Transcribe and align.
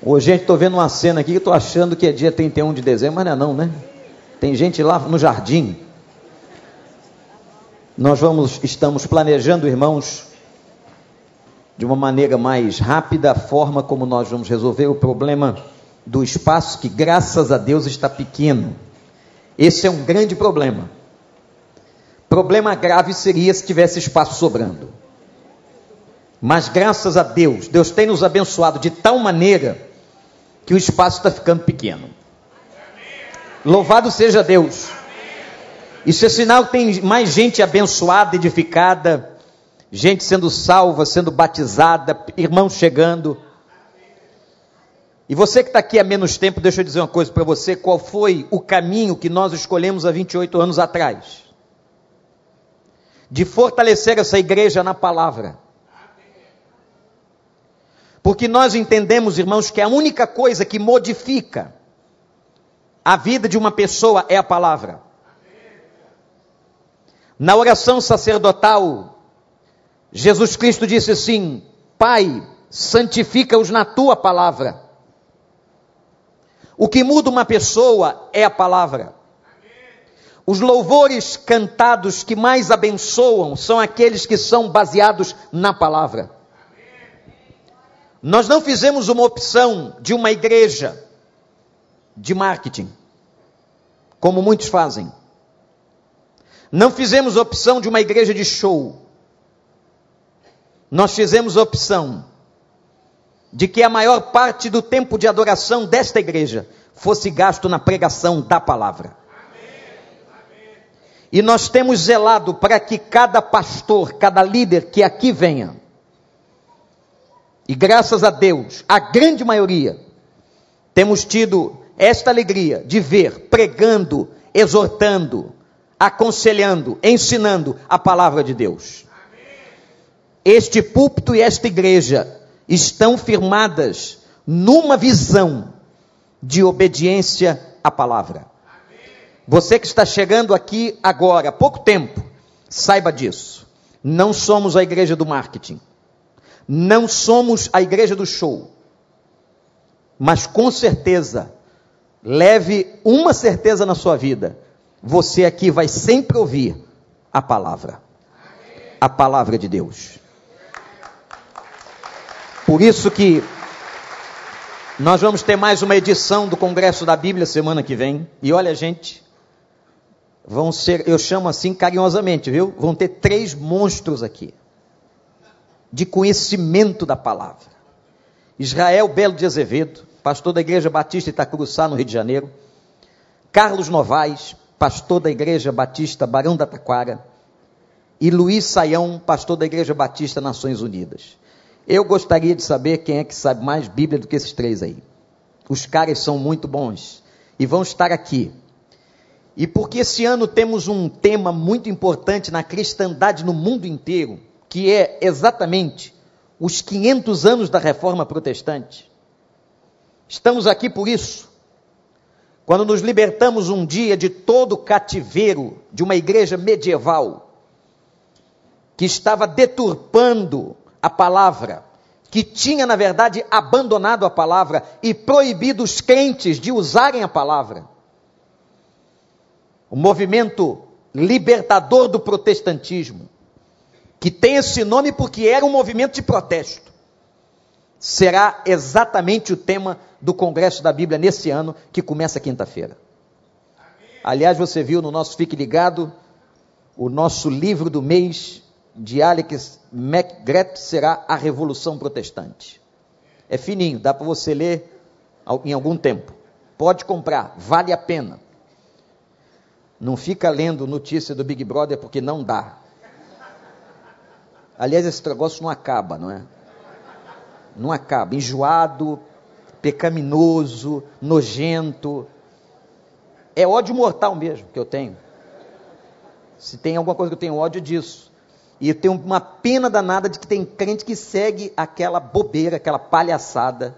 Ô, 0.00 0.20
gente, 0.20 0.42
estou 0.42 0.56
vendo 0.56 0.74
uma 0.74 0.88
cena 0.88 1.20
aqui 1.20 1.32
que 1.32 1.38
estou 1.38 1.52
achando 1.52 1.96
que 1.96 2.06
é 2.06 2.12
dia 2.12 2.30
31 2.30 2.72
de 2.72 2.82
dezembro, 2.82 3.16
mas 3.16 3.24
não 3.24 3.32
é 3.32 3.36
não, 3.36 3.54
né? 3.54 3.70
Tem 4.38 4.54
gente 4.54 4.80
lá 4.80 4.98
no 5.00 5.18
jardim. 5.18 5.76
Nós 7.96 8.20
vamos, 8.20 8.60
estamos 8.62 9.06
planejando, 9.06 9.66
irmãos, 9.66 10.28
de 11.76 11.84
uma 11.84 11.96
maneira 11.96 12.38
mais 12.38 12.78
rápida 12.78 13.32
a 13.32 13.34
forma 13.34 13.82
como 13.82 14.06
nós 14.06 14.28
vamos 14.28 14.48
resolver 14.48 14.86
o 14.86 14.94
problema 14.94 15.56
do 16.06 16.22
espaço 16.22 16.78
que, 16.78 16.88
graças 16.88 17.50
a 17.50 17.58
Deus, 17.58 17.84
está 17.84 18.08
pequeno. 18.08 18.76
Esse 19.58 19.88
é 19.88 19.90
um 19.90 20.04
grande 20.04 20.36
problema. 20.36 20.88
Problema 22.28 22.72
grave 22.76 23.12
seria 23.12 23.52
se 23.52 23.66
tivesse 23.66 23.98
espaço 23.98 24.38
sobrando. 24.38 24.90
Mas 26.40 26.68
graças 26.68 27.16
a 27.16 27.24
Deus, 27.24 27.66
Deus 27.66 27.90
tem 27.90 28.06
nos 28.06 28.22
abençoado 28.22 28.78
de 28.78 28.90
tal 28.90 29.18
maneira 29.18 29.87
que 30.68 30.74
o 30.74 30.76
espaço 30.76 31.16
está 31.16 31.30
ficando 31.30 31.64
pequeno. 31.64 32.10
Louvado 33.64 34.10
seja 34.10 34.44
Deus. 34.44 34.90
Isso 36.04 36.26
é 36.26 36.28
sinal 36.28 36.66
que 36.66 36.72
tem 36.72 37.00
mais 37.00 37.30
gente 37.30 37.62
abençoada, 37.62 38.36
edificada, 38.36 39.32
gente 39.90 40.22
sendo 40.22 40.50
salva, 40.50 41.06
sendo 41.06 41.30
batizada, 41.30 42.22
irmãos 42.36 42.74
chegando. 42.74 43.38
E 45.26 45.34
você 45.34 45.62
que 45.62 45.70
está 45.70 45.78
aqui 45.78 45.98
há 45.98 46.04
menos 46.04 46.36
tempo, 46.36 46.60
deixa 46.60 46.82
eu 46.82 46.84
dizer 46.84 47.00
uma 47.00 47.08
coisa 47.08 47.32
para 47.32 47.44
você: 47.44 47.74
qual 47.74 47.98
foi 47.98 48.46
o 48.50 48.60
caminho 48.60 49.16
que 49.16 49.30
nós 49.30 49.54
escolhemos 49.54 50.04
há 50.04 50.12
28 50.12 50.60
anos 50.60 50.78
atrás? 50.78 51.44
De 53.30 53.46
fortalecer 53.46 54.18
essa 54.18 54.38
igreja 54.38 54.84
na 54.84 54.92
palavra. 54.92 55.58
Porque 58.28 58.46
nós 58.46 58.74
entendemos, 58.74 59.38
irmãos, 59.38 59.70
que 59.70 59.80
a 59.80 59.88
única 59.88 60.26
coisa 60.26 60.62
que 60.62 60.78
modifica 60.78 61.74
a 63.02 63.16
vida 63.16 63.48
de 63.48 63.56
uma 63.56 63.72
pessoa 63.72 64.26
é 64.28 64.36
a 64.36 64.42
palavra. 64.42 65.00
Na 67.38 67.56
oração 67.56 68.02
sacerdotal, 68.02 69.18
Jesus 70.12 70.56
Cristo 70.56 70.86
disse 70.86 71.10
assim: 71.10 71.66
Pai, 71.96 72.46
santifica-os 72.68 73.70
na 73.70 73.86
tua 73.86 74.14
palavra. 74.14 74.78
O 76.76 76.86
que 76.86 77.02
muda 77.02 77.30
uma 77.30 77.46
pessoa 77.46 78.28
é 78.34 78.44
a 78.44 78.50
palavra. 78.50 79.14
Os 80.46 80.60
louvores 80.60 81.38
cantados 81.38 82.22
que 82.22 82.36
mais 82.36 82.70
abençoam 82.70 83.56
são 83.56 83.80
aqueles 83.80 84.26
que 84.26 84.36
são 84.36 84.68
baseados 84.68 85.34
na 85.50 85.72
palavra. 85.72 86.36
Nós 88.22 88.48
não 88.48 88.60
fizemos 88.60 89.08
uma 89.08 89.22
opção 89.22 89.96
de 90.00 90.12
uma 90.12 90.30
igreja 90.30 91.04
de 92.16 92.34
marketing, 92.34 92.92
como 94.18 94.42
muitos 94.42 94.68
fazem. 94.68 95.12
Não 96.70 96.90
fizemos 96.90 97.36
opção 97.36 97.80
de 97.80 97.88
uma 97.88 98.00
igreja 98.00 98.34
de 98.34 98.44
show. 98.44 99.06
Nós 100.90 101.14
fizemos 101.14 101.56
opção 101.56 102.24
de 103.52 103.68
que 103.68 103.82
a 103.82 103.88
maior 103.88 104.32
parte 104.32 104.68
do 104.68 104.82
tempo 104.82 105.16
de 105.16 105.28
adoração 105.28 105.86
desta 105.86 106.18
igreja 106.18 106.68
fosse 106.94 107.30
gasto 107.30 107.68
na 107.68 107.78
pregação 107.78 108.40
da 108.40 108.60
palavra. 108.60 109.16
E 111.30 111.40
nós 111.42 111.68
temos 111.68 112.00
zelado 112.00 112.54
para 112.54 112.80
que 112.80 112.98
cada 112.98 113.40
pastor, 113.40 114.14
cada 114.14 114.42
líder 114.42 114.90
que 114.90 115.02
aqui 115.02 115.30
venha, 115.30 115.76
e 117.68 117.74
graças 117.74 118.24
a 118.24 118.30
Deus, 118.30 118.82
a 118.88 118.98
grande 118.98 119.44
maioria, 119.44 120.00
temos 120.94 121.22
tido 121.24 121.76
esta 121.98 122.30
alegria 122.30 122.82
de 122.84 122.98
ver 122.98 123.48
pregando, 123.50 124.28
exortando, 124.54 125.52
aconselhando, 126.00 126.98
ensinando 127.02 127.76
a 127.86 127.98
palavra 127.98 128.42
de 128.42 128.54
Deus. 128.54 129.04
Este 130.42 130.80
púlpito 130.80 131.34
e 131.34 131.42
esta 131.42 131.66
igreja 131.66 132.40
estão 132.66 133.18
firmadas 133.18 134.20
numa 134.46 134.96
visão 134.96 135.74
de 136.42 136.64
obediência 136.64 137.60
à 137.84 137.90
palavra. 137.90 138.46
Você 139.46 139.78
que 139.78 139.86
está 139.86 140.06
chegando 140.06 140.54
aqui 140.54 140.98
agora, 141.02 141.50
há 141.50 141.52
pouco 141.52 141.80
tempo, 141.80 142.24
saiba 142.68 143.12
disso. 143.12 143.66
Não 144.02 144.32
somos 144.32 144.74
a 144.76 144.82
igreja 144.82 145.14
do 145.14 145.26
marketing. 145.26 145.80
Não 146.68 147.08
somos 147.08 147.70
a 147.72 147.80
igreja 147.80 148.14
do 148.14 148.26
show. 148.26 148.70
Mas 150.18 150.46
com 150.46 150.70
certeza, 150.70 151.50
leve 152.22 153.00
uma 153.02 153.32
certeza 153.32 153.86
na 153.86 153.94
sua 153.94 154.18
vida: 154.18 154.58
você 155.02 155.46
aqui 155.46 155.70
vai 155.70 155.88
sempre 155.88 156.36
ouvir 156.36 156.76
a 157.32 157.40
palavra. 157.40 158.02
A 159.00 159.08
palavra 159.08 159.56
de 159.56 159.66
Deus. 159.66 160.18
Por 162.66 162.82
isso 162.82 163.10
que 163.10 163.42
nós 164.98 165.22
vamos 165.22 165.42
ter 165.42 165.56
mais 165.56 165.80
uma 165.80 165.96
edição 165.96 166.48
do 166.48 166.56
Congresso 166.56 167.06
da 167.06 167.16
Bíblia 167.16 167.46
semana 167.46 167.82
que 167.82 167.94
vem. 167.94 168.28
E 168.42 168.52
olha, 168.52 168.74
gente, 168.74 169.24
vão 170.44 170.70
ser, 170.70 171.08
eu 171.08 171.18
chamo 171.18 171.48
assim 171.48 171.72
carinhosamente, 171.72 172.50
viu? 172.50 172.74
Vão 172.76 172.94
ter 172.94 173.08
três 173.08 173.54
monstros 173.54 174.22
aqui 174.22 174.52
de 175.92 176.04
conhecimento 176.04 177.04
da 177.04 177.16
palavra. 177.16 177.66
Israel 178.58 179.08
Belo 179.08 179.34
de 179.34 179.46
Azevedo, 179.46 180.02
pastor 180.22 180.52
da 180.52 180.60
Igreja 180.60 180.90
Batista 180.90 181.30
Itacuruçá, 181.30 181.88
no 181.88 181.94
Rio 181.94 182.04
de 182.04 182.12
Janeiro. 182.12 182.50
Carlos 183.52 183.88
Novaes, 183.88 184.56
pastor 184.78 185.20
da 185.20 185.30
Igreja 185.30 185.72
Batista 185.72 186.26
Barão 186.26 186.56
da 186.56 186.66
Taquara. 186.66 187.24
E 188.20 188.30
Luiz 188.30 188.64
Saião, 188.64 189.20
pastor 189.24 189.56
da 189.56 189.64
Igreja 189.64 189.94
Batista 189.94 190.40
Nações 190.40 190.80
Unidas. 190.80 191.38
Eu 191.86 192.04
gostaria 192.04 192.54
de 192.54 192.62
saber 192.62 192.98
quem 192.98 193.18
é 193.18 193.24
que 193.24 193.34
sabe 193.34 193.64
mais 193.64 193.88
Bíblia 193.88 194.18
do 194.18 194.26
que 194.26 194.36
esses 194.36 194.52
três 194.52 194.82
aí. 194.82 195.02
Os 195.68 195.86
caras 195.86 196.18
são 196.18 196.36
muito 196.36 196.66
bons 196.66 197.22
e 197.58 197.64
vão 197.64 197.82
estar 197.82 198.12
aqui. 198.12 198.52
E 199.56 199.66
porque 199.66 200.00
esse 200.00 200.24
ano 200.24 200.46
temos 200.46 200.88
um 200.88 201.08
tema 201.08 201.52
muito 201.52 201.88
importante 201.88 202.50
na 202.50 202.62
cristandade 202.62 203.44
no 203.44 203.52
mundo 203.52 203.86
inteiro, 203.86 204.38
que 204.68 204.92
é 204.92 205.18
exatamente 205.20 206.14
os 206.60 206.82
500 206.82 207.46
anos 207.46 207.70
da 207.70 207.78
reforma 207.78 208.26
protestante. 208.26 209.10
Estamos 210.28 210.66
aqui 210.66 210.90
por 210.90 211.08
isso. 211.08 211.48
Quando 212.66 212.84
nos 212.84 213.00
libertamos 213.00 213.70
um 213.70 213.86
dia 213.86 214.16
de 214.16 214.28
todo 214.28 214.72
o 214.74 214.78
cativeiro 214.78 215.82
de 215.90 216.02
uma 216.02 216.14
igreja 216.14 216.56
medieval, 216.56 217.48
que 218.96 219.06
estava 219.06 219.46
deturpando 219.46 220.76
a 221.00 221.08
palavra, 221.08 221.84
que 222.30 222.42
tinha, 222.42 222.84
na 222.84 222.96
verdade, 222.96 223.44
abandonado 223.50 224.26
a 224.26 224.30
palavra 224.30 224.82
e 225.02 225.14
proibido 225.14 225.82
os 225.82 226.00
crentes 226.00 226.60
de 226.60 226.70
usarem 226.70 227.22
a 227.22 227.28
palavra. 227.28 227.86
O 229.88 229.96
movimento 229.96 230.82
libertador 231.14 232.08
do 232.08 232.20
protestantismo 232.20 233.30
que 234.20 234.30
tem 234.30 234.56
esse 234.56 234.84
nome 234.84 235.12
porque 235.12 235.46
era 235.46 235.64
um 235.64 235.70
movimento 235.70 236.14
de 236.14 236.22
protesto. 236.22 236.92
Será 237.98 238.62
exatamente 238.64 239.52
o 239.52 239.56
tema 239.56 239.98
do 240.20 240.34
Congresso 240.34 240.82
da 240.82 240.92
Bíblia 240.92 241.18
nesse 241.18 241.50
ano, 241.50 241.74
que 241.92 242.02
começa 242.02 242.40
quinta-feira. 242.40 242.96
Aliás, 244.22 244.58
você 244.58 244.82
viu 244.82 245.00
no 245.00 245.10
nosso 245.10 245.36
Fique 245.36 245.56
Ligado, 245.56 246.12
o 246.96 247.08
nosso 247.08 247.48
livro 247.48 247.88
do 247.88 248.02
mês 248.02 248.62
de 248.94 249.22
Alex 249.22 249.80
McGrath 249.92 250.76
será 250.76 251.24
A 251.28 251.36
Revolução 251.36 251.96
Protestante. 251.96 252.80
É 253.48 253.56
fininho, 253.56 253.98
dá 253.98 254.12
para 254.12 254.26
você 254.26 254.52
ler 254.52 255.00
em 255.64 255.72
algum 255.72 255.96
tempo. 255.96 256.34
Pode 256.76 257.04
comprar, 257.04 257.54
vale 257.56 257.92
a 257.92 257.96
pena. 257.96 258.40
Não 260.00 260.16
fica 260.16 260.50
lendo 260.50 260.86
notícia 260.86 261.34
do 261.34 261.44
Big 261.44 261.64
Brother 261.64 261.98
porque 261.98 262.20
não 262.20 262.42
dá. 262.42 262.78
Aliás, 264.78 265.04
esse 265.04 265.26
negócio 265.28 265.62
não 265.62 265.68
acaba, 265.68 266.16
não 266.16 266.30
é? 266.30 266.42
Não 267.76 267.90
acaba. 267.90 268.34
Enjoado, 268.34 269.18
pecaminoso, 269.82 271.02
nojento. 271.20 272.26
É 273.56 273.66
ódio 273.66 273.94
mortal 273.94 274.34
mesmo 274.34 274.68
que 274.72 274.78
eu 274.78 274.84
tenho. 274.84 275.16
Se 276.58 276.76
tem 276.76 276.96
alguma 276.96 277.14
coisa 277.14 277.30
que 277.30 277.34
eu 277.34 277.40
tenho 277.40 277.56
ódio 277.56 277.80
disso. 277.80 278.30
E 278.80 278.88
eu 278.88 278.94
tenho 278.94 279.14
uma 279.14 279.40
pena 279.40 279.90
danada 279.90 280.28
de 280.28 280.38
que 280.38 280.46
tem 280.46 280.64
crente 280.64 281.04
que 281.04 281.16
segue 281.16 281.72
aquela 281.76 282.20
bobeira, 282.20 282.76
aquela 282.76 282.98
palhaçada 282.98 283.96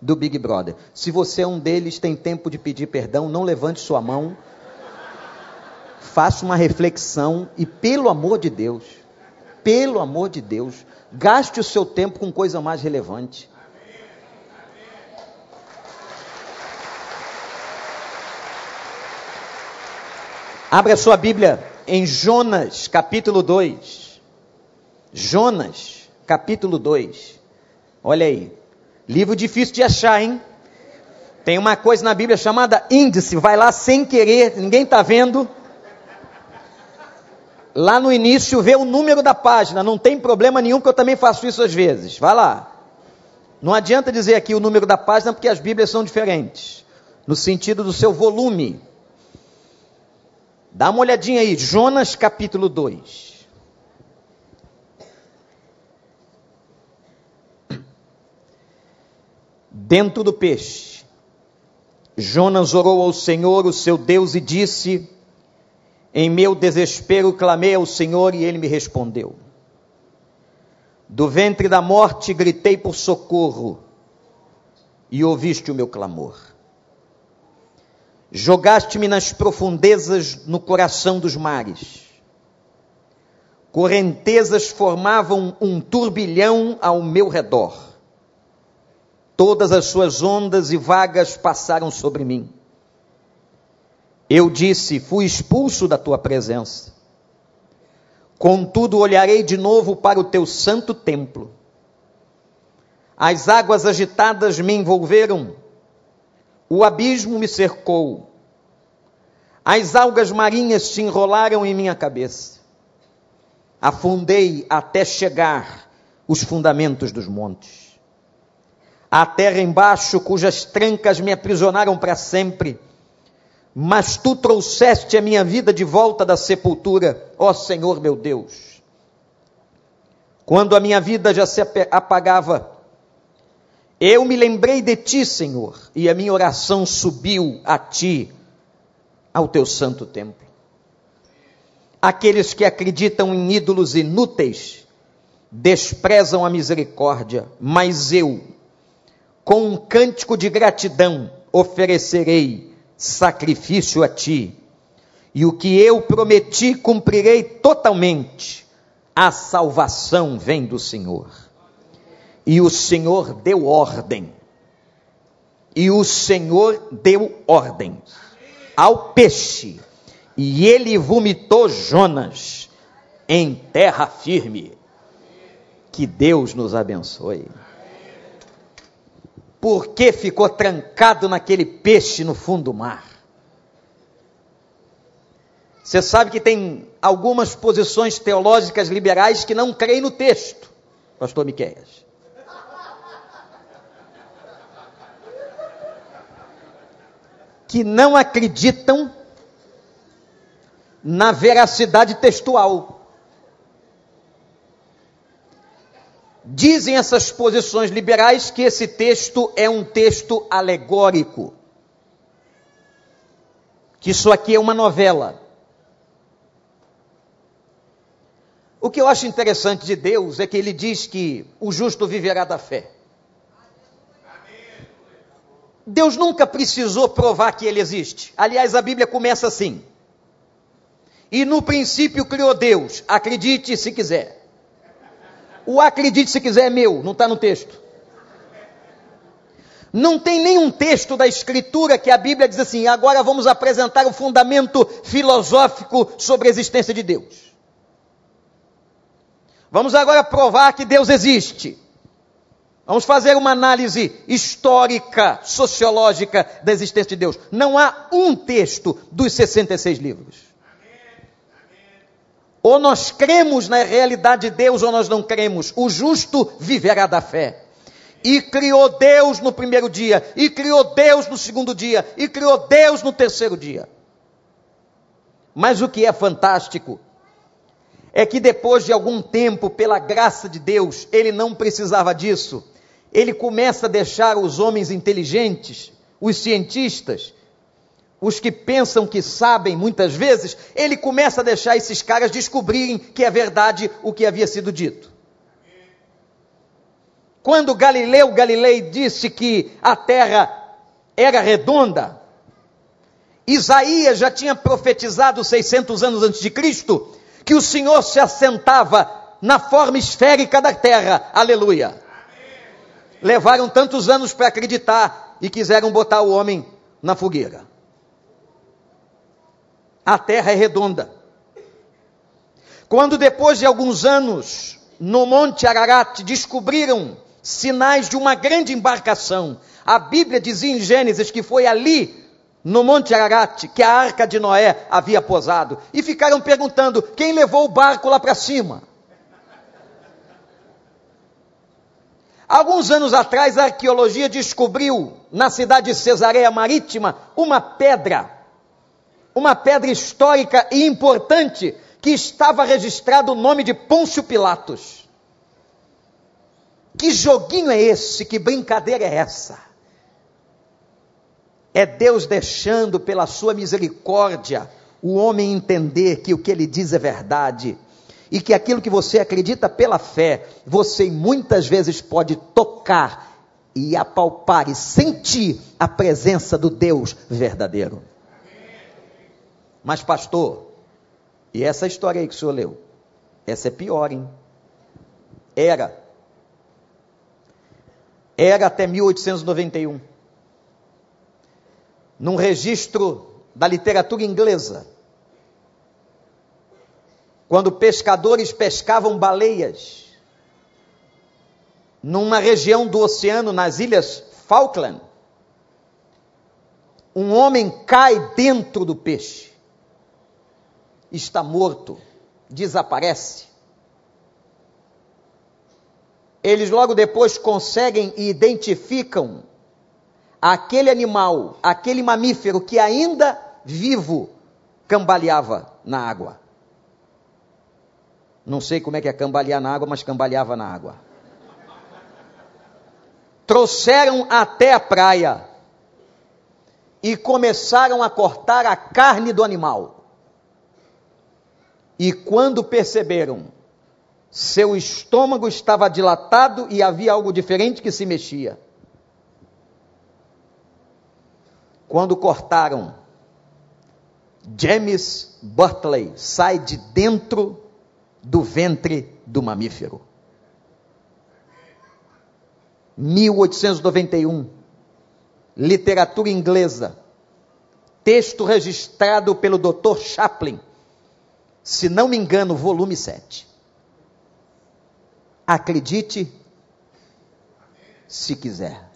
do 0.00 0.14
Big 0.14 0.38
Brother. 0.38 0.76
Se 0.94 1.10
você 1.10 1.42
é 1.42 1.46
um 1.46 1.58
deles, 1.58 1.98
tem 1.98 2.14
tempo 2.14 2.48
de 2.48 2.58
pedir 2.58 2.86
perdão, 2.86 3.28
não 3.28 3.42
levante 3.42 3.80
sua 3.80 4.00
mão. 4.00 4.36
Faça 6.00 6.44
uma 6.44 6.54
reflexão 6.54 7.48
e, 7.56 7.66
pelo 7.66 8.08
amor 8.08 8.38
de 8.38 8.48
Deus, 8.48 8.84
pelo 9.62 10.00
amor 10.00 10.28
de 10.28 10.40
Deus, 10.40 10.86
gaste 11.12 11.60
o 11.60 11.64
seu 11.64 11.84
tempo 11.84 12.18
com 12.18 12.32
coisa 12.32 12.60
mais 12.60 12.82
relevante. 12.82 13.48
Abra 20.70 20.92
a 20.92 20.96
sua 20.98 21.16
Bíblia 21.16 21.64
em 21.86 22.04
Jonas, 22.04 22.86
capítulo 22.88 23.42
2. 23.42 24.20
Jonas, 25.12 26.10
capítulo 26.26 26.78
2. 26.78 27.40
Olha 28.04 28.26
aí. 28.26 28.52
Livro 29.08 29.34
difícil 29.34 29.74
de 29.74 29.82
achar, 29.82 30.20
hein? 30.20 30.38
Tem 31.42 31.56
uma 31.56 31.74
coisa 31.74 32.04
na 32.04 32.12
Bíblia 32.12 32.36
chamada 32.36 32.84
índice. 32.90 33.34
Vai 33.36 33.56
lá 33.56 33.72
sem 33.72 34.04
querer, 34.04 34.58
ninguém 34.58 34.82
está 34.82 35.00
vendo. 35.00 35.48
Lá 37.74 38.00
no 38.00 38.12
início 38.12 38.62
vê 38.62 38.74
o 38.76 38.84
número 38.84 39.22
da 39.22 39.34
página. 39.34 39.82
Não 39.82 39.98
tem 39.98 40.18
problema 40.18 40.60
nenhum, 40.60 40.80
que 40.80 40.88
eu 40.88 40.94
também 40.94 41.16
faço 41.16 41.46
isso 41.46 41.62
às 41.62 41.72
vezes. 41.72 42.18
Vai 42.18 42.34
lá. 42.34 42.72
Não 43.60 43.74
adianta 43.74 44.12
dizer 44.12 44.34
aqui 44.34 44.54
o 44.54 44.60
número 44.60 44.86
da 44.86 44.96
página, 44.96 45.32
porque 45.32 45.48
as 45.48 45.60
Bíblias 45.60 45.90
são 45.90 46.04
diferentes. 46.04 46.84
No 47.26 47.36
sentido 47.36 47.84
do 47.84 47.92
seu 47.92 48.12
volume. 48.12 48.80
Dá 50.70 50.90
uma 50.90 51.00
olhadinha 51.00 51.40
aí, 51.40 51.56
Jonas 51.56 52.14
capítulo 52.14 52.68
2. 52.68 53.46
Dentro 59.70 60.22
do 60.22 60.32
peixe, 60.32 61.04
Jonas 62.16 62.74
orou 62.74 63.00
ao 63.00 63.12
Senhor, 63.12 63.64
o 63.66 63.72
seu 63.72 63.96
Deus, 63.96 64.34
e 64.34 64.40
disse: 64.40 65.08
Em 66.12 66.30
meu 66.30 66.54
desespero 66.54 67.32
clamei 67.32 67.74
ao 67.74 67.84
Senhor 67.84 68.34
e 68.34 68.44
ele 68.44 68.58
me 68.58 68.66
respondeu. 68.66 69.36
Do 71.08 71.28
ventre 71.28 71.68
da 71.68 71.80
morte 71.80 72.34
gritei 72.34 72.76
por 72.76 72.94
socorro 72.94 73.80
e 75.10 75.24
ouviste 75.24 75.70
o 75.70 75.74
meu 75.74 75.88
clamor. 75.88 76.36
Jogaste-me 78.30 79.08
nas 79.08 79.32
profundezas 79.32 80.46
no 80.46 80.60
coração 80.60 81.18
dos 81.18 81.34
mares. 81.34 82.02
Correntezas 83.72 84.68
formavam 84.68 85.56
um 85.60 85.80
turbilhão 85.80 86.78
ao 86.80 87.02
meu 87.02 87.28
redor. 87.28 87.74
Todas 89.36 89.72
as 89.72 89.86
suas 89.86 90.22
ondas 90.22 90.72
e 90.72 90.76
vagas 90.76 91.36
passaram 91.36 91.90
sobre 91.90 92.24
mim. 92.24 92.52
Eu 94.28 94.50
disse: 94.50 95.00
Fui 95.00 95.24
expulso 95.24 95.88
da 95.88 95.98
tua 95.98 96.18
presença. 96.18 96.92
Contudo, 98.38 98.98
olharei 98.98 99.42
de 99.42 99.56
novo 99.56 99.96
para 99.96 100.20
o 100.20 100.24
teu 100.24 100.46
santo 100.46 100.94
templo. 100.94 101.52
As 103.16 103.48
águas 103.48 103.84
agitadas 103.84 104.60
me 104.60 104.72
envolveram 104.74 105.56
o 106.68 106.84
abismo 106.84 107.38
me 107.38 107.48
cercou. 107.48 108.30
As 109.64 109.94
algas 109.94 110.30
marinhas 110.30 110.82
se 110.82 111.02
enrolaram 111.02 111.64
em 111.64 111.74
minha 111.74 111.94
cabeça. 111.94 112.60
Afundei 113.80 114.66
até 114.68 115.04
chegar 115.04 115.88
os 116.26 116.42
fundamentos 116.44 117.10
dos 117.10 117.26
montes. 117.26 117.98
A 119.10 119.24
terra 119.24 119.60
embaixo, 119.60 120.20
cujas 120.20 120.64
trancas 120.66 121.20
me 121.20 121.32
aprisionaram 121.32 121.96
para 121.96 122.14
sempre. 122.14 122.78
Mas 123.80 124.16
tu 124.16 124.34
trouxeste 124.34 125.16
a 125.16 125.22
minha 125.22 125.44
vida 125.44 125.72
de 125.72 125.84
volta 125.84 126.26
da 126.26 126.36
sepultura, 126.36 127.30
ó 127.38 127.52
Senhor 127.52 128.00
meu 128.00 128.16
Deus. 128.16 128.82
Quando 130.44 130.74
a 130.74 130.80
minha 130.80 131.00
vida 131.00 131.32
já 131.32 131.46
se 131.46 131.60
apagava, 131.88 132.72
eu 134.00 134.24
me 134.24 134.34
lembrei 134.34 134.82
de 134.82 134.96
ti, 134.96 135.24
Senhor, 135.24 135.78
e 135.94 136.08
a 136.08 136.14
minha 136.14 136.32
oração 136.32 136.84
subiu 136.84 137.60
a 137.62 137.78
ti, 137.78 138.34
ao 139.32 139.46
teu 139.46 139.64
santo 139.64 140.04
templo. 140.04 140.48
Aqueles 142.02 142.52
que 142.52 142.64
acreditam 142.64 143.32
em 143.32 143.52
ídolos 143.52 143.94
inúteis 143.94 144.88
desprezam 145.52 146.44
a 146.44 146.50
misericórdia, 146.50 147.46
mas 147.60 148.12
eu, 148.12 148.40
com 149.44 149.68
um 149.68 149.76
cântico 149.76 150.36
de 150.36 150.50
gratidão, 150.50 151.30
oferecerei 151.52 152.67
sacrifício 152.98 154.02
a 154.02 154.08
ti, 154.08 154.54
e 155.32 155.46
o 155.46 155.52
que 155.52 155.78
eu 155.78 156.02
prometi 156.02 156.74
cumprirei 156.74 157.44
totalmente. 157.44 158.66
A 159.14 159.30
salvação 159.30 160.38
vem 160.38 160.66
do 160.66 160.78
Senhor. 160.78 161.30
E 162.44 162.60
o 162.60 162.68
Senhor 162.68 163.34
deu 163.34 163.66
ordem. 163.66 164.32
E 165.76 165.90
o 165.90 166.02
Senhor 166.02 166.88
deu 166.90 167.40
ordem 167.46 168.02
ao 168.76 169.12
peixe. 169.12 169.80
E 170.36 170.66
ele 170.66 170.98
vomitou 170.98 171.68
Jonas 171.68 172.68
em 173.28 173.54
terra 173.54 174.06
firme. 174.06 174.72
Que 175.92 176.06
Deus 176.06 176.54
nos 176.54 176.74
abençoe. 176.74 177.46
Por 179.60 179.88
que 179.88 180.12
ficou 180.12 180.48
trancado 180.48 181.28
naquele 181.28 181.64
peixe 181.64 182.22
no 182.24 182.34
fundo 182.34 182.64
do 182.64 182.74
mar? 182.74 183.04
Você 185.82 186.02
sabe 186.02 186.30
que 186.30 186.38
tem 186.38 186.86
algumas 187.00 187.54
posições 187.54 188.18
teológicas 188.18 188.88
liberais 188.88 189.44
que 189.44 189.54
não 189.54 189.72
creem 189.72 190.00
no 190.00 190.10
texto, 190.10 190.70
pastor 191.18 191.44
Miqueias. 191.44 192.06
que 197.68 197.84
não 197.84 198.16
acreditam 198.16 199.12
na 201.04 201.30
veracidade 201.30 202.14
textual. 202.16 202.97
Dizem 206.58 206.96
essas 206.96 207.30
posições 207.30 207.88
liberais 207.88 208.50
que 208.50 208.62
esse 208.62 208.88
texto 208.88 209.52
é 209.54 209.70
um 209.70 209.84
texto 209.84 210.44
alegórico. 210.50 211.54
Que 214.00 214.10
isso 214.10 214.32
aqui 214.32 214.56
é 214.56 214.58
uma 214.58 214.74
novela. 214.74 215.40
O 218.80 218.90
que 218.90 219.00
eu 219.00 219.06
acho 219.06 219.24
interessante 219.24 219.86
de 219.86 219.94
Deus 219.94 220.40
é 220.40 220.48
que 220.48 220.56
ele 220.56 220.72
diz 220.72 221.06
que 221.06 221.46
o 221.60 221.70
justo 221.70 222.08
viverá 222.08 222.44
da 222.44 222.58
fé. 222.58 222.90
Deus 225.86 226.16
nunca 226.16 226.44
precisou 226.44 227.08
provar 227.08 227.52
que 227.52 227.66
ele 227.66 227.78
existe. 227.78 228.34
Aliás, 228.36 228.74
a 228.74 228.82
Bíblia 228.82 229.06
começa 229.06 229.46
assim. 229.46 229.84
E 231.30 231.44
no 231.44 231.62
princípio 231.62 232.24
criou 232.24 232.52
Deus. 232.52 233.04
Acredite 233.06 233.76
se 233.76 233.92
quiser. 233.92 234.37
O 235.70 235.82
acredite 235.82 236.30
se 236.30 236.40
quiser 236.40 236.68
é 236.68 236.70
meu, 236.70 237.02
não 237.02 237.12
está 237.12 237.28
no 237.28 237.36
texto. 237.36 237.78
Não 239.92 240.18
tem 240.18 240.42
nenhum 240.42 240.70
texto 240.70 241.14
da 241.14 241.26
Escritura 241.26 241.98
que 241.98 242.10
a 242.10 242.16
Bíblia 242.16 242.48
diz 242.48 242.58
assim: 242.58 242.86
agora 242.86 243.22
vamos 243.22 243.46
apresentar 243.46 244.06
o 244.06 244.12
fundamento 244.14 244.88
filosófico 245.04 246.10
sobre 246.16 246.48
a 246.48 246.50
existência 246.50 246.94
de 246.94 247.02
Deus. 247.02 247.52
Vamos 249.70 249.94
agora 249.94 250.24
provar 250.24 250.72
que 250.72 250.86
Deus 250.86 251.10
existe. 251.10 251.76
Vamos 252.86 253.04
fazer 253.04 253.36
uma 253.36 253.50
análise 253.50 254.10
histórica, 254.26 255.40
sociológica 255.42 256.48
da 256.62 256.72
existência 256.72 257.10
de 257.10 257.16
Deus. 257.16 257.38
Não 257.52 257.76
há 257.76 258.08
um 258.10 258.34
texto 258.34 258.98
dos 259.12 259.34
66 259.34 259.98
livros. 259.98 260.47
Ou 262.62 262.78
nós 262.78 263.10
cremos 263.10 263.68
na 263.68 263.82
realidade 263.82 264.50
de 264.50 264.56
Deus 264.56 264.82
ou 264.82 264.90
nós 264.90 265.08
não 265.08 265.22
cremos. 265.22 265.72
O 265.76 265.88
justo 265.88 266.52
viverá 266.58 267.06
da 267.06 267.20
fé. 267.20 267.64
E 268.22 268.42
criou 268.42 268.88
Deus 268.88 269.38
no 269.40 269.52
primeiro 269.52 269.88
dia, 269.88 270.24
e 270.34 270.50
criou 270.50 270.92
Deus 270.94 271.28
no 271.28 271.38
segundo 271.38 271.72
dia, 271.72 272.04
e 272.16 272.28
criou 272.28 272.66
Deus 272.66 273.02
no 273.02 273.12
terceiro 273.12 273.56
dia. 273.56 273.88
Mas 275.54 275.80
o 275.80 275.88
que 275.88 276.04
é 276.04 276.12
fantástico 276.12 276.98
é 278.12 278.26
que 278.26 278.40
depois 278.40 278.84
de 278.84 278.92
algum 278.92 279.22
tempo, 279.22 279.70
pela 279.70 280.00
graça 280.00 280.48
de 280.48 280.58
Deus, 280.58 281.06
ele 281.12 281.30
não 281.30 281.54
precisava 281.54 282.12
disso 282.12 282.64
ele 283.12 283.32
começa 283.32 283.86
a 283.86 283.88
deixar 283.88 284.36
os 284.36 284.58
homens 284.58 284.90
inteligentes, 284.90 285.92
os 286.20 286.36
cientistas, 286.36 287.32
os 288.20 288.40
que 288.40 288.50
pensam 288.50 289.06
que 289.06 289.22
sabem 289.22 289.76
muitas 289.76 290.14
vezes, 290.14 290.56
ele 290.74 290.96
começa 290.96 291.40
a 291.40 291.44
deixar 291.44 291.76
esses 291.76 292.02
caras 292.02 292.30
descobrirem 292.30 292.98
que 292.98 293.24
é 293.24 293.30
verdade 293.30 293.90
o 294.02 294.12
que 294.12 294.26
havia 294.26 294.46
sido 294.46 294.72
dito. 294.72 295.10
Quando 297.42 297.74
Galileu 297.74 298.32
Galilei 298.32 298.82
disse 298.82 299.30
que 299.30 299.70
a 299.80 299.94
terra 299.94 300.50
era 301.16 301.40
redonda, 301.40 302.20
Isaías 303.46 304.18
já 304.18 304.30
tinha 304.30 304.54
profetizado 304.54 305.42
600 305.42 306.02
anos 306.02 306.22
antes 306.22 306.40
de 306.40 306.50
Cristo 306.50 307.16
que 307.44 307.54
o 307.54 307.62
Senhor 307.62 308.02
se 308.02 308.20
assentava 308.20 309.10
na 309.40 309.58
forma 309.58 309.96
esférica 309.96 310.60
da 310.60 310.74
terra. 310.74 311.30
Aleluia 311.32 312.08
levaram 313.22 313.68
tantos 313.68 314.08
anos 314.08 314.32
para 314.32 314.48
acreditar 314.48 315.36
e 315.40 315.50
quiseram 315.50 315.90
botar 315.90 316.20
o 316.22 316.30
homem 316.30 316.66
na 317.02 317.14
fogueira. 317.14 317.66
A 320.08 320.16
terra 320.16 320.52
é 320.52 320.54
redonda. 320.54 321.10
Quando 322.88 323.18
depois 323.18 323.58
de 323.58 323.66
alguns 323.66 324.06
anos, 324.06 324.78
no 324.98 325.26
Monte 325.26 325.66
Ararat, 325.66 326.22
descobriram 326.22 327.18
sinais 327.42 328.08
de 328.08 328.16
uma 328.16 328.34
grande 328.34 328.72
embarcação, 328.72 329.60
a 329.84 329.98
Bíblia 329.98 330.40
dizia 330.40 330.74
em 330.74 330.80
Gênesis 330.80 331.30
que 331.30 331.42
foi 331.42 331.66
ali, 331.66 332.26
no 332.64 332.82
Monte 332.82 333.14
Ararat, 333.14 333.68
que 333.68 333.82
a 333.82 333.92
arca 333.92 334.26
de 334.26 334.40
Noé 334.40 334.86
havia 334.90 335.20
posado. 335.20 335.76
E 335.92 336.02
ficaram 336.02 336.40
perguntando: 336.40 337.02
quem 337.02 337.32
levou 337.32 337.66
o 337.66 337.68
barco 337.68 338.08
lá 338.08 338.18
para 338.18 338.34
cima? 338.34 338.82
Alguns 342.48 342.90
anos 342.90 343.12
atrás, 343.12 343.58
a 343.58 343.64
arqueologia 343.64 344.26
descobriu 344.26 345.12
na 345.30 345.50
cidade 345.50 345.92
de 345.92 345.98
Cesareia 345.98 346.50
Marítima 346.50 347.14
uma 347.36 347.60
pedra, 347.60 348.37
uma 349.38 349.54
pedra 349.54 349.90
histórica 349.90 350.66
e 350.70 350.84
importante, 350.84 351.74
que 352.00 352.10
estava 352.10 352.64
registrado 352.64 353.32
o 353.32 353.34
nome 353.34 353.64
de 353.64 353.74
Pôncio 353.74 354.22
Pilatos. 354.22 355.08
Que 356.96 357.12
joguinho 357.12 357.70
é 357.70 357.80
esse? 357.80 358.24
Que 358.24 358.38
brincadeira 358.38 359.04
é 359.04 359.14
essa? 359.14 359.58
É 361.72 361.86
Deus 361.86 362.26
deixando 362.26 362.98
pela 362.98 363.26
sua 363.26 363.54
misericórdia 363.54 364.68
o 365.00 365.14
homem 365.14 365.52
entender 365.52 366.16
que 366.16 366.34
o 366.34 366.38
que 366.38 366.50
ele 366.50 366.66
diz 366.66 366.92
é 366.92 366.98
verdade 366.98 367.78
e 368.30 368.40
que 368.40 368.52
aquilo 368.52 368.82
que 368.82 368.90
você 368.90 369.20
acredita 369.20 369.68
pela 369.68 369.98
fé, 369.98 370.46
você 370.66 371.10
muitas 371.10 371.66
vezes 371.66 372.00
pode 372.00 372.36
tocar 372.36 373.28
e 373.74 373.96
apalpar 373.96 374.68
e 374.68 374.74
sentir 374.74 375.60
a 375.78 375.86
presença 375.86 376.58
do 376.58 376.68
Deus 376.68 377.16
verdadeiro. 377.30 378.02
Mas, 379.88 380.02
pastor, 380.02 380.66
e 381.54 381.64
essa 381.64 381.86
história 381.86 382.20
aí 382.20 382.28
que 382.28 382.34
o 382.34 382.36
senhor 382.36 382.52
leu? 382.52 382.78
Essa 383.46 383.68
é 383.68 383.70
pior, 383.70 384.12
hein? 384.12 384.28
Era. 385.56 385.98
Era 388.36 388.66
até 388.66 388.86
1891. 388.86 389.98
Num 392.20 392.36
registro 392.36 393.40
da 393.54 393.66
literatura 393.66 394.22
inglesa, 394.22 394.86
quando 397.48 397.72
pescadores 397.72 398.52
pescavam 398.52 399.18
baleias 399.18 400.04
numa 402.02 402.40
região 402.40 402.86
do 402.86 402.98
oceano, 402.98 403.54
nas 403.54 403.78
ilhas 403.78 404.22
Falkland, 404.46 405.00
um 407.16 407.32
homem 407.32 407.70
cai 407.86 408.34
dentro 408.34 408.84
do 408.84 408.94
peixe, 408.94 409.47
está 411.10 411.42
morto, 411.42 411.98
desaparece. 412.48 413.46
Eles 416.42 416.70
logo 416.70 416.94
depois 416.94 417.36
conseguem 417.36 418.12
e 418.16 418.28
identificam 418.28 419.42
aquele 420.40 420.88
animal, 420.88 421.56
aquele 421.62 422.02
mamífero 422.02 422.60
que 422.60 422.78
ainda 422.78 423.40
vivo 423.64 424.30
cambaleava 424.86 425.72
na 425.84 425.98
água. 425.98 426.40
Não 428.46 428.60
sei 428.60 428.80
como 428.80 428.96
é 428.96 429.00
que 429.00 429.08
é 429.08 429.12
cambalear 429.12 429.60
na 429.60 429.74
água, 429.74 429.86
mas 429.86 430.02
cambaleava 430.02 430.56
na 430.56 430.66
água. 430.66 430.96
Trouxeram 433.46 434.26
até 434.30 434.72
a 434.72 434.80
praia 434.80 435.46
e 437.02 437.16
começaram 437.16 438.02
a 438.02 438.08
cortar 438.08 438.64
a 438.64 438.76
carne 438.76 439.32
do 439.32 439.44
animal. 439.44 439.97
E 441.98 442.12
quando 442.12 442.62
perceberam, 442.62 443.46
seu 444.30 444.76
estômago 444.76 445.48
estava 445.48 445.88
dilatado 445.88 446.68
e 446.70 446.82
havia 446.82 447.12
algo 447.12 447.32
diferente 447.32 447.82
que 447.82 447.90
se 447.90 448.06
mexia. 448.06 448.58
Quando 451.88 452.16
cortaram, 452.16 452.94
James 454.56 455.38
Burtley 455.42 456.12
sai 456.16 456.58
de 456.58 456.76
dentro 456.76 457.64
do 458.22 458.42
ventre 458.42 459.18
do 459.26 459.42
mamífero. 459.42 460.02
1891, 462.96 464.50
literatura 465.56 466.28
inglesa, 466.28 466.98
texto 468.02 468.44
registrado 468.44 469.34
pelo 469.36 469.56
Dr. 469.56 469.98
Chaplin, 469.98 470.60
se 471.68 471.90
não 471.90 472.08
me 472.08 472.16
engano, 472.16 472.56
volume 472.56 472.96
7. 472.96 473.46
Acredite 475.46 476.32
se 478.06 478.34
quiser. 478.34 478.88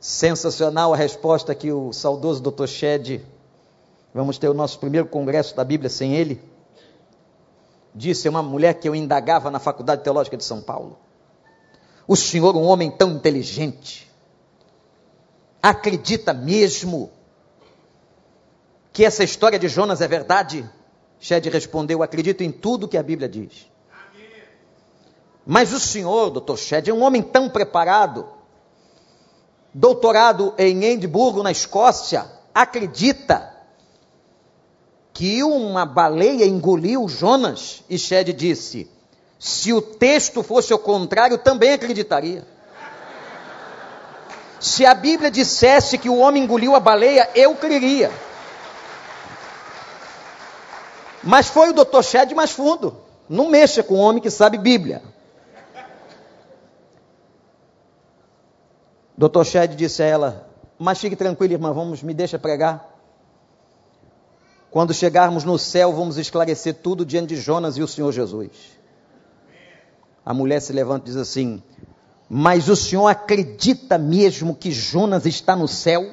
Sensacional 0.00 0.92
a 0.92 0.96
resposta 0.96 1.54
que 1.54 1.70
o 1.70 1.92
saudoso 1.92 2.42
Dr. 2.42 2.66
Shed 2.66 3.24
Vamos 4.12 4.38
ter 4.38 4.48
o 4.48 4.54
nosso 4.54 4.80
primeiro 4.80 5.06
congresso 5.06 5.54
da 5.54 5.62
Bíblia 5.62 5.88
sem 5.88 6.16
ele. 6.16 6.42
Disse 7.94 8.28
uma 8.28 8.42
mulher 8.42 8.74
que 8.74 8.88
eu 8.88 8.94
indagava 8.94 9.52
na 9.52 9.60
Faculdade 9.60 10.02
Teológica 10.02 10.36
de 10.36 10.42
São 10.42 10.60
Paulo. 10.60 10.98
O 12.08 12.16
senhor, 12.16 12.56
um 12.56 12.64
homem 12.64 12.90
tão 12.90 13.12
inteligente, 13.12 14.10
acredita 15.62 16.32
mesmo 16.32 17.10
que 18.96 19.04
essa 19.04 19.22
história 19.22 19.58
de 19.58 19.68
Jonas 19.68 20.00
é 20.00 20.08
verdade? 20.08 20.66
Shed 21.20 21.50
respondeu: 21.50 22.02
Acredito 22.02 22.42
em 22.42 22.50
tudo 22.50 22.88
que 22.88 22.96
a 22.96 23.02
Bíblia 23.02 23.28
diz. 23.28 23.70
Mas 25.44 25.70
o 25.74 25.78
senhor, 25.78 26.30
doutor 26.30 26.56
Shed, 26.56 26.88
é 26.88 26.94
um 26.94 27.02
homem 27.02 27.20
tão 27.20 27.50
preparado, 27.50 28.26
doutorado 29.74 30.54
em 30.56 30.82
Edimburgo, 30.82 31.42
na 31.42 31.50
Escócia, 31.50 32.24
acredita 32.54 33.54
que 35.12 35.44
uma 35.44 35.84
baleia 35.84 36.46
engoliu 36.46 37.06
Jonas? 37.06 37.84
E 37.90 37.98
Shed 37.98 38.32
disse: 38.32 38.90
se 39.38 39.74
o 39.74 39.82
texto 39.82 40.42
fosse 40.42 40.72
o 40.72 40.78
contrário, 40.78 41.36
também 41.36 41.74
acreditaria. 41.74 42.46
Se 44.58 44.86
a 44.86 44.94
Bíblia 44.94 45.30
dissesse 45.30 45.98
que 45.98 46.08
o 46.08 46.16
homem 46.16 46.44
engoliu 46.44 46.74
a 46.74 46.80
baleia, 46.80 47.28
eu 47.34 47.54
creria. 47.56 48.10
Mas 51.26 51.48
foi 51.48 51.70
o 51.70 51.72
Dr. 51.72 52.02
Shed 52.02 52.32
mais 52.34 52.52
fundo. 52.52 52.96
Não 53.28 53.50
mexa 53.50 53.82
com 53.82 53.94
o 53.94 53.98
homem 53.98 54.22
que 54.22 54.30
sabe 54.30 54.56
Bíblia. 54.56 55.02
Dr. 59.18 59.42
Shed 59.44 59.74
disse 59.74 60.04
a 60.04 60.06
ela: 60.06 60.48
Mas 60.78 61.00
fique 61.00 61.16
tranquila, 61.16 61.54
irmã, 61.54 61.72
vamos, 61.72 62.00
me 62.00 62.14
deixa 62.14 62.38
pregar. 62.38 62.94
Quando 64.70 64.94
chegarmos 64.94 65.42
no 65.42 65.58
céu, 65.58 65.92
vamos 65.92 66.16
esclarecer 66.16 66.74
tudo 66.74 67.04
diante 67.04 67.34
de 67.34 67.40
Jonas 67.40 67.76
e 67.76 67.82
o 67.82 67.88
Senhor 67.88 68.12
Jesus. 68.12 68.76
A 70.24 70.32
mulher 70.32 70.60
se 70.60 70.72
levanta 70.72 71.06
e 71.06 71.10
diz 71.10 71.16
assim: 71.16 71.60
Mas 72.28 72.68
o 72.68 72.76
senhor 72.76 73.08
acredita 73.08 73.98
mesmo 73.98 74.54
que 74.54 74.70
Jonas 74.70 75.26
está 75.26 75.56
no 75.56 75.66
céu? 75.66 76.08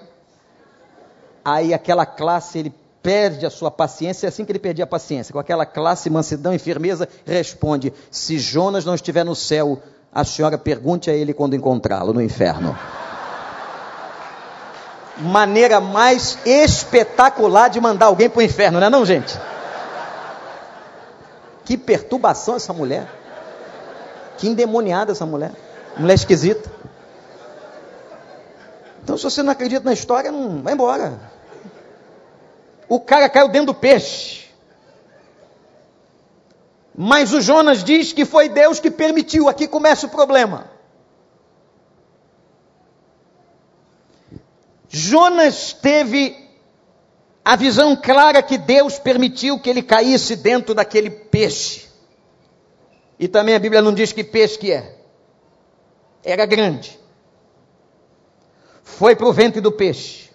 Aí 1.46 1.72
aquela 1.72 2.06
classe, 2.06 2.58
ele 2.58 2.74
perde 3.04 3.46
a 3.46 3.50
sua 3.50 3.70
paciência, 3.70 4.26
é 4.26 4.30
assim 4.30 4.46
que 4.46 4.52
ele 4.52 4.60
perdia 4.60 4.86
a 4.86 4.88
paciência, 4.88 5.32
com 5.32 5.40
aquela 5.40 5.66
classe, 5.66 6.10
mansidão 6.10 6.54
e 6.54 6.58
firmeza, 6.58 7.08
responde: 7.26 7.94
Se 8.10 8.40
Jonas 8.40 8.86
não 8.86 8.96
estiver 8.96 9.24
no 9.24 9.36
céu, 9.36 9.84
a 10.12 10.24
senhora 10.24 10.58
pergunte 10.58 11.12
a 11.12 11.14
ele 11.14 11.34
quando 11.34 11.56
encontrá-lo 11.56 12.14
no 12.14 12.22
inferno 12.22 12.76
maneira 15.18 15.80
mais 15.80 16.38
espetacular 16.46 17.70
de 17.70 17.80
mandar 17.80 18.08
alguém 18.08 18.30
para 18.30 18.40
o 18.40 18.44
inferno, 18.44 18.80
não 18.80 18.88
é 18.88 18.90
não, 18.90 19.06
gente? 19.06 19.40
Que 21.66 21.78
perturbação 21.78 22.56
essa 22.56 22.74
mulher. 22.74 23.08
Que 24.38 24.48
endemoniada 24.48 25.12
essa 25.12 25.26
mulher. 25.26 25.52
Mulher 25.98 26.16
esquisita. 26.16 26.70
Então, 29.04 29.18
se 29.18 29.24
você 29.24 29.44
não 29.44 29.52
acredita 29.52 29.84
na 29.86 29.94
história, 29.94 30.32
não 30.32 30.62
vai 30.62 30.74
embora. 30.74 31.20
O 32.88 33.00
cara 33.00 33.30
caiu 33.30 33.48
dentro 33.48 33.68
do 33.68 33.74
peixe. 33.74 34.44
Mas 36.96 37.34
o 37.34 37.42
Jonas 37.42 37.84
diz 37.84 38.14
que 38.14 38.26
foi 38.26 38.50
Deus 38.50 38.80
que 38.80 38.92
permitiu. 38.92 39.50
Aqui 39.50 39.68
começa 39.68 40.06
o 40.06 40.10
problema. 40.10 40.72
Jonas 44.88 45.74
teve 45.74 46.38
a 47.44 47.56
visão 47.56 47.96
clara 47.96 48.44
que 48.44 48.58
Deus 48.58 49.00
permitiu 49.00 49.60
que 49.60 49.70
ele 49.70 49.82
caísse 49.82 50.36
dentro 50.36 50.76
daquele 50.76 51.10
peixe. 51.10 51.90
E 53.18 53.28
também 53.28 53.56
a 53.56 53.60
Bíblia 53.60 53.82
não 53.82 53.94
diz 53.94 54.12
que 54.12 54.24
peixe 54.24 54.58
que 54.58 54.72
é. 54.72 54.96
Era 56.24 56.46
grande. 56.46 57.00
foi 58.84 59.16
para 59.16 59.28
o 59.28 59.34
ventre 59.34 59.60
do 59.60 59.72
peixe. 59.72 60.30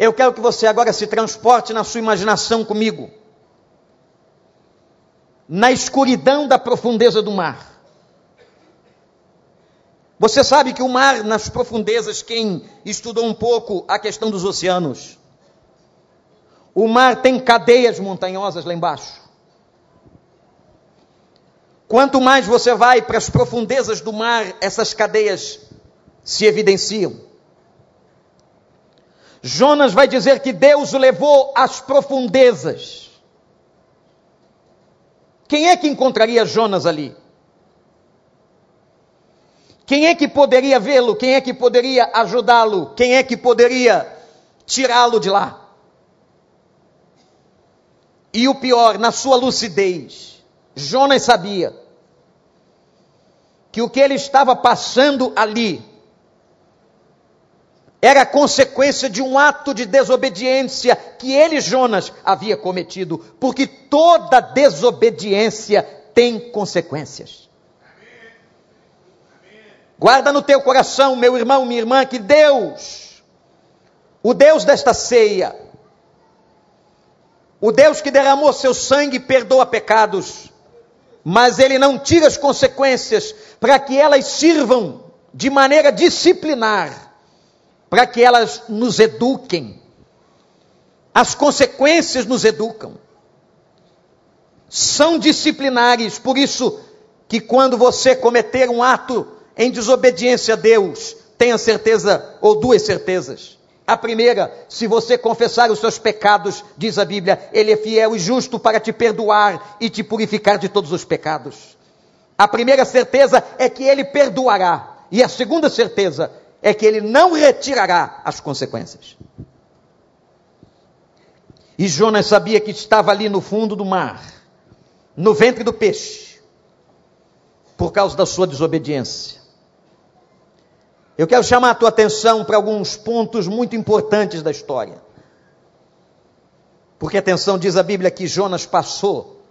Eu 0.00 0.14
quero 0.14 0.32
que 0.32 0.40
você 0.40 0.66
agora 0.66 0.94
se 0.94 1.06
transporte 1.06 1.74
na 1.74 1.84
sua 1.84 1.98
imaginação 1.98 2.64
comigo. 2.64 3.10
Na 5.46 5.70
escuridão 5.70 6.48
da 6.48 6.58
profundeza 6.58 7.20
do 7.20 7.30
mar. 7.30 7.70
Você 10.18 10.42
sabe 10.42 10.72
que 10.72 10.82
o 10.82 10.88
mar, 10.88 11.22
nas 11.22 11.50
profundezas, 11.50 12.22
quem 12.22 12.64
estudou 12.82 13.26
um 13.26 13.34
pouco 13.34 13.84
a 13.86 13.98
questão 13.98 14.30
dos 14.30 14.42
oceanos, 14.42 15.18
o 16.74 16.88
mar 16.88 17.20
tem 17.20 17.38
cadeias 17.38 18.00
montanhosas 18.00 18.64
lá 18.64 18.72
embaixo. 18.72 19.20
Quanto 21.86 22.22
mais 22.22 22.46
você 22.46 22.74
vai 22.74 23.02
para 23.02 23.18
as 23.18 23.28
profundezas 23.28 24.00
do 24.00 24.14
mar, 24.14 24.56
essas 24.62 24.94
cadeias 24.94 25.60
se 26.24 26.46
evidenciam. 26.46 27.29
Jonas 29.42 29.92
vai 29.92 30.06
dizer 30.06 30.40
que 30.40 30.52
Deus 30.52 30.92
o 30.92 30.98
levou 30.98 31.52
às 31.56 31.80
profundezas. 31.80 33.10
Quem 35.48 35.68
é 35.68 35.76
que 35.76 35.88
encontraria 35.88 36.44
Jonas 36.44 36.86
ali? 36.86 37.16
Quem 39.86 40.06
é 40.06 40.14
que 40.14 40.28
poderia 40.28 40.78
vê-lo? 40.78 41.16
Quem 41.16 41.34
é 41.34 41.40
que 41.40 41.52
poderia 41.52 42.10
ajudá-lo? 42.14 42.94
Quem 42.94 43.16
é 43.16 43.22
que 43.22 43.36
poderia 43.36 44.06
tirá-lo 44.64 45.18
de 45.18 45.28
lá? 45.28 45.68
E 48.32 48.46
o 48.46 48.54
pior, 48.54 48.98
na 48.98 49.10
sua 49.10 49.34
lucidez, 49.34 50.44
Jonas 50.76 51.22
sabia 51.22 51.74
que 53.72 53.82
o 53.82 53.90
que 53.90 53.98
ele 53.98 54.14
estava 54.14 54.54
passando 54.54 55.32
ali 55.34 55.89
era 58.02 58.24
consequência 58.24 59.10
de 59.10 59.20
um 59.20 59.38
ato 59.38 59.74
de 59.74 59.84
desobediência 59.84 60.96
que 60.96 61.32
ele, 61.32 61.60
Jonas, 61.60 62.12
havia 62.24 62.56
cometido, 62.56 63.18
porque 63.38 63.66
toda 63.66 64.40
desobediência 64.40 65.82
tem 66.14 66.50
consequências. 66.50 67.50
Guarda 69.98 70.32
no 70.32 70.40
teu 70.40 70.62
coração, 70.62 71.14
meu 71.14 71.36
irmão, 71.36 71.66
minha 71.66 71.80
irmã, 71.80 72.06
que 72.06 72.18
Deus, 72.18 73.22
o 74.22 74.32
Deus 74.32 74.64
desta 74.64 74.94
ceia, 74.94 75.54
o 77.60 77.70
Deus 77.70 78.00
que 78.00 78.10
derramou 78.10 78.50
seu 78.54 78.72
sangue 78.72 79.20
perdoa 79.20 79.66
pecados, 79.66 80.50
mas 81.22 81.58
ele 81.58 81.78
não 81.78 81.98
tira 81.98 82.26
as 82.26 82.38
consequências 82.38 83.34
para 83.60 83.78
que 83.78 83.98
elas 83.98 84.24
sirvam 84.24 85.04
de 85.34 85.50
maneira 85.50 85.92
disciplinar, 85.92 87.09
para 87.90 88.06
que 88.06 88.22
elas 88.22 88.62
nos 88.68 89.00
eduquem. 89.00 89.82
As 91.12 91.34
consequências 91.34 92.24
nos 92.24 92.44
educam. 92.44 92.94
São 94.68 95.18
disciplinares, 95.18 96.16
por 96.16 96.38
isso 96.38 96.78
que 97.28 97.40
quando 97.40 97.76
você 97.76 98.14
cometer 98.14 98.70
um 98.70 98.80
ato 98.80 99.26
em 99.56 99.70
desobediência 99.72 100.54
a 100.54 100.56
Deus, 100.56 101.16
tenha 101.36 101.58
certeza, 101.58 102.36
ou 102.40 102.60
duas 102.60 102.82
certezas. 102.82 103.58
A 103.84 103.96
primeira, 103.96 104.54
se 104.68 104.86
você 104.86 105.18
confessar 105.18 105.68
os 105.68 105.80
seus 105.80 105.98
pecados, 105.98 106.64
diz 106.76 106.96
a 106.96 107.04
Bíblia, 107.04 107.50
Ele 107.52 107.72
é 107.72 107.76
fiel 107.76 108.14
e 108.14 108.20
justo 108.20 108.56
para 108.60 108.78
te 108.78 108.92
perdoar 108.92 109.76
e 109.80 109.90
te 109.90 110.04
purificar 110.04 110.58
de 110.58 110.68
todos 110.68 110.92
os 110.92 111.04
pecados. 111.04 111.76
A 112.38 112.46
primeira 112.46 112.84
certeza 112.84 113.42
é 113.58 113.68
que 113.68 113.82
Ele 113.82 114.04
perdoará. 114.04 114.98
E 115.10 115.24
a 115.24 115.28
segunda 115.28 115.68
certeza 115.68 116.30
é 116.62 116.74
que 116.74 116.84
Ele 116.84 117.00
não 117.00 117.32
retirará 117.32 118.20
as 118.24 118.40
consequências. 118.40 119.16
E 121.78 121.88
Jonas 121.88 122.26
sabia 122.26 122.60
que 122.60 122.70
estava 122.70 123.10
ali 123.10 123.28
no 123.28 123.40
fundo 123.40 123.74
do 123.74 123.84
mar, 123.84 124.22
no 125.16 125.32
ventre 125.32 125.64
do 125.64 125.72
peixe, 125.72 126.40
por 127.76 127.90
causa 127.90 128.16
da 128.16 128.26
sua 128.26 128.46
desobediência. 128.46 129.40
Eu 131.16 131.26
quero 131.26 131.42
chamar 131.42 131.70
a 131.70 131.74
tua 131.74 131.88
atenção 131.88 132.44
para 132.44 132.56
alguns 132.56 132.96
pontos 132.96 133.46
muito 133.46 133.74
importantes 133.76 134.42
da 134.42 134.50
história. 134.50 135.02
Porque 136.98 137.16
atenção, 137.16 137.58
diz 137.58 137.76
a 137.76 137.82
Bíblia 137.82 138.10
que 138.10 138.26
Jonas 138.26 138.66
passou 138.66 139.42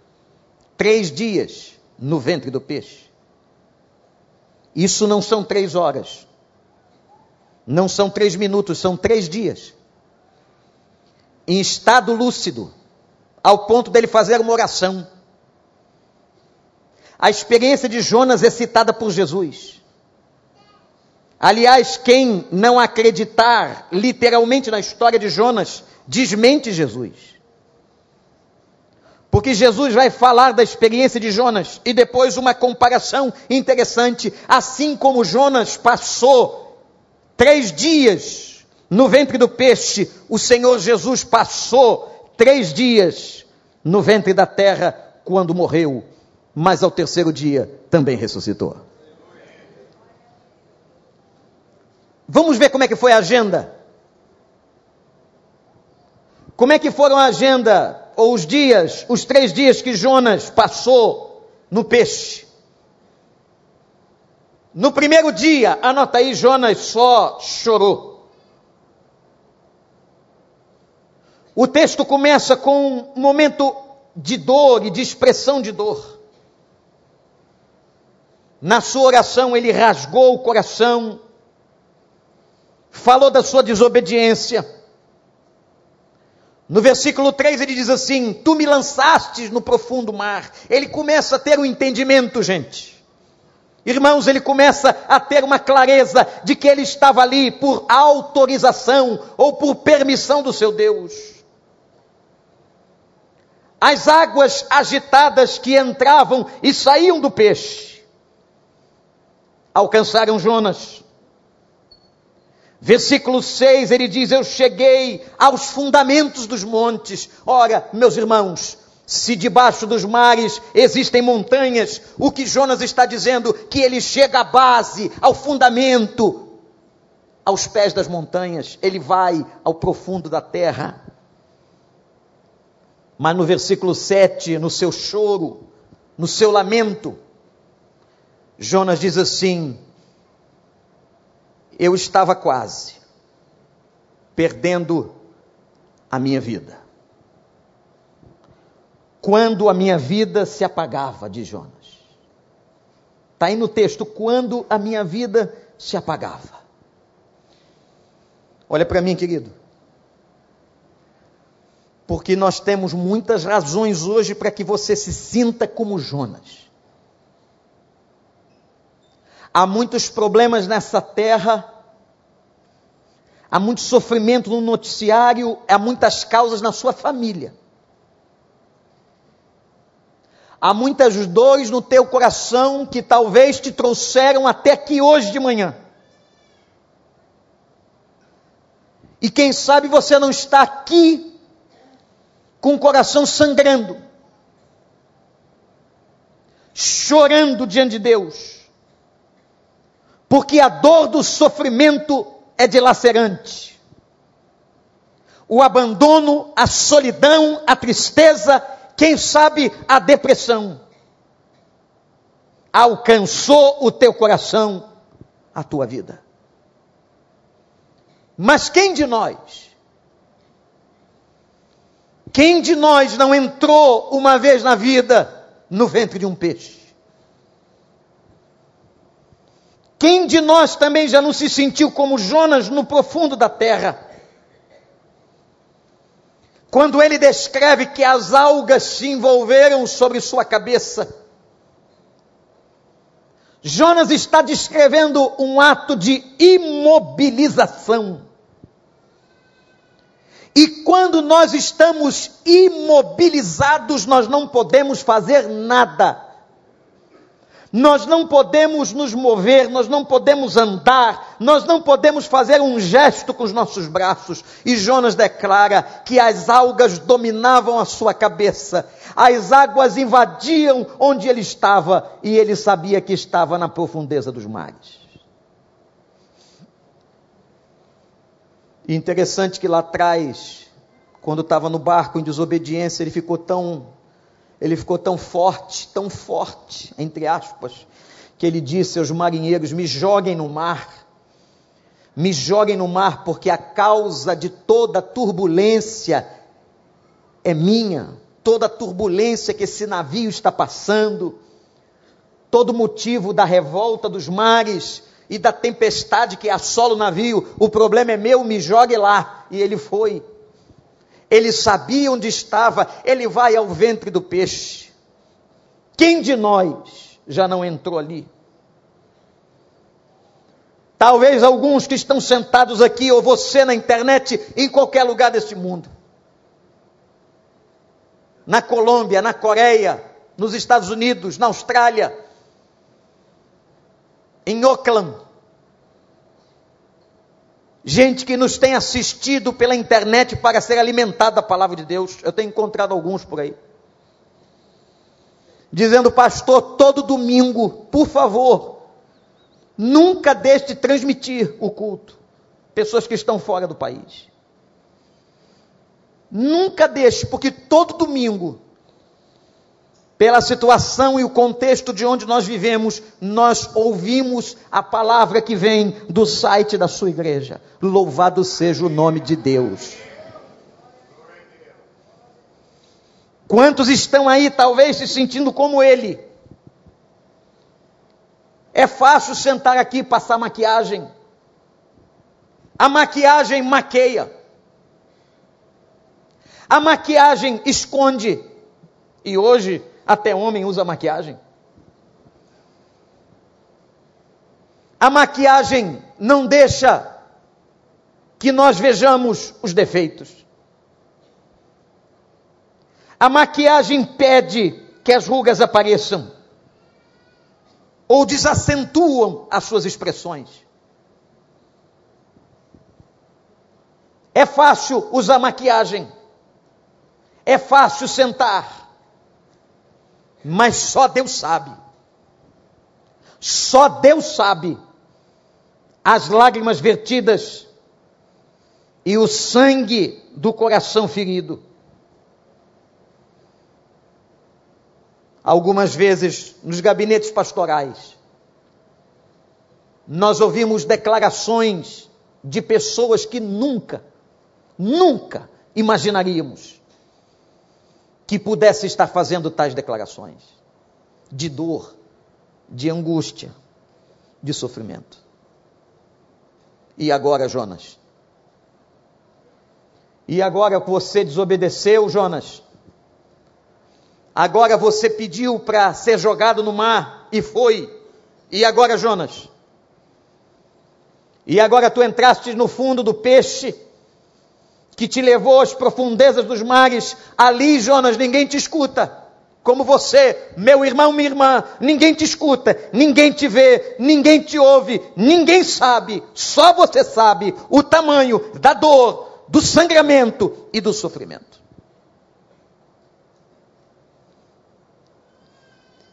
três 0.76 1.10
dias 1.10 1.72
no 1.98 2.20
ventre 2.20 2.50
do 2.50 2.60
peixe. 2.60 3.10
Isso 4.74 5.06
não 5.08 5.20
são 5.20 5.42
três 5.42 5.74
horas, 5.74 6.26
não 7.70 7.88
são 7.88 8.10
três 8.10 8.34
minutos, 8.34 8.78
são 8.78 8.96
três 8.96 9.28
dias. 9.28 9.72
Em 11.46 11.60
estado 11.60 12.12
lúcido, 12.12 12.74
ao 13.42 13.66
ponto 13.66 13.90
dele 13.90 14.08
fazer 14.08 14.40
uma 14.40 14.52
oração. 14.52 15.06
A 17.16 17.30
experiência 17.30 17.88
de 17.88 18.00
Jonas 18.00 18.42
é 18.42 18.50
citada 18.50 18.92
por 18.92 19.10
Jesus. 19.10 19.80
Aliás, 21.38 21.96
quem 21.96 22.46
não 22.50 22.78
acreditar 22.78 23.86
literalmente 23.92 24.70
na 24.70 24.80
história 24.80 25.18
de 25.18 25.28
Jonas, 25.28 25.84
desmente 26.06 26.72
Jesus. 26.72 27.14
Porque 29.30 29.54
Jesus 29.54 29.94
vai 29.94 30.10
falar 30.10 30.52
da 30.52 30.62
experiência 30.62 31.20
de 31.20 31.30
Jonas 31.30 31.80
e 31.84 31.92
depois 31.92 32.36
uma 32.36 32.52
comparação 32.52 33.32
interessante. 33.48 34.34
Assim 34.48 34.96
como 34.96 35.24
Jonas 35.24 35.76
passou 35.76 36.59
três 37.40 37.72
dias 37.72 38.66
no 38.90 39.08
ventre 39.08 39.38
do 39.38 39.48
peixe, 39.48 40.10
o 40.28 40.38
Senhor 40.38 40.78
Jesus 40.78 41.24
passou 41.24 42.30
três 42.36 42.70
dias 42.70 43.46
no 43.82 44.02
ventre 44.02 44.34
da 44.34 44.44
terra 44.44 44.92
quando 45.24 45.54
morreu, 45.54 46.04
mas 46.54 46.82
ao 46.82 46.90
terceiro 46.90 47.32
dia 47.32 47.80
também 47.88 48.14
ressuscitou. 48.14 48.76
Vamos 52.28 52.58
ver 52.58 52.68
como 52.68 52.84
é 52.84 52.88
que 52.88 52.94
foi 52.94 53.10
a 53.12 53.16
agenda. 53.16 53.74
Como 56.54 56.74
é 56.74 56.78
que 56.78 56.90
foram 56.90 57.16
a 57.16 57.24
agenda, 57.24 58.06
ou 58.16 58.34
os 58.34 58.46
dias, 58.46 59.06
os 59.08 59.24
três 59.24 59.50
dias 59.50 59.80
que 59.80 59.94
Jonas 59.94 60.50
passou 60.50 61.50
no 61.70 61.84
peixe? 61.84 62.49
No 64.72 64.92
primeiro 64.92 65.32
dia, 65.32 65.78
anota 65.82 66.18
aí, 66.18 66.34
Jonas 66.34 66.78
só 66.78 67.38
chorou. 67.40 68.30
O 71.54 71.66
texto 71.66 72.04
começa 72.04 72.56
com 72.56 73.12
um 73.16 73.20
momento 73.20 73.74
de 74.14 74.36
dor 74.36 74.86
e 74.86 74.90
de 74.90 75.00
expressão 75.00 75.60
de 75.60 75.72
dor. 75.72 76.20
Na 78.62 78.80
sua 78.80 79.02
oração, 79.02 79.56
ele 79.56 79.72
rasgou 79.72 80.34
o 80.34 80.38
coração, 80.38 81.20
falou 82.90 83.30
da 83.30 83.42
sua 83.42 83.62
desobediência. 83.62 84.66
No 86.68 86.80
versículo 86.80 87.32
3 87.32 87.62
ele 87.62 87.74
diz 87.74 87.88
assim: 87.88 88.32
Tu 88.32 88.54
me 88.54 88.64
lançastes 88.64 89.50
no 89.50 89.60
profundo 89.60 90.12
mar. 90.12 90.52
Ele 90.68 90.88
começa 90.88 91.34
a 91.34 91.38
ter 91.38 91.58
um 91.58 91.64
entendimento, 91.64 92.42
gente. 92.42 92.99
Irmãos, 93.84 94.26
ele 94.26 94.40
começa 94.40 94.94
a 95.08 95.18
ter 95.18 95.42
uma 95.42 95.58
clareza 95.58 96.26
de 96.44 96.54
que 96.54 96.68
ele 96.68 96.82
estava 96.82 97.22
ali 97.22 97.50
por 97.50 97.86
autorização 97.88 99.18
ou 99.36 99.54
por 99.54 99.76
permissão 99.76 100.42
do 100.42 100.52
seu 100.52 100.70
Deus. 100.70 101.12
As 103.80 104.06
águas 104.06 104.66
agitadas 104.68 105.58
que 105.58 105.78
entravam 105.78 106.46
e 106.62 106.74
saíam 106.74 107.18
do 107.18 107.30
peixe 107.30 107.90
alcançaram 109.74 110.38
Jonas. 110.38 111.02
Versículo 112.78 113.42
6, 113.42 113.90
ele 113.90 114.08
diz: 114.08 114.30
Eu 114.30 114.44
cheguei 114.44 115.24
aos 115.38 115.66
fundamentos 115.66 116.46
dos 116.46 116.64
montes. 116.64 117.28
Ora, 117.46 117.88
meus 117.92 118.16
irmãos, 118.16 118.78
se 119.10 119.34
debaixo 119.34 119.88
dos 119.88 120.04
mares 120.04 120.62
existem 120.72 121.20
montanhas, 121.20 122.00
o 122.16 122.30
que 122.30 122.46
Jonas 122.46 122.80
está 122.80 123.06
dizendo? 123.06 123.52
Que 123.52 123.80
ele 123.80 124.00
chega 124.00 124.38
à 124.38 124.44
base, 124.44 125.10
ao 125.20 125.34
fundamento, 125.34 126.60
aos 127.44 127.66
pés 127.66 127.92
das 127.92 128.06
montanhas, 128.06 128.78
ele 128.80 129.00
vai 129.00 129.44
ao 129.64 129.74
profundo 129.74 130.30
da 130.30 130.40
terra. 130.40 131.12
Mas 133.18 133.36
no 133.36 133.42
versículo 133.42 133.96
7, 133.96 134.58
no 134.58 134.70
seu 134.70 134.92
choro, 134.92 135.66
no 136.16 136.28
seu 136.28 136.52
lamento, 136.52 137.18
Jonas 138.56 139.00
diz 139.00 139.18
assim: 139.18 139.76
eu 141.76 141.96
estava 141.96 142.36
quase 142.36 142.94
perdendo 144.36 145.16
a 146.08 146.16
minha 146.16 146.40
vida. 146.40 146.79
Quando 149.20 149.68
a 149.68 149.74
minha 149.74 149.98
vida 149.98 150.46
se 150.46 150.64
apagava, 150.64 151.28
diz 151.28 151.46
Jonas. 151.46 152.00
Está 153.34 153.46
aí 153.46 153.56
no 153.56 153.68
texto, 153.68 154.04
quando 154.04 154.66
a 154.68 154.78
minha 154.78 155.04
vida 155.04 155.54
se 155.78 155.96
apagava. 155.96 156.60
Olha 158.68 158.86
para 158.86 159.00
mim, 159.00 159.16
querido. 159.16 159.52
Porque 162.06 162.34
nós 162.34 162.60
temos 162.60 162.92
muitas 162.92 163.44
razões 163.44 164.02
hoje 164.02 164.34
para 164.34 164.50
que 164.50 164.64
você 164.64 164.96
se 164.96 165.12
sinta 165.12 165.66
como 165.66 165.98
Jonas. 165.98 166.70
Há 169.52 169.66
muitos 169.66 170.08
problemas 170.08 170.66
nessa 170.66 171.00
terra, 171.00 171.72
há 173.50 173.58
muito 173.58 173.80
sofrimento 173.80 174.50
no 174.50 174.60
noticiário, 174.60 175.58
há 175.68 175.78
muitas 175.78 176.24
causas 176.24 176.60
na 176.60 176.72
sua 176.72 176.92
família. 176.92 177.59
Há 180.60 180.74
muitas 180.74 181.26
dores 181.26 181.70
no 181.70 181.80
teu 181.80 182.06
coração 182.06 182.84
que 182.84 183.02
talvez 183.02 183.58
te 183.58 183.72
trouxeram 183.72 184.46
até 184.46 184.72
aqui 184.72 185.00
hoje 185.00 185.30
de 185.30 185.40
manhã. 185.40 185.74
E 189.22 189.30
quem 189.30 189.52
sabe 189.52 189.88
você 189.88 190.18
não 190.18 190.30
está 190.30 190.60
aqui 190.60 191.38
com 192.60 192.74
o 192.74 192.78
coração 192.78 193.24
sangrando, 193.24 193.96
chorando 196.74 197.66
diante 197.66 197.92
de 197.92 197.98
Deus, 197.98 198.60
porque 200.28 200.60
a 200.60 200.68
dor 200.68 201.08
do 201.08 201.22
sofrimento 201.22 202.26
é 202.58 202.66
dilacerante. 202.66 203.80
O 205.48 205.62
abandono, 205.62 206.52
a 206.54 206.66
solidão, 206.66 207.62
a 207.66 207.74
tristeza, 207.74 208.62
quem 209.00 209.16
sabe 209.16 209.72
a 209.88 209.98
depressão 209.98 210.78
alcançou 212.70 213.78
o 213.82 213.90
teu 213.90 214.12
coração, 214.12 214.92
a 215.54 215.64
tua 215.64 215.86
vida. 215.86 216.22
Mas 218.36 218.68
quem 218.68 218.92
de 218.92 219.06
nós? 219.06 219.70
Quem 222.30 222.60
de 222.60 222.76
nós 222.76 223.16
não 223.16 223.34
entrou 223.34 224.10
uma 224.10 224.38
vez 224.38 224.62
na 224.62 224.74
vida 224.74 225.46
no 225.70 225.88
ventre 225.88 226.18
de 226.18 226.26
um 226.26 226.34
peixe? 226.34 226.78
Quem 229.98 230.26
de 230.26 230.42
nós 230.42 230.76
também 230.76 231.08
já 231.08 231.22
não 231.22 231.32
se 231.32 231.48
sentiu 231.48 231.90
como 231.90 232.18
Jonas 232.18 232.68
no 232.68 232.84
profundo 232.84 233.34
da 233.34 233.48
terra? 233.48 234.09
Quando 236.70 237.02
ele 237.02 237.18
descreve 237.18 237.86
que 237.86 238.04
as 238.04 238.32
algas 238.32 238.84
se 238.84 239.08
envolveram 239.08 239.86
sobre 239.86 240.20
sua 240.20 240.44
cabeça, 240.44 241.12
Jonas 243.62 244.10
está 244.10 244.40
descrevendo 244.40 245.32
um 245.38 245.60
ato 245.60 245.96
de 245.96 246.24
imobilização. 246.38 248.22
E 250.54 250.68
quando 250.84 251.20
nós 251.20 251.52
estamos 251.54 252.30
imobilizados, 252.44 254.06
nós 254.06 254.28
não 254.28 254.48
podemos 254.48 255.00
fazer 255.00 255.48
nada. 255.48 256.29
Nós 257.72 258.04
não 258.04 258.26
podemos 258.26 258.92
nos 258.92 259.14
mover, 259.14 259.68
nós 259.68 259.86
não 259.86 260.04
podemos 260.04 260.56
andar, 260.56 261.36
nós 261.38 261.64
não 261.64 261.80
podemos 261.80 262.26
fazer 262.26 262.60
um 262.60 262.80
gesto 262.80 263.32
com 263.32 263.44
os 263.44 263.52
nossos 263.52 263.86
braços. 263.86 264.44
E 264.66 264.76
Jonas 264.76 265.14
declara 265.14 265.80
que 265.82 266.18
as 266.18 266.48
algas 266.48 266.98
dominavam 266.98 267.78
a 267.78 267.84
sua 267.84 268.12
cabeça, 268.12 268.88
as 269.14 269.52
águas 269.52 269.96
invadiam 269.96 270.84
onde 270.98 271.28
ele 271.28 271.40
estava 271.40 272.10
e 272.24 272.36
ele 272.36 272.56
sabia 272.56 273.00
que 273.00 273.12
estava 273.12 273.56
na 273.56 273.68
profundeza 273.68 274.32
dos 274.32 274.46
mares. 274.46 274.98
Interessante 278.88 279.60
que 279.60 279.68
lá 279.68 279.78
atrás, 279.78 280.66
quando 281.22 281.42
estava 281.42 281.68
no 281.70 281.78
barco 281.78 282.18
em 282.18 282.24
desobediência, 282.24 283.04
ele 283.04 283.12
ficou 283.12 283.38
tão 283.38 283.99
ele 284.60 284.76
ficou 284.76 284.98
tão 284.98 285.16
forte, 285.16 285.88
tão 285.88 286.10
forte, 286.10 286.92
entre 286.98 287.26
aspas, 287.26 287.86
que 288.36 288.46
ele 288.46 288.60
disse 288.60 288.98
aos 288.98 289.10
marinheiros: 289.10 289.72
Me 289.72 289.86
joguem 289.86 290.36
no 290.36 290.48
mar, 290.48 291.06
me 292.14 292.32
joguem 292.32 292.76
no 292.76 292.86
mar, 292.86 293.24
porque 293.24 293.48
a 293.48 293.56
causa 293.56 294.36
de 294.36 294.50
toda 294.50 295.00
turbulência 295.00 296.28
é 297.42 297.54
minha, 297.54 298.18
toda 298.44 298.68
turbulência 298.68 299.54
que 299.54 299.64
esse 299.64 299.86
navio 299.86 300.28
está 300.28 300.52
passando, 300.52 301.38
todo 302.50 302.74
motivo 302.74 303.32
da 303.32 303.44
revolta 303.44 304.08
dos 304.08 304.28
mares 304.28 305.02
e 305.30 305.38
da 305.38 305.52
tempestade 305.52 306.36
que 306.36 306.50
assola 306.50 306.94
o 306.94 306.98
navio, 306.98 307.54
o 307.58 307.68
problema 307.68 308.12
é 308.12 308.16
meu, 308.16 308.44
me 308.44 308.60
jogue 308.60 308.96
lá. 308.96 309.46
E 309.50 309.62
ele 309.62 309.78
foi 309.78 310.22
ele 311.30 311.52
sabia 311.52 312.10
onde 312.10 312.26
estava, 312.26 312.88
ele 313.04 313.28
vai 313.28 313.54
ao 313.54 313.68
ventre 313.68 314.10
do 314.10 314.20
peixe. 314.20 314.90
Quem 315.96 316.20
de 316.20 316.34
nós 316.34 317.20
já 317.26 317.46
não 317.46 317.64
entrou 317.64 317.98
ali? 317.98 318.26
Talvez 320.98 321.42
alguns 321.42 321.86
que 321.86 321.94
estão 321.94 322.20
sentados 322.20 322.82
aqui, 322.82 323.10
ou 323.10 323.22
você 323.22 323.64
na 323.64 323.74
internet, 323.74 324.38
em 324.56 324.68
qualquer 324.68 325.04
lugar 325.04 325.30
deste 325.30 325.54
mundo. 325.54 325.88
Na 328.46 328.60
Colômbia, 328.60 329.22
na 329.22 329.32
Coreia, 329.32 330.02
nos 330.36 330.52
Estados 330.52 330.90
Unidos, 330.90 331.38
na 331.38 331.46
Austrália, 331.46 332.12
em 334.44 334.64
Oakland, 334.64 335.14
gente 337.84 338.24
que 338.24 338.36
nos 338.36 338.58
tem 338.58 338.74
assistido 338.74 339.52
pela 339.52 339.74
internet 339.74 340.36
para 340.36 340.60
ser 340.60 340.78
alimentado 340.78 341.36
da 341.36 341.42
palavra 341.42 341.76
de 341.76 341.84
Deus. 341.84 342.18
Eu 342.22 342.32
tenho 342.32 342.48
encontrado 342.48 342.92
alguns 342.92 343.24
por 343.24 343.40
aí. 343.40 343.54
Dizendo, 345.72 346.10
pastor, 346.10 346.76
todo 346.76 347.02
domingo, 347.02 347.86
por 347.90 348.06
favor, 348.06 348.82
nunca 349.78 350.34
deixe 350.34 350.66
de 350.66 350.74
transmitir 350.74 351.54
o 351.60 351.70
culto. 351.70 352.18
Pessoas 352.74 353.06
que 353.06 353.14
estão 353.14 353.38
fora 353.38 353.66
do 353.66 353.74
país. 353.74 354.28
Nunca 356.30 356.86
deixe, 356.86 357.26
porque 357.26 357.50
todo 357.50 357.94
domingo 357.98 358.60
pela 360.20 360.42
situação 360.42 361.18
e 361.18 361.24
o 361.24 361.30
contexto 361.30 361.94
de 361.94 362.04
onde 362.04 362.26
nós 362.26 362.44
vivemos, 362.44 363.02
nós 363.22 363.74
ouvimos 363.74 364.54
a 364.70 364.82
palavra 364.82 365.40
que 365.40 365.56
vem 365.56 365.96
do 366.10 366.26
site 366.26 366.76
da 366.76 366.86
sua 366.86 367.08
igreja. 367.08 367.58
Louvado 367.80 368.44
seja 368.44 368.84
o 368.84 368.90
nome 368.90 369.18
de 369.18 369.34
Deus. 369.34 369.96
Quantos 373.48 373.88
estão 373.88 374.28
aí, 374.28 374.50
talvez, 374.50 374.96
se 374.96 375.08
sentindo 375.08 375.54
como 375.54 375.82
ele? 375.82 376.20
É 378.74 378.86
fácil 378.86 379.34
sentar 379.34 379.78
aqui 379.78 380.00
e 380.00 380.04
passar 380.04 380.36
maquiagem. 380.36 381.08
A 382.78 382.90
maquiagem 382.90 383.62
maqueia. 383.62 384.30
A 386.68 386.78
maquiagem 386.78 387.62
esconde. 387.64 388.44
E 389.24 389.38
hoje 389.38 389.82
até 390.10 390.34
homem 390.34 390.64
usa 390.64 390.84
maquiagem. 390.84 391.38
A 394.98 395.08
maquiagem 395.08 396.02
não 396.18 396.48
deixa 396.48 397.16
que 398.36 398.50
nós 398.50 398.76
vejamos 398.76 399.54
os 399.62 399.72
defeitos. 399.72 400.44
A 403.20 403.28
maquiagem 403.28 404.00
impede 404.00 404.72
que 405.04 405.12
as 405.12 405.28
rugas 405.28 405.60
apareçam 405.60 406.32
ou 408.08 408.26
desacentuam 408.26 409.46
as 409.48 409.62
suas 409.62 409.84
expressões. 409.84 410.66
É 414.34 414.44
fácil 414.44 415.08
usar 415.12 415.38
maquiagem. 415.38 416.10
É 417.46 417.56
fácil 417.58 418.08
sentar 418.08 418.79
mas 420.44 420.76
só 420.76 421.08
Deus 421.08 421.32
sabe. 421.32 421.70
Só 423.38 423.88
Deus 423.88 424.24
sabe 424.36 424.78
as 426.04 426.28
lágrimas 426.28 426.80
vertidas 426.80 427.66
e 429.04 429.16
o 429.16 429.26
sangue 429.26 430.22
do 430.34 430.52
coração 430.52 431.08
ferido. 431.08 431.62
Algumas 435.42 435.94
vezes 435.94 436.56
nos 436.62 436.80
gabinetes 436.80 437.30
pastorais, 437.30 438.16
nós 440.06 440.40
ouvimos 440.40 440.84
declarações 440.84 442.10
de 442.44 442.60
pessoas 442.60 443.24
que 443.24 443.40
nunca, 443.40 444.04
nunca 444.78 445.48
imaginaríamos 445.74 446.79
que 448.30 448.38
pudesse 448.38 448.86
estar 448.86 449.08
fazendo 449.08 449.50
tais 449.50 449.74
declarações 449.74 450.40
de 451.32 451.48
dor, 451.48 451.96
de 452.68 452.88
angústia, 452.88 453.52
de 454.40 454.54
sofrimento. 454.54 455.18
E 456.96 457.10
agora, 457.10 457.48
Jonas, 457.48 457.98
E 460.28 460.40
agora 460.40 460.78
você 460.78 461.24
desobedeceu, 461.24 462.08
Jonas. 462.08 462.62
Agora 464.32 464.76
você 464.76 465.10
pediu 465.10 465.58
para 465.58 465.92
ser 465.92 466.16
jogado 466.16 466.62
no 466.62 466.72
mar 466.72 467.26
e 467.32 467.42
foi. 467.42 467.92
E 468.48 468.64
agora, 468.64 468.96
Jonas? 468.96 469.48
E 471.44 471.58
agora 471.58 471.90
tu 471.90 472.00
entraste 472.00 472.54
no 472.54 472.68
fundo 472.68 473.02
do 473.02 473.12
peixe 473.12 473.74
que 475.00 475.08
te 475.08 475.22
levou 475.22 475.62
às 475.62 475.72
profundezas 475.72 476.44
dos 476.44 476.60
mares. 476.60 477.16
Ali, 477.34 477.80
Jonas, 477.80 478.18
ninguém 478.18 478.46
te 478.46 478.58
escuta. 478.58 479.10
Como 479.62 479.82
você, 479.82 480.52
meu 480.58 480.84
irmão, 480.84 481.10
minha 481.10 481.30
irmã, 481.30 481.64
ninguém 481.80 482.12
te 482.12 482.22
escuta, 482.22 482.76
ninguém 482.92 483.32
te 483.32 483.48
vê, 483.48 483.96
ninguém 483.98 484.42
te 484.42 484.58
ouve, 484.58 485.00
ninguém 485.16 485.64
sabe, 485.64 486.22
só 486.34 486.74
você 486.74 487.02
sabe 487.02 487.54
o 487.70 487.82
tamanho 487.82 488.52
da 488.60 488.74
dor, 488.74 489.44
do 489.48 489.62
sangramento 489.62 490.68
e 490.70 490.82
do 490.82 490.92
sofrimento. 490.92 491.58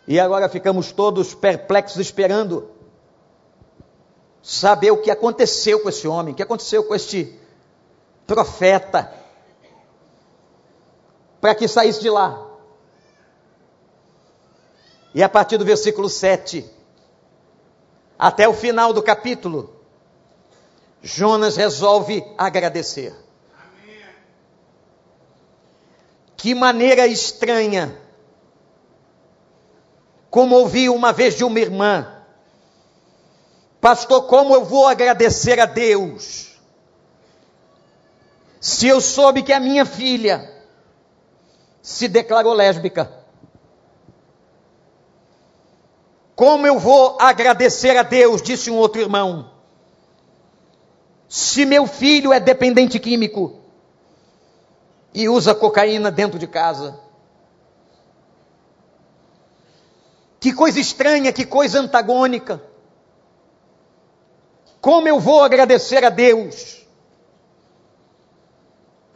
E 0.08 0.17
agora 0.17 0.47
ficamos 0.47 0.93
todos 0.93 1.34
perplexos 1.34 2.00
esperando 2.00 2.69
saber 4.41 4.91
o 4.91 5.02
que 5.02 5.12
aconteceu 5.12 5.82
com 5.82 5.89
esse 5.89 6.08
homem, 6.08 6.34
o 6.34 6.38
que 6.38 6.43
aconteceu 6.43 6.86
com 6.86 6.95
este 6.95 7.38
profeta, 8.27 9.11
para 11.41 11.55
que 11.55 11.67
saísse 11.67 12.01
de 12.01 12.09
lá. 12.09 12.45
E 15.15 15.23
a 15.23 15.29
partir 15.29 15.57
do 15.57 15.65
versículo 15.65 16.09
7 16.09 16.69
até 18.19 18.47
o 18.47 18.53
final 18.53 18.93
do 18.93 19.01
capítulo, 19.01 19.73
Jonas 21.01 21.55
resolve 21.55 22.23
agradecer. 22.37 23.15
Que 26.35 26.53
maneira 26.53 27.07
estranha, 27.07 27.99
como 30.29 30.55
ouvi 30.55 30.89
uma 30.89 31.11
vez 31.11 31.35
de 31.35 31.43
uma 31.43 31.59
irmã, 31.59 32.17
Pastor, 33.79 34.23
como 34.23 34.53
eu 34.53 34.65
vou 34.65 34.87
agradecer 34.87 35.59
a 35.59 35.65
Deus? 35.65 36.46
Se 38.60 38.88
eu 38.88 39.00
soube 39.00 39.43
que 39.43 39.54
a 39.54 39.60
minha 39.60 39.86
filha 39.86 40.58
se 41.82 42.08
declarou 42.08 42.54
lésbica. 42.54 43.10
Como 46.36 46.67
eu 46.67 46.78
vou 46.78 47.17
agradecer 47.20 47.96
a 47.96 48.04
Deus? 48.04 48.41
Disse 48.41 48.70
um 48.70 48.76
outro 48.76 49.02
irmão. 49.02 49.52
Se 51.30 51.65
meu 51.65 51.88
filho 51.88 52.34
é 52.34 52.39
dependente 52.39 53.00
químico 53.00 53.62
e 55.13 55.30
usa 55.30 55.56
cocaína 55.56 56.12
dentro 56.12 56.38
de 56.38 56.46
casa. 56.46 57.00
Que 60.39 60.54
coisa 60.54 60.80
estranha, 60.80 61.34
que 61.34 61.46
coisa 61.46 61.80
antagônica. 61.80 62.62
Como 64.80 65.08
eu 65.08 65.20
vou 65.20 65.43
agradecer 65.43 66.04
a 66.04 66.10
Deus 66.10 66.87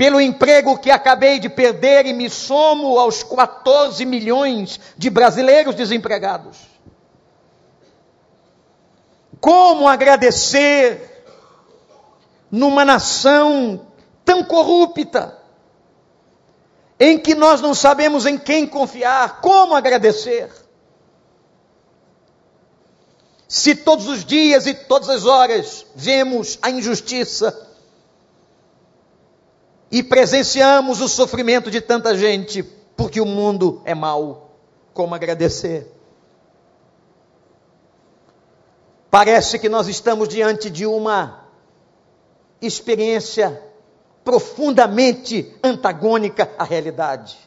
pelo 0.02 0.20
emprego 0.20 0.80
que 0.80 0.90
acabei 0.90 1.38
de 1.38 1.48
perder 1.48 2.08
e 2.08 2.14
me 2.14 2.28
somo 2.28 2.98
aos 2.98 3.22
14 3.22 4.04
milhões 4.04 4.80
de 4.98 5.12
brasileiros 5.12 5.76
desempregados? 5.76 6.58
Como 9.40 9.88
agradecer 9.88 11.24
numa 12.50 12.84
nação 12.84 13.86
tão 14.26 14.44
corrupta, 14.44 15.38
em 17.00 17.20
que 17.20 17.36
nós 17.36 17.62
não 17.62 17.76
sabemos 17.76 18.26
em 18.26 18.40
quem 18.40 18.66
confiar? 18.66 19.40
Como 19.40 19.76
agradecer? 19.76 20.50
Se 23.48 23.76
todos 23.76 24.08
os 24.08 24.26
dias 24.26 24.66
e 24.66 24.74
todas 24.74 25.10
as 25.10 25.26
horas 25.28 25.86
vemos 25.94 26.58
a 26.60 26.72
injustiça 26.72 27.71
e 29.92 30.02
presenciamos 30.02 31.02
o 31.02 31.08
sofrimento 31.08 31.70
de 31.70 31.82
tanta 31.82 32.16
gente, 32.16 32.64
porque 32.96 33.20
o 33.20 33.26
mundo 33.26 33.82
é 33.84 33.94
mau, 33.94 34.56
como 34.94 35.14
agradecer? 35.14 35.92
Parece 39.10 39.60
que 39.60 39.68
nós 39.68 39.90
estamos 39.90 40.30
diante 40.30 40.70
de 40.70 40.86
uma 40.86 41.46
experiência 42.62 43.62
profundamente 44.24 45.54
antagônica 45.62 46.50
à 46.58 46.64
realidade. 46.64 47.38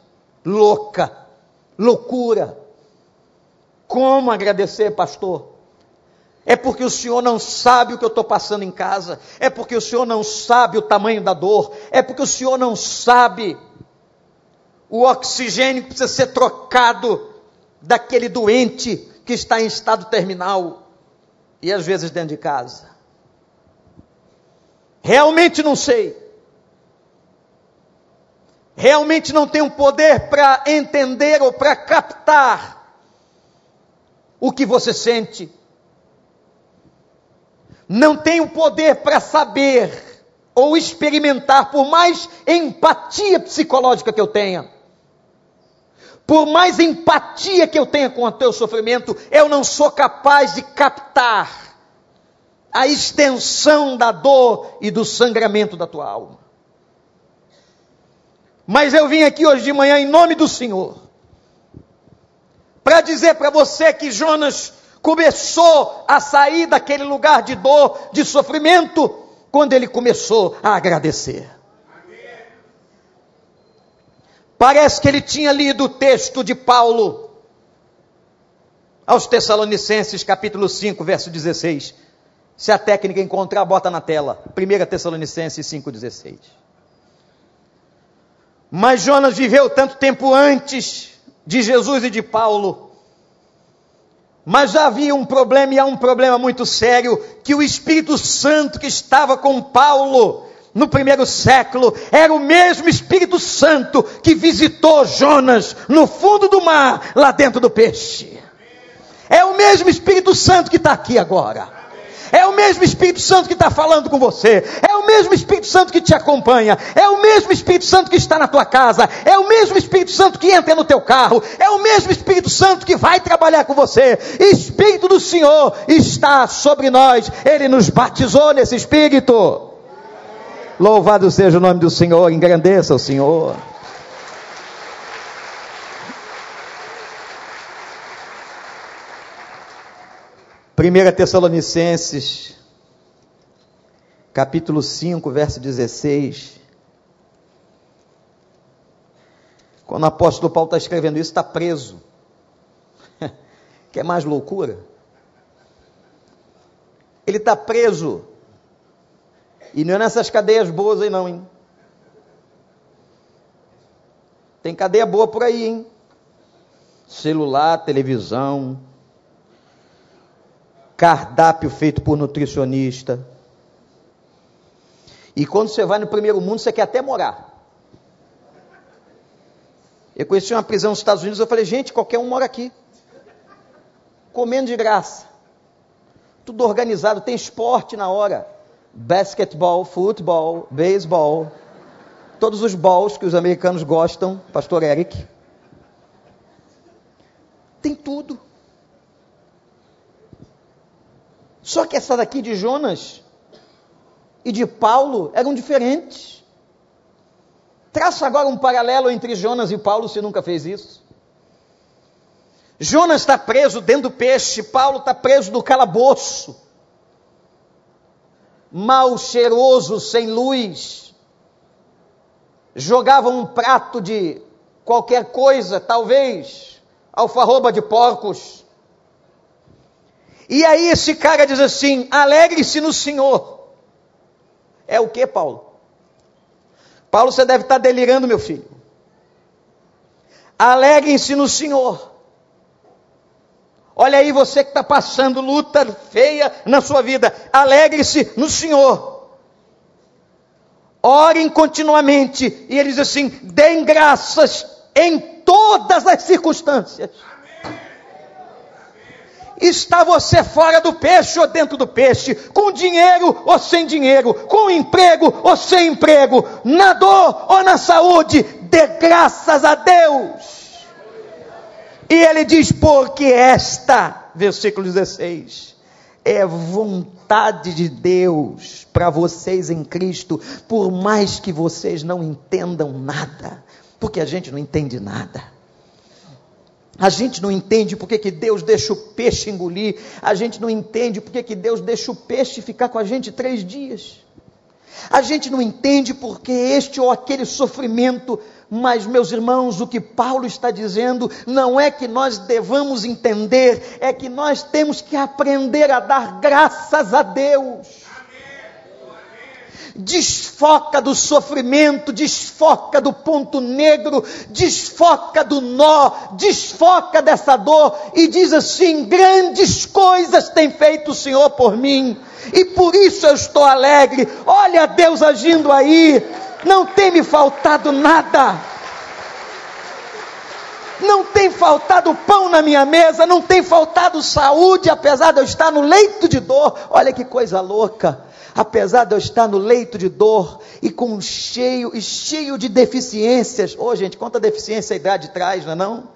Louca, 0.45 1.27
loucura. 1.79 2.59
Como 3.87 4.31
agradecer, 4.31 4.91
pastor? 4.91 5.54
É 6.47 6.57
porque 6.57 6.85
o 6.85 6.91
Senhor 6.91 7.23
não 7.23 7.39
sabe 7.39 7.95
o 7.95 7.99
que 7.99 8.05
eu 8.05 8.09
estou 8.09 8.25
passando 8.25 8.63
em 8.63 8.71
casa. 8.71 9.19
É 9.41 9.49
porque 9.49 9.75
o 9.75 9.81
Senhor 9.81 10.05
não 10.05 10.23
sabe 10.23 10.77
o 10.77 10.83
tamanho 10.83 11.23
da 11.23 11.33
dor. 11.33 11.75
É 11.91 12.03
porque 12.03 12.23
o 12.23 12.27
Senhor 12.27 12.59
não 12.59 12.77
sabe 12.77 13.57
o 14.91 15.03
oxigênio 15.03 15.83
que 15.83 15.89
precisa 15.89 16.09
ser 16.09 16.29
trocado 16.29 17.35
daquele 17.81 18.29
doente 18.29 18.97
que 19.25 19.33
está 19.33 19.61
em 19.61 19.67
estado 19.67 20.07
terminal 20.07 20.89
e 21.63 21.73
às 21.73 21.87
vezes 21.87 22.11
dentro 22.11 22.29
de 22.29 22.37
casa. 22.37 22.91
Realmente 25.03 25.63
não 25.63 25.75
sei. 25.75 26.23
Realmente 28.77 29.33
não 29.33 29.49
tenho 29.49 29.71
poder 29.71 30.29
para 30.29 30.63
entender 30.67 31.41
ou 31.41 31.53
para 31.53 31.75
captar 31.75 32.99
o 34.39 34.53
que 34.53 34.67
você 34.67 34.93
sente 34.93 35.51
não 37.89 38.17
tenho 38.17 38.49
poder 38.49 38.97
para 38.97 39.21
saber 39.21 40.03
ou 40.55 40.77
experimentar, 40.77 41.71
por 41.71 41.87
mais 41.87 42.29
empatia 42.47 43.41
psicológica 43.41 44.13
que 44.13 44.21
eu 44.21 44.27
tenha, 44.27 44.71
por 46.27 46.47
mais 46.47 46.79
empatia 46.79 47.67
que 47.67 47.79
eu 47.79 47.85
tenha 47.85 48.09
com 48.09 48.25
o 48.25 48.33
teu 48.33 48.53
sofrimento, 48.53 49.17
eu 49.31 49.49
não 49.49 49.63
sou 49.63 49.91
capaz 49.91 50.55
de 50.55 50.63
captar 50.63 51.77
a 52.73 52.87
extensão 52.87 53.97
da 53.97 54.11
dor 54.11 54.79
e 54.81 54.91
do 54.91 55.05
sangramento 55.05 55.77
da 55.77 55.87
tua 55.87 56.09
alma. 56.09 56.39
Mas 58.67 58.95
eu 58.95 59.09
vim 59.09 59.23
aqui 59.23 59.47
hoje 59.47 59.63
de 59.63 59.73
manhã 59.73 59.99
em 59.99 60.07
nome 60.07 60.35
do 60.35 60.49
Senhor, 60.49 60.99
para 62.83 63.01
dizer 63.01 63.35
para 63.35 63.51
você 63.51 63.93
que 63.93 64.11
Jonas 64.11 64.73
começou 65.05 66.03
a 66.09 66.19
sair 66.19 66.65
daquele 66.65 67.05
lugar 67.05 67.43
de 67.43 67.55
dor, 67.55 68.09
de 68.11 68.25
sofrimento, 68.25 69.07
quando 69.53 69.75
ele 69.75 69.87
começou 69.87 70.57
a 70.63 70.75
agradecer. 70.75 71.47
Parece 74.57 75.03
que 75.03 75.07
ele 75.07 75.21
tinha 75.21 75.53
lido 75.53 75.85
o 75.85 75.89
texto 75.91 76.43
de 76.43 76.55
Paulo 76.55 77.29
aos 79.07 79.27
Tessalonicenses, 79.27 80.25
capítulo 80.25 80.71
5, 80.71 81.05
verso 81.05 81.29
16. 81.29 81.95
Se 82.57 82.73
a 82.73 82.79
técnica 82.79 83.21
encontrar, 83.21 83.63
bota 83.67 83.91
na 83.91 84.01
tela. 84.01 84.43
1 84.57 84.87
Tessalonicenses 84.87 85.67
5,16. 85.67 86.39
Mas 88.71 89.03
Jonas 89.03 89.37
viveu 89.37 89.69
tanto 89.69 89.97
tempo 89.97 90.33
antes 90.33 91.11
de 91.47 91.61
Jesus 91.61 92.05
e 92.05 92.11
de 92.11 92.23
Paulo, 92.23 92.84
mas 94.45 94.77
havia 94.77 95.15
um 95.15 95.25
problema, 95.25 95.75
e 95.75 95.79
há 95.79 95.85
um 95.85 95.97
problema 95.97 96.39
muito 96.39 96.67
sério, 96.67 97.23
que 97.43 97.55
o 97.55 97.63
Espírito 97.63 98.19
Santo 98.19 98.79
que 98.79 98.87
estava 98.87 99.37
com 99.37 99.63
Paulo 99.63 100.47
no 100.75 100.89
primeiro 100.89 101.25
século 101.25 101.95
era 102.11 102.33
o 102.33 102.41
mesmo 102.41 102.89
Espírito 102.89 103.39
Santo 103.39 104.03
que 104.03 104.35
visitou 104.35 105.07
Jonas 105.07 105.77
no 105.89 106.07
fundo 106.07 106.49
do 106.49 106.61
mar, 106.61 107.13
lá 107.15 107.31
dentro 107.31 107.61
do 107.61 107.71
peixe. 107.71 108.39
É 109.31 109.45
o 109.45 109.57
mesmo 109.57 109.89
Espírito 109.89 110.35
Santo 110.35 110.71
que 110.71 110.77
está 110.77 110.93
aqui 110.93 111.19
agora. 111.19 111.84
É 112.35 112.45
o 112.47 112.53
mesmo 112.53 112.83
Espírito 112.83 113.21
Santo 113.21 113.47
que 113.47 113.53
está 113.53 113.71
falando 113.71 114.11
com 114.11 114.19
você. 114.19 114.65
É 114.83 114.97
o 114.97 115.07
mesmo 115.07 115.33
Espírito 115.33 115.69
Santo 115.69 115.93
que 115.93 116.01
te 116.01 116.13
acompanha. 116.13 116.77
É 116.97 117.09
o 117.09 117.23
mesmo 117.23 117.53
Espírito 117.53 117.85
Santo 117.85 118.11
que 118.11 118.17
está 118.17 118.41
na 118.41 118.49
tua 118.49 118.65
casa. 118.65 119.09
É 119.25 119.39
o 119.39 119.47
mesmo 119.47 119.79
Espírito 119.79 120.11
Santo 120.11 120.37
que 120.37 120.51
entra 120.51 120.75
no 120.75 120.85
teu 120.85 121.01
carro. 121.01 121.41
É 121.61 121.71
o 121.71 121.81
mesmo 121.81 122.11
Espírito 122.11 122.51
Santo 122.51 122.85
que 122.85 122.97
vai 122.97 123.21
trabalhar 123.21 123.65
com 123.65 123.73
você. 123.73 124.19
Espírito 124.41 125.07
do 125.07 125.21
Senhor 125.21 125.75
está 125.87 126.49
sobre 126.49 126.91
nós. 126.91 127.31
Ele 127.45 127.69
nos 127.69 127.89
batizou 127.89 128.53
nesse 128.53 128.75
Espírito. 128.75 129.71
Louvado 130.81 131.31
seja 131.31 131.59
o 131.59 131.61
nome 131.61 131.79
do 131.79 131.89
Senhor. 131.89 132.33
Engrandeça 132.33 132.97
o 132.97 132.99
Senhor. 132.99 133.55
1 140.77 141.13
Tessalonicenses, 141.15 142.57
capítulo 144.33 144.83
5, 144.83 145.31
verso 145.31 145.61
16. 145.61 146.61
Quando 149.87 150.03
o 150.03 150.07
apóstolo 150.07 150.53
Paulo 150.53 150.67
está 150.67 150.77
escrevendo 150.77 151.17
isso, 151.17 151.31
está 151.31 151.45
preso. 151.45 152.03
Quer 153.93 154.03
mais 154.03 154.25
loucura? 154.25 154.81
Ele 157.25 157.37
está 157.37 157.55
preso. 157.55 158.25
E 159.73 159.85
não 159.85 159.95
é 159.95 159.99
nessas 159.99 160.29
cadeias 160.29 160.69
boas 160.71 161.01
aí 161.01 161.09
não, 161.09 161.29
hein? 161.29 161.49
Tem 164.61 164.75
cadeia 164.75 165.07
boa 165.07 165.29
por 165.29 165.45
aí, 165.45 165.67
hein? 165.67 165.87
Celular, 167.07 167.79
televisão, 167.85 168.81
cardápio 170.97 171.71
feito 171.71 172.01
por 172.01 172.17
nutricionista. 172.17 173.27
E 175.37 175.45
quando 175.45 175.69
você 175.69 175.85
vai 175.85 175.99
no 175.99 176.07
primeiro 176.07 176.41
mundo, 176.41 176.59
você 176.59 176.73
quer 176.73 176.83
até 176.83 177.03
morar. 177.03 177.53
Eu 180.17 180.27
conheci 180.27 180.55
uma 180.55 180.63
prisão 180.63 180.91
nos 180.91 181.01
Estados 181.01 181.23
Unidos, 181.23 181.41
eu 181.41 181.47
falei, 181.47 181.65
gente, 181.65 181.93
qualquer 181.93 182.19
um 182.19 182.29
mora 182.29 182.45
aqui. 182.45 182.71
Comendo 184.33 184.69
de 184.69 184.77
graça. 184.77 185.27
Tudo 186.45 186.65
organizado, 186.65 187.21
tem 187.21 187.35
esporte 187.35 187.97
na 187.97 188.09
hora. 188.09 188.47
Basquetebol, 188.93 189.85
futebol, 189.85 190.69
beisebol. 190.71 191.51
Todos 192.39 192.63
os 192.63 192.75
balls 192.75 193.17
que 193.17 193.27
os 193.27 193.35
americanos 193.35 193.83
gostam, 193.83 194.41
pastor 194.53 194.85
Eric. 194.85 195.27
Tem 197.83 197.95
tudo. 197.95 198.39
Só 201.65 201.87
que 201.87 201.97
essa 201.97 202.15
daqui 202.15 202.43
de 202.43 202.55
Jonas 202.55 203.23
e 204.45 204.53
de 204.53 204.67
Paulo 204.67 205.31
eram 205.33 205.55
diferentes. 205.55 206.45
Traça 207.91 208.27
agora 208.27 208.47
um 208.47 208.59
paralelo 208.59 209.11
entre 209.11 209.35
Jonas 209.35 209.71
e 209.73 209.79
Paulo, 209.79 210.07
se 210.07 210.21
nunca 210.21 210.43
fez 210.43 210.67
isso. 210.67 211.03
Jonas 212.79 213.23
está 213.23 213.39
preso 213.39 213.81
dentro 213.81 214.11
do 214.11 214.11
peixe, 214.11 214.63
Paulo 214.63 214.99
está 214.99 215.15
preso 215.15 215.51
no 215.53 215.63
calabouço. 215.63 216.55
Mal 218.71 219.17
cheiroso, 219.17 219.99
sem 220.01 220.27
luz. 220.27 221.15
Jogava 222.75 223.31
um 223.31 223.47
prato 223.47 224.03
de 224.03 224.43
qualquer 224.85 225.33
coisa, 225.33 225.81
talvez 225.81 226.83
alfarroba 227.11 227.73
de 227.73 227.81
porcos. 227.81 228.64
E 230.49 230.65
aí 230.65 230.91
esse 230.91 231.15
cara 231.15 231.47
diz 231.47 231.61
assim: 231.61 232.09
alegre-se 232.11 232.81
no 232.81 232.93
Senhor. 232.93 233.69
É 234.87 235.01
o 235.01 235.09
que, 235.09 235.27
Paulo? 235.27 235.75
Paulo, 237.11 237.31
você 237.31 237.45
deve 237.45 237.63
estar 237.65 237.79
delirando, 237.79 238.27
meu 238.27 238.39
filho. 238.39 238.65
Alegrem-se 240.59 241.35
no 241.35 241.49
Senhor. 241.49 242.13
Olha 243.97 244.19
aí 244.19 244.33
você 244.33 244.65
que 244.65 244.71
está 244.71 244.83
passando 244.83 245.41
luta 245.41 245.87
feia 246.11 246.53
na 246.67 246.81
sua 246.81 247.03
vida. 247.03 247.33
Alegre-se 247.53 248.33
no 248.37 248.49
Senhor. 248.49 249.29
Orem 251.03 251.49
continuamente. 251.49 252.67
E 252.69 252.79
ele 252.79 252.91
diz 252.91 252.99
assim: 252.99 253.29
deem 253.43 253.85
graças 253.85 254.67
em 254.95 255.19
todas 255.19 256.07
as 256.07 256.23
circunstâncias. 256.23 257.11
Está 259.61 260.03
você 260.03 260.43
fora 260.43 260.81
do 260.81 260.95
peixe 260.95 261.39
ou 261.39 261.47
dentro 261.47 261.77
do 261.77 261.87
peixe, 261.87 262.35
com 262.35 262.73
dinheiro 262.73 263.43
ou 263.45 263.59
sem 263.59 263.87
dinheiro, 263.87 264.35
com 264.35 264.71
emprego 264.71 265.33
ou 265.43 265.57
sem 265.57 265.89
emprego, 265.89 266.45
na 266.65 266.93
dor 266.93 267.47
ou 267.49 267.63
na 267.63 267.79
saúde, 267.79 268.43
dê 268.43 268.87
graças 268.87 269.65
a 269.65 269.75
Deus. 269.75 270.55
E 272.09 272.15
ele 272.15 272.45
diz: 272.45 272.73
porque 272.73 273.25
esta, 273.25 274.31
versículo 274.35 274.87
16, 274.87 275.75
é 276.25 276.45
vontade 276.45 277.75
de 277.75 277.89
Deus 277.89 278.87
para 278.93 279.11
vocês 279.11 279.71
em 279.71 279.85
Cristo, 279.85 280.41
por 280.67 280.91
mais 280.91 281.39
que 281.39 281.53
vocês 281.53 282.03
não 282.03 282.23
entendam 282.23 282.93
nada, 282.93 283.63
porque 284.01 284.21
a 284.21 284.25
gente 284.25 284.51
não 284.51 284.59
entende 284.59 284.99
nada. 284.99 285.54
A 286.99 287.09
gente 287.09 287.43
não 287.43 287.51
entende 287.51 287.97
porque 287.97 288.19
que 288.19 288.31
Deus 288.31 288.63
deixa 288.63 288.93
o 288.93 288.97
peixe 288.97 289.51
engolir. 289.51 289.97
A 290.23 290.35
gente 290.35 290.61
não 290.61 290.71
entende 290.71 291.21
porque 291.21 291.43
que 291.43 291.55
Deus 291.55 291.81
deixa 291.81 292.13
o 292.13 292.17
peixe 292.17 292.63
ficar 292.63 292.89
com 292.89 292.99
a 292.99 293.05
gente 293.05 293.33
três 293.33 293.65
dias. 293.65 294.21
A 295.11 295.21
gente 295.21 295.51
não 295.51 295.61
entende 295.61 296.15
porque 296.15 296.53
este 296.53 297.01
ou 297.01 297.11
aquele 297.11 297.45
sofrimento. 297.45 298.39
Mas, 298.71 299.07
meus 299.07 299.31
irmãos, 299.33 299.81
o 299.81 299.87
que 299.87 300.01
Paulo 300.01 300.47
está 300.47 300.71
dizendo 300.71 301.31
não 301.47 301.79
é 301.79 301.91
que 301.91 302.09
nós 302.09 302.39
devamos 302.39 303.05
entender, 303.05 303.99
é 304.01 304.13
que 304.13 304.29
nós 304.29 304.63
temos 304.63 305.01
que 305.01 305.17
aprender 305.17 305.91
a 305.91 306.01
dar 306.01 306.41
graças 306.41 307.13
a 307.13 307.23
Deus 307.23 308.05
desfoca 309.95 311.01
do 311.01 311.15
sofrimento, 311.15 312.13
desfoca 312.13 313.01
do 313.01 313.13
ponto 313.13 313.61
negro, 313.61 314.25
desfoca 314.49 315.45
do 315.45 315.61
nó, 315.61 316.11
desfoca 316.33 317.23
dessa 317.23 317.57
dor 317.57 317.97
e 318.15 318.27
diz 318.27 318.53
assim: 318.53 319.05
grandes 319.05 319.87
coisas 319.87 320.49
tem 320.49 320.71
feito 320.71 321.13
o 321.13 321.15
Senhor 321.15 321.51
por 321.51 321.77
mim, 321.77 322.19
e 322.53 322.65
por 322.65 322.95
isso 322.95 323.27
eu 323.27 323.35
estou 323.35 323.63
alegre. 323.63 324.29
Olha 324.45 324.87
Deus 324.87 325.23
agindo 325.23 325.71
aí, 325.71 326.25
não 326.65 326.87
tem 326.87 327.13
me 327.13 327.23
faltado 327.23 327.93
nada. 327.93 328.75
Não 331.01 331.25
tem 331.25 331.51
faltado 331.51 332.15
pão 332.27 332.49
na 332.49 332.63
minha 332.63 332.87
mesa, 332.87 333.27
não 333.27 333.43
tem 333.43 333.63
faltado 333.63 334.23
saúde, 334.23 334.89
apesar 334.89 335.33
de 335.33 335.41
eu 335.41 335.45
estar 335.45 335.71
no 335.71 335.83
leito 335.83 336.29
de 336.29 336.39
dor. 336.41 336.79
Olha 336.89 337.13
que 337.13 337.25
coisa 337.25 337.61
louca 337.61 338.25
apesar 338.55 339.05
de 339.05 339.15
eu 339.15 339.19
estar 339.19 339.49
no 339.49 339.59
leito 339.59 339.99
de 339.99 340.09
dor 340.09 340.61
e 340.81 340.91
com 340.91 341.21
cheio 341.21 341.91
e 341.95 342.01
cheio 342.01 342.57
de 342.57 342.69
deficiências. 342.69 343.77
Ô, 343.77 343.87
oh, 343.87 343.97
gente, 343.97 344.17
quanta 344.17 344.39
deficiência 344.39 344.95
a 344.95 344.97
idade 344.97 345.31
traz, 345.31 345.65
não 345.65 345.73
é 345.73 345.75
não? 345.75 346.09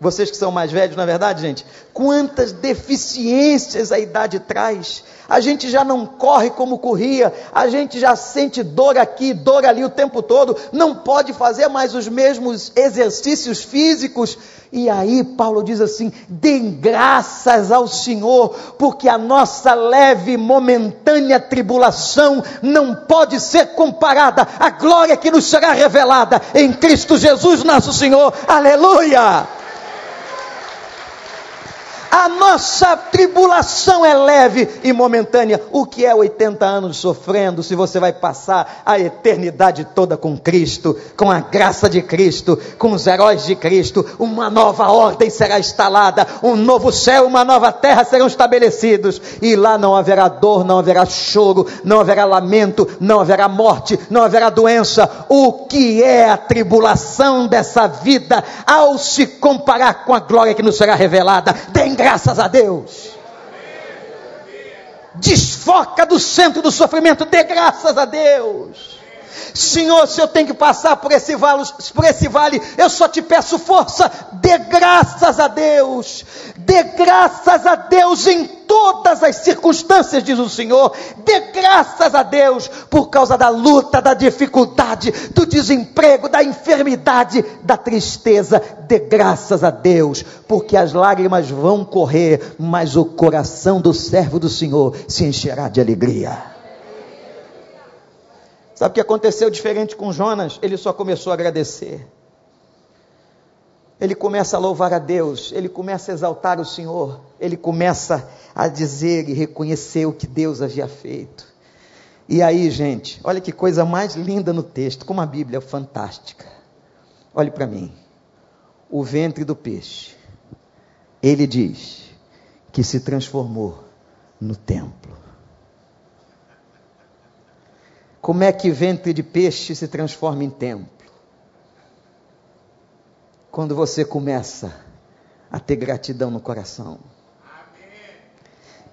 Vocês 0.00 0.30
que 0.30 0.36
são 0.38 0.50
mais 0.50 0.72
velhos, 0.72 0.96
não 0.96 1.02
é 1.02 1.06
verdade, 1.06 1.42
gente? 1.42 1.66
Quantas 1.92 2.52
deficiências 2.52 3.92
a 3.92 3.98
idade 3.98 4.40
traz. 4.40 5.04
A 5.28 5.40
gente 5.40 5.68
já 5.68 5.84
não 5.84 6.06
corre 6.06 6.48
como 6.48 6.78
corria, 6.78 7.30
a 7.54 7.68
gente 7.68 8.00
já 8.00 8.16
sente 8.16 8.62
dor 8.62 8.96
aqui, 8.96 9.34
dor 9.34 9.66
ali 9.66 9.84
o 9.84 9.90
tempo 9.90 10.22
todo, 10.22 10.56
não 10.72 10.94
pode 10.94 11.34
fazer 11.34 11.68
mais 11.68 11.94
os 11.94 12.08
mesmos 12.08 12.72
exercícios 12.74 13.62
físicos. 13.62 14.38
E 14.72 14.88
aí 14.88 15.22
Paulo 15.22 15.62
diz 15.62 15.82
assim: 15.82 16.10
deem 16.26 16.70
graças 16.70 17.70
ao 17.70 17.86
Senhor, 17.86 18.56
porque 18.78 19.06
a 19.06 19.18
nossa 19.18 19.74
leve 19.74 20.38
momentânea 20.38 21.38
tribulação 21.38 22.42
não 22.62 22.94
pode 22.94 23.38
ser 23.38 23.74
comparada 23.74 24.48
à 24.58 24.70
glória 24.70 25.16
que 25.16 25.30
nos 25.30 25.44
será 25.44 25.72
revelada 25.72 26.40
em 26.54 26.72
Cristo 26.72 27.18
Jesus, 27.18 27.62
nosso 27.62 27.92
Senhor. 27.92 28.32
Aleluia! 28.48 29.59
A 32.10 32.28
nossa 32.28 32.96
tribulação 32.96 34.04
é 34.04 34.12
leve 34.14 34.68
e 34.82 34.92
momentânea. 34.92 35.62
O 35.70 35.86
que 35.86 36.04
é 36.04 36.12
80 36.12 36.66
anos 36.66 36.96
sofrendo 36.96 37.62
se 37.62 37.76
você 37.76 38.00
vai 38.00 38.12
passar 38.12 38.82
a 38.84 38.98
eternidade 38.98 39.86
toda 39.94 40.16
com 40.16 40.36
Cristo, 40.36 40.96
com 41.16 41.30
a 41.30 41.38
graça 41.38 41.88
de 41.88 42.02
Cristo, 42.02 42.58
com 42.76 42.90
os 42.92 43.06
heróis 43.06 43.44
de 43.44 43.54
Cristo? 43.54 44.04
Uma 44.18 44.50
nova 44.50 44.90
ordem 44.90 45.30
será 45.30 45.60
instalada, 45.60 46.26
um 46.42 46.56
novo 46.56 46.90
céu, 46.90 47.26
uma 47.26 47.44
nova 47.44 47.70
terra 47.70 48.02
serão 48.02 48.26
estabelecidos, 48.26 49.22
e 49.40 49.54
lá 49.54 49.78
não 49.78 49.94
haverá 49.94 50.26
dor, 50.26 50.64
não 50.64 50.80
haverá 50.80 51.06
choro, 51.06 51.66
não 51.84 52.00
haverá 52.00 52.24
lamento, 52.24 52.88
não 52.98 53.20
haverá 53.20 53.48
morte, 53.48 53.98
não 54.10 54.22
haverá 54.22 54.50
doença. 54.50 55.08
O 55.28 55.52
que 55.66 56.02
é 56.02 56.28
a 56.28 56.36
tribulação 56.36 57.46
dessa 57.46 57.86
vida 57.86 58.42
ao 58.66 58.98
se 58.98 59.26
comparar 59.26 60.04
com 60.04 60.12
a 60.12 60.18
glória 60.18 60.54
que 60.54 60.62
nos 60.62 60.76
será 60.76 60.96
revelada? 60.96 61.52
Tem 61.72 61.99
graças 62.02 62.38
a 62.38 62.48
Deus. 62.48 63.10
Desfoca 65.16 66.06
do 66.06 66.18
centro 66.18 66.62
do 66.62 66.70
sofrimento, 66.70 67.24
dê 67.24 67.44
graças 67.44 67.98
a 67.98 68.04
Deus. 68.04 68.98
Senhor, 69.54 70.06
se 70.06 70.20
eu 70.20 70.28
tenho 70.28 70.46
que 70.46 70.54
passar 70.54 70.96
por 70.96 71.12
esse, 71.12 71.36
vale, 71.36 71.64
por 71.94 72.04
esse 72.04 72.28
vale, 72.28 72.60
eu 72.78 72.88
só 72.88 73.08
te 73.08 73.20
peço 73.20 73.58
força, 73.58 74.10
dê 74.32 74.58
graças 74.58 75.38
a 75.38 75.48
Deus, 75.48 76.24
dê 76.56 76.82
graças 76.82 77.66
a 77.66 77.74
Deus 77.74 78.26
em 78.26 78.46
todas 78.70 79.20
as 79.24 79.34
circunstâncias, 79.34 80.22
diz 80.22 80.38
o 80.38 80.48
Senhor, 80.48 80.92
dê 81.24 81.40
graças 81.52 82.14
a 82.14 82.22
Deus 82.22 82.68
por 82.88 83.08
causa 83.10 83.36
da 83.36 83.48
luta, 83.48 84.00
da 84.00 84.14
dificuldade, 84.14 85.10
do 85.34 85.44
desemprego, 85.44 86.28
da 86.28 86.40
enfermidade, 86.40 87.44
da 87.64 87.76
tristeza, 87.76 88.62
dê 88.86 89.00
graças 89.00 89.64
a 89.64 89.70
Deus, 89.70 90.24
porque 90.46 90.76
as 90.76 90.92
lágrimas 90.92 91.50
vão 91.50 91.84
correr, 91.84 92.54
mas 92.60 92.94
o 92.94 93.04
coração 93.04 93.80
do 93.80 93.92
servo 93.92 94.38
do 94.38 94.48
Senhor 94.48 94.94
se 95.08 95.24
encherá 95.24 95.68
de 95.68 95.80
alegria. 95.80 96.38
Sabe 98.72 98.92
o 98.92 98.94
que 98.94 99.00
aconteceu 99.00 99.50
diferente 99.50 99.96
com 99.96 100.12
Jonas? 100.12 100.60
Ele 100.62 100.76
só 100.76 100.92
começou 100.92 101.32
a 101.32 101.34
agradecer. 101.34 102.06
Ele 104.00 104.14
começa 104.14 104.56
a 104.56 104.60
louvar 104.60 104.94
a 104.94 104.98
Deus, 104.98 105.52
ele 105.54 105.68
começa 105.68 106.10
a 106.10 106.14
exaltar 106.14 106.58
o 106.58 106.64
Senhor, 106.64 107.20
ele 107.38 107.56
começa 107.56 108.28
a 108.54 108.66
dizer 108.66 109.28
e 109.28 109.34
reconhecer 109.34 110.06
o 110.06 110.12
que 110.12 110.26
Deus 110.26 110.62
havia 110.62 110.88
feito. 110.88 111.46
E 112.26 112.42
aí, 112.42 112.70
gente, 112.70 113.20
olha 113.22 113.40
que 113.40 113.52
coisa 113.52 113.84
mais 113.84 114.14
linda 114.14 114.52
no 114.52 114.62
texto, 114.62 115.04
como 115.04 115.20
a 115.20 115.26
Bíblia 115.26 115.58
é 115.58 115.60
fantástica. 115.60 116.46
Olhe 117.34 117.50
para 117.50 117.66
mim. 117.66 117.92
O 118.88 119.04
ventre 119.04 119.44
do 119.44 119.54
peixe, 119.54 120.16
ele 121.22 121.46
diz 121.46 122.10
que 122.72 122.82
se 122.82 123.00
transformou 123.00 123.84
no 124.40 124.56
templo. 124.56 125.16
Como 128.20 128.42
é 128.44 128.52
que 128.52 128.70
ventre 128.70 129.12
de 129.12 129.22
peixe 129.22 129.74
se 129.74 129.88
transforma 129.88 130.42
em 130.44 130.50
templo? 130.50 130.99
Quando 133.50 133.74
você 133.74 134.04
começa 134.04 134.72
a 135.50 135.58
ter 135.58 135.74
gratidão 135.74 136.30
no 136.30 136.40
coração. 136.40 137.00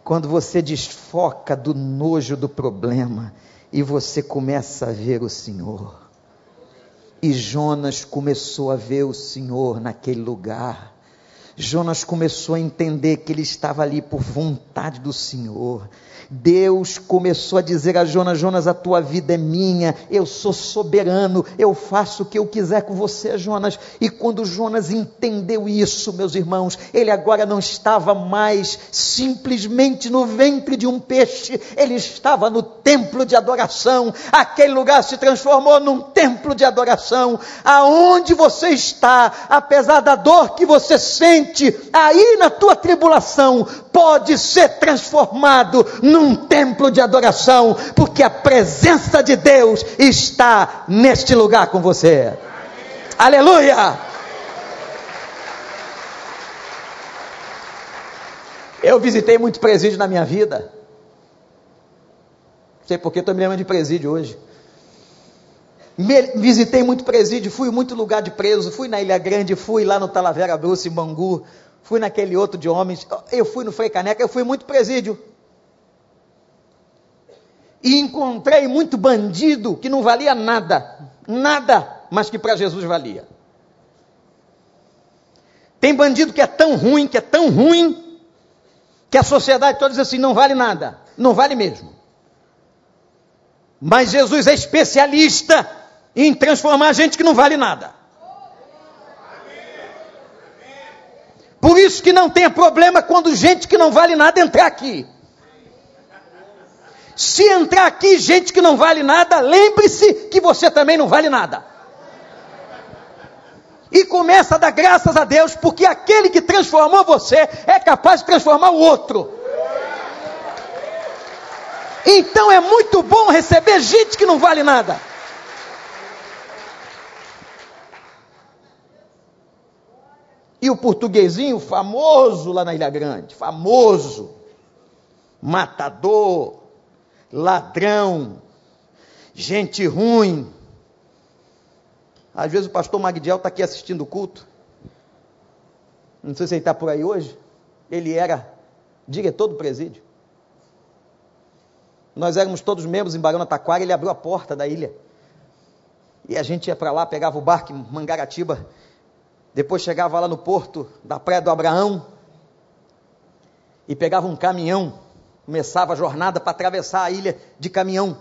Quando 0.03 0.27
você 0.27 0.61
desfoca 0.61 1.55
do 1.55 1.75
nojo 1.75 2.35
do 2.35 2.49
problema 2.49 3.33
e 3.71 3.83
você 3.83 4.23
começa 4.23 4.87
a 4.87 4.91
ver 4.91 5.21
o 5.21 5.29
Senhor. 5.29 6.09
E 7.21 7.33
Jonas 7.33 8.03
começou 8.03 8.71
a 8.71 8.75
ver 8.75 9.03
o 9.03 9.13
Senhor 9.13 9.79
naquele 9.79 10.21
lugar. 10.21 10.95
Jonas 11.55 12.03
começou 12.03 12.55
a 12.55 12.59
entender 12.59 13.17
que 13.17 13.31
ele 13.31 13.43
estava 13.43 13.83
ali 13.83 14.01
por 14.01 14.21
vontade 14.21 14.99
do 14.99 15.13
Senhor. 15.13 15.87
Deus 16.29 16.97
começou 16.97 17.59
a 17.59 17.61
dizer 17.61 17.97
a 17.97 18.05
Jonas: 18.05 18.37
Jonas, 18.37 18.67
a 18.67 18.73
tua 18.73 19.01
vida 19.01 19.33
é 19.33 19.37
minha, 19.37 19.95
eu 20.09 20.25
sou 20.25 20.51
soberano, 20.51 21.45
eu 21.57 21.73
faço 21.73 22.23
o 22.23 22.25
que 22.25 22.37
eu 22.37 22.45
quiser 22.45 22.81
com 22.81 22.93
você, 22.93 23.37
Jonas. 23.37 23.79
E 23.99 24.09
quando 24.09 24.45
Jonas 24.45 24.91
entendeu 24.91 25.69
isso, 25.69 26.13
meus 26.13 26.35
irmãos, 26.35 26.77
ele 26.93 27.11
agora 27.11 27.45
não 27.45 27.59
estava 27.59 28.13
mais 28.13 28.77
simplesmente 28.91 30.09
no 30.09 30.25
ventre 30.25 30.75
de 30.75 30.85
um 30.85 30.99
peixe, 30.99 31.59
ele 31.75 31.95
estava 31.95 32.49
no 32.49 32.61
templo 32.61 33.25
de 33.25 33.35
adoração. 33.35 34.13
Aquele 34.31 34.73
lugar 34.73 35.03
se 35.03 35.17
transformou 35.17 35.79
num 35.79 36.01
templo 36.01 36.53
de 36.53 36.65
adoração. 36.65 37.39
Aonde 37.63 38.33
você 38.33 38.69
está, 38.69 39.31
apesar 39.49 40.01
da 40.01 40.15
dor 40.15 40.55
que 40.55 40.65
você 40.65 40.97
sente, 40.99 41.75
aí 41.93 42.37
na 42.37 42.49
tua 42.49 42.75
tribulação, 42.75 43.65
pode 43.97 44.37
ser 44.37 44.77
transformado 44.77 45.83
num 46.03 46.35
templo 46.35 46.91
de 46.91 47.01
adoração, 47.01 47.75
porque 47.95 48.21
a 48.21 48.29
presença 48.29 49.23
de 49.23 49.35
Deus 49.35 49.83
está 49.97 50.85
neste 50.87 51.33
lugar 51.33 51.71
com 51.71 51.81
você. 51.81 52.31
Aleluia! 53.17 53.97
Eu 58.83 58.99
visitei 58.99 59.39
muito 59.39 59.59
presídio 59.59 59.97
na 59.97 60.07
minha 60.07 60.23
vida. 60.23 60.71
Não 62.81 62.87
sei 62.87 62.99
porque 62.99 63.17
estou 63.17 63.33
me 63.33 63.41
lembrando 63.41 63.57
de 63.57 63.65
presídio 63.65 64.11
hoje. 64.11 64.37
Me, 65.97 66.21
visitei 66.35 66.83
muito 66.83 67.03
presídio, 67.03 67.49
fui 67.49 67.71
muito 67.71 67.95
lugar 67.95 68.21
de 68.21 68.29
preso, 68.29 68.71
fui 68.71 68.87
na 68.87 69.01
Ilha 69.01 69.17
Grande, 69.17 69.55
fui 69.55 69.83
lá 69.83 69.99
no 69.99 70.07
Talavera 70.07 70.55
Bruce, 70.55 70.87
em 70.87 70.91
Bangu, 70.91 71.43
fui 71.87 72.01
naquele 72.01 72.35
outro 72.35 72.57
de 72.57 72.67
homens, 72.67 73.07
eu 73.31 73.45
fui 73.45 73.63
no 73.63 73.71
Frei 73.71 73.89
Caneca, 73.89 74.21
eu 74.21 74.27
fui 74.27 74.43
muito 74.43 74.65
presídio. 74.65 75.17
E 77.81 77.97
encontrei 77.97 78.67
muito 78.67 78.97
bandido 78.97 79.73
que 79.77 79.87
não 79.87 80.03
valia 80.03 80.35
nada, 80.35 81.09
nada, 81.25 82.01
mas 82.11 82.29
que 82.29 82.37
para 82.37 82.57
Jesus 82.57 82.83
valia. 82.83 83.25
Tem 85.79 85.95
bandido 85.95 86.33
que 86.33 86.41
é 86.41 86.47
tão 86.47 86.75
ruim, 86.75 87.07
que 87.07 87.19
é 87.19 87.21
tão 87.21 87.49
ruim, 87.49 88.19
que 89.09 89.17
a 89.17 89.23
sociedade 89.23 89.79
toda 89.79 89.91
diz 89.91 89.99
assim: 89.99 90.17
não 90.17 90.33
vale 90.33 90.53
nada, 90.53 90.99
não 91.17 91.33
vale 91.33 91.55
mesmo. 91.55 91.95
Mas 93.79 94.11
Jesus 94.11 94.45
é 94.45 94.53
especialista 94.53 95.71
em 96.13 96.33
transformar 96.33 96.91
gente 96.91 97.17
que 97.17 97.23
não 97.23 97.33
vale 97.33 97.55
nada. 97.55 97.96
Por 101.59 101.77
isso 101.77 102.03
que 102.03 102.13
não 102.13 102.29
tenha 102.29 102.49
problema 102.49 103.01
quando 103.01 103.35
gente 103.35 103.67
que 103.67 103.77
não 103.77 103.91
vale 103.91 104.15
nada 104.15 104.39
entrar 104.39 104.67
aqui. 104.67 105.07
Se 107.15 107.43
entrar 107.43 107.87
aqui 107.87 108.19
gente 108.19 108.53
que 108.53 108.61
não 108.61 108.77
vale 108.77 109.01
nada, 109.01 109.39
lembre-se 109.39 110.13
que 110.31 110.39
você 110.39 110.69
também 110.69 110.97
não 110.97 111.07
vale 111.07 111.29
nada. 111.29 111.65
E 113.91 114.05
começa 114.05 114.55
a 114.55 114.57
dar 114.57 114.71
graças 114.71 115.15
a 115.17 115.23
Deus, 115.23 115.55
porque 115.55 115.85
aquele 115.85 116.29
que 116.29 116.41
transformou 116.41 117.03
você 117.03 117.49
é 117.65 117.79
capaz 117.79 118.19
de 118.19 118.27
transformar 118.27 118.69
o 118.69 118.77
outro. 118.77 119.33
Então 122.05 122.51
é 122.51 122.59
muito 122.59 123.01
bom 123.01 123.29
receber 123.29 123.79
gente 123.79 124.17
que 124.17 124.25
não 124.25 124.37
vale 124.37 124.61
nada. 124.61 124.99
E 130.61 130.69
o 130.69 130.77
portuguesinho 130.77 131.59
famoso 131.59 132.51
lá 132.51 132.65
na 132.65 132.73
Ilha 132.73 132.89
Grande, 132.89 133.35
famoso, 133.35 134.31
matador, 135.41 136.55
ladrão, 137.31 138.41
gente 139.33 139.85
ruim. 139.85 140.51
Às 142.33 142.51
vezes 142.51 142.67
o 142.67 142.71
pastor 142.71 142.99
Magdiel 142.99 143.37
está 143.37 143.49
aqui 143.49 143.61
assistindo 143.61 144.01
o 144.01 144.05
culto. 144.05 144.47
Não 146.23 146.35
sei 146.35 146.47
se 146.47 146.55
ele 146.55 146.61
está 146.61 146.73
por 146.73 146.89
aí 146.89 147.03
hoje. 147.03 147.37
Ele 147.89 148.13
era 148.13 148.51
diretor 149.07 149.47
do 149.47 149.55
presídio. 149.55 150.01
Nós 152.15 152.35
éramos 152.35 152.61
todos 152.61 152.85
membros 152.85 153.13
em 153.13 153.19
Barão 153.19 153.45
Taquara, 153.45 153.83
ele 153.83 153.93
abriu 153.93 154.09
a 154.09 154.15
porta 154.15 154.55
da 154.55 154.67
ilha. 154.67 154.91
E 156.27 156.35
a 156.35 156.43
gente 156.43 156.67
ia 156.67 156.75
para 156.75 156.91
lá, 156.91 157.05
pegava 157.05 157.37
o 157.37 157.41
barco 157.41 157.71
em 157.71 157.75
Mangaratiba, 157.91 158.65
depois 159.57 159.81
chegava 159.81 160.19
lá 160.19 160.27
no 160.27 160.37
porto 160.37 160.87
da 161.03 161.19
Praia 161.19 161.41
do 161.41 161.49
Abraão 161.49 162.05
e 163.87 163.95
pegava 163.95 164.27
um 164.27 164.35
caminhão, 164.35 164.99
começava 165.47 165.93
a 165.93 165.95
jornada 165.95 166.39
para 166.39 166.51
atravessar 166.51 167.01
a 167.01 167.09
ilha 167.09 167.35
de 167.59 167.67
caminhão 167.67 168.19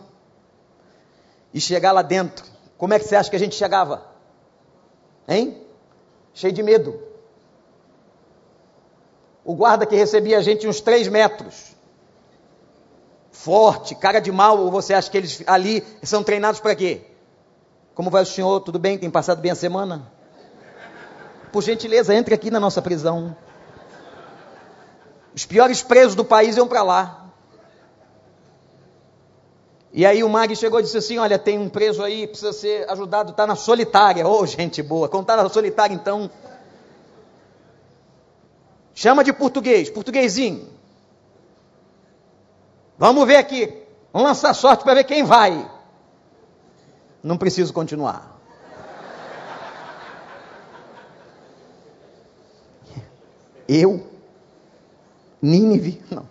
e 1.53 1.61
chegar 1.61 1.93
lá 1.93 2.01
dentro. 2.01 2.43
Como 2.79 2.95
é 2.95 2.99
que 2.99 3.05
você 3.05 3.17
acha 3.17 3.29
que 3.29 3.37
a 3.37 3.39
gente 3.39 3.55
chegava? 3.55 4.03
Hein? 5.29 5.63
Cheio 6.33 6.55
de 6.55 6.63
medo. 6.63 6.99
O 9.45 9.55
guarda 9.55 9.85
que 9.85 9.95
recebia 9.95 10.39
a 10.39 10.41
gente 10.43 10.67
uns 10.67 10.81
três 10.81 11.07
metros. 11.07 11.77
Forte, 13.31 13.95
cara 13.95 14.21
de 14.21 14.33
mal, 14.33 14.59
ou 14.59 14.71
você 14.71 14.95
acha 14.95 15.11
que 15.11 15.19
eles 15.19 15.45
ali 15.47 15.85
são 16.03 16.25
treinados 16.25 16.61
para 16.61 16.75
quê? 16.75 17.03
Como 17.95 18.09
vai 18.09 18.23
o 18.23 18.27
senhor? 18.27 18.61
Tudo 18.61 18.79
bem? 18.79 18.97
Tem 18.97 19.11
passado 19.11 19.43
bem 19.43 19.51
a 19.51 19.55
semana? 19.55 20.16
Por 21.57 21.63
gentileza, 21.63 22.15
entre 22.15 22.35
aqui 22.35 22.51
na 22.51 22.61
nossa 22.61 22.83
prisão. 22.83 23.35
Os 25.35 25.47
piores 25.47 25.83
presos 25.83 26.15
do 26.15 26.23
país 26.23 26.55
iam 26.59 26.69
para 26.69 26.83
lá. 26.83 27.31
E 29.91 30.05
aí 30.05 30.23
o 30.23 30.29
Mag 30.29 30.55
chegou 30.55 30.81
e 30.81 30.83
disse 30.83 30.99
assim: 30.99 31.17
Olha, 31.17 31.39
tem 31.39 31.59
um 31.59 31.71
preso 31.71 32.03
aí, 32.03 32.27
precisa 32.27 32.53
ser 32.53 32.87
ajudado, 32.91 33.31
está 33.31 33.47
na 33.47 33.57
solitária. 33.57 34.29
Ô, 34.29 34.43
oh, 34.43 34.45
gente 34.45 34.83
boa, 34.83 35.07
está 35.07 35.35
na 35.35 35.49
solitária, 35.49 35.95
então. 35.95 36.31
Chama 38.95 39.25
de 39.25 39.33
português, 39.33 39.89
portuguesinho. 39.89 40.69
Vamos 42.99 43.27
ver 43.27 43.37
aqui. 43.37 43.83
Vamos 44.13 44.29
lançar 44.29 44.53
sorte 44.53 44.85
para 44.85 44.93
ver 44.93 45.05
quem 45.05 45.25
vai. 45.25 45.71
Não 47.23 47.39
preciso 47.39 47.73
continuar. 47.73 48.36
Eu? 53.69 54.07
Nínive? 55.41 56.03
Não. 56.11 56.29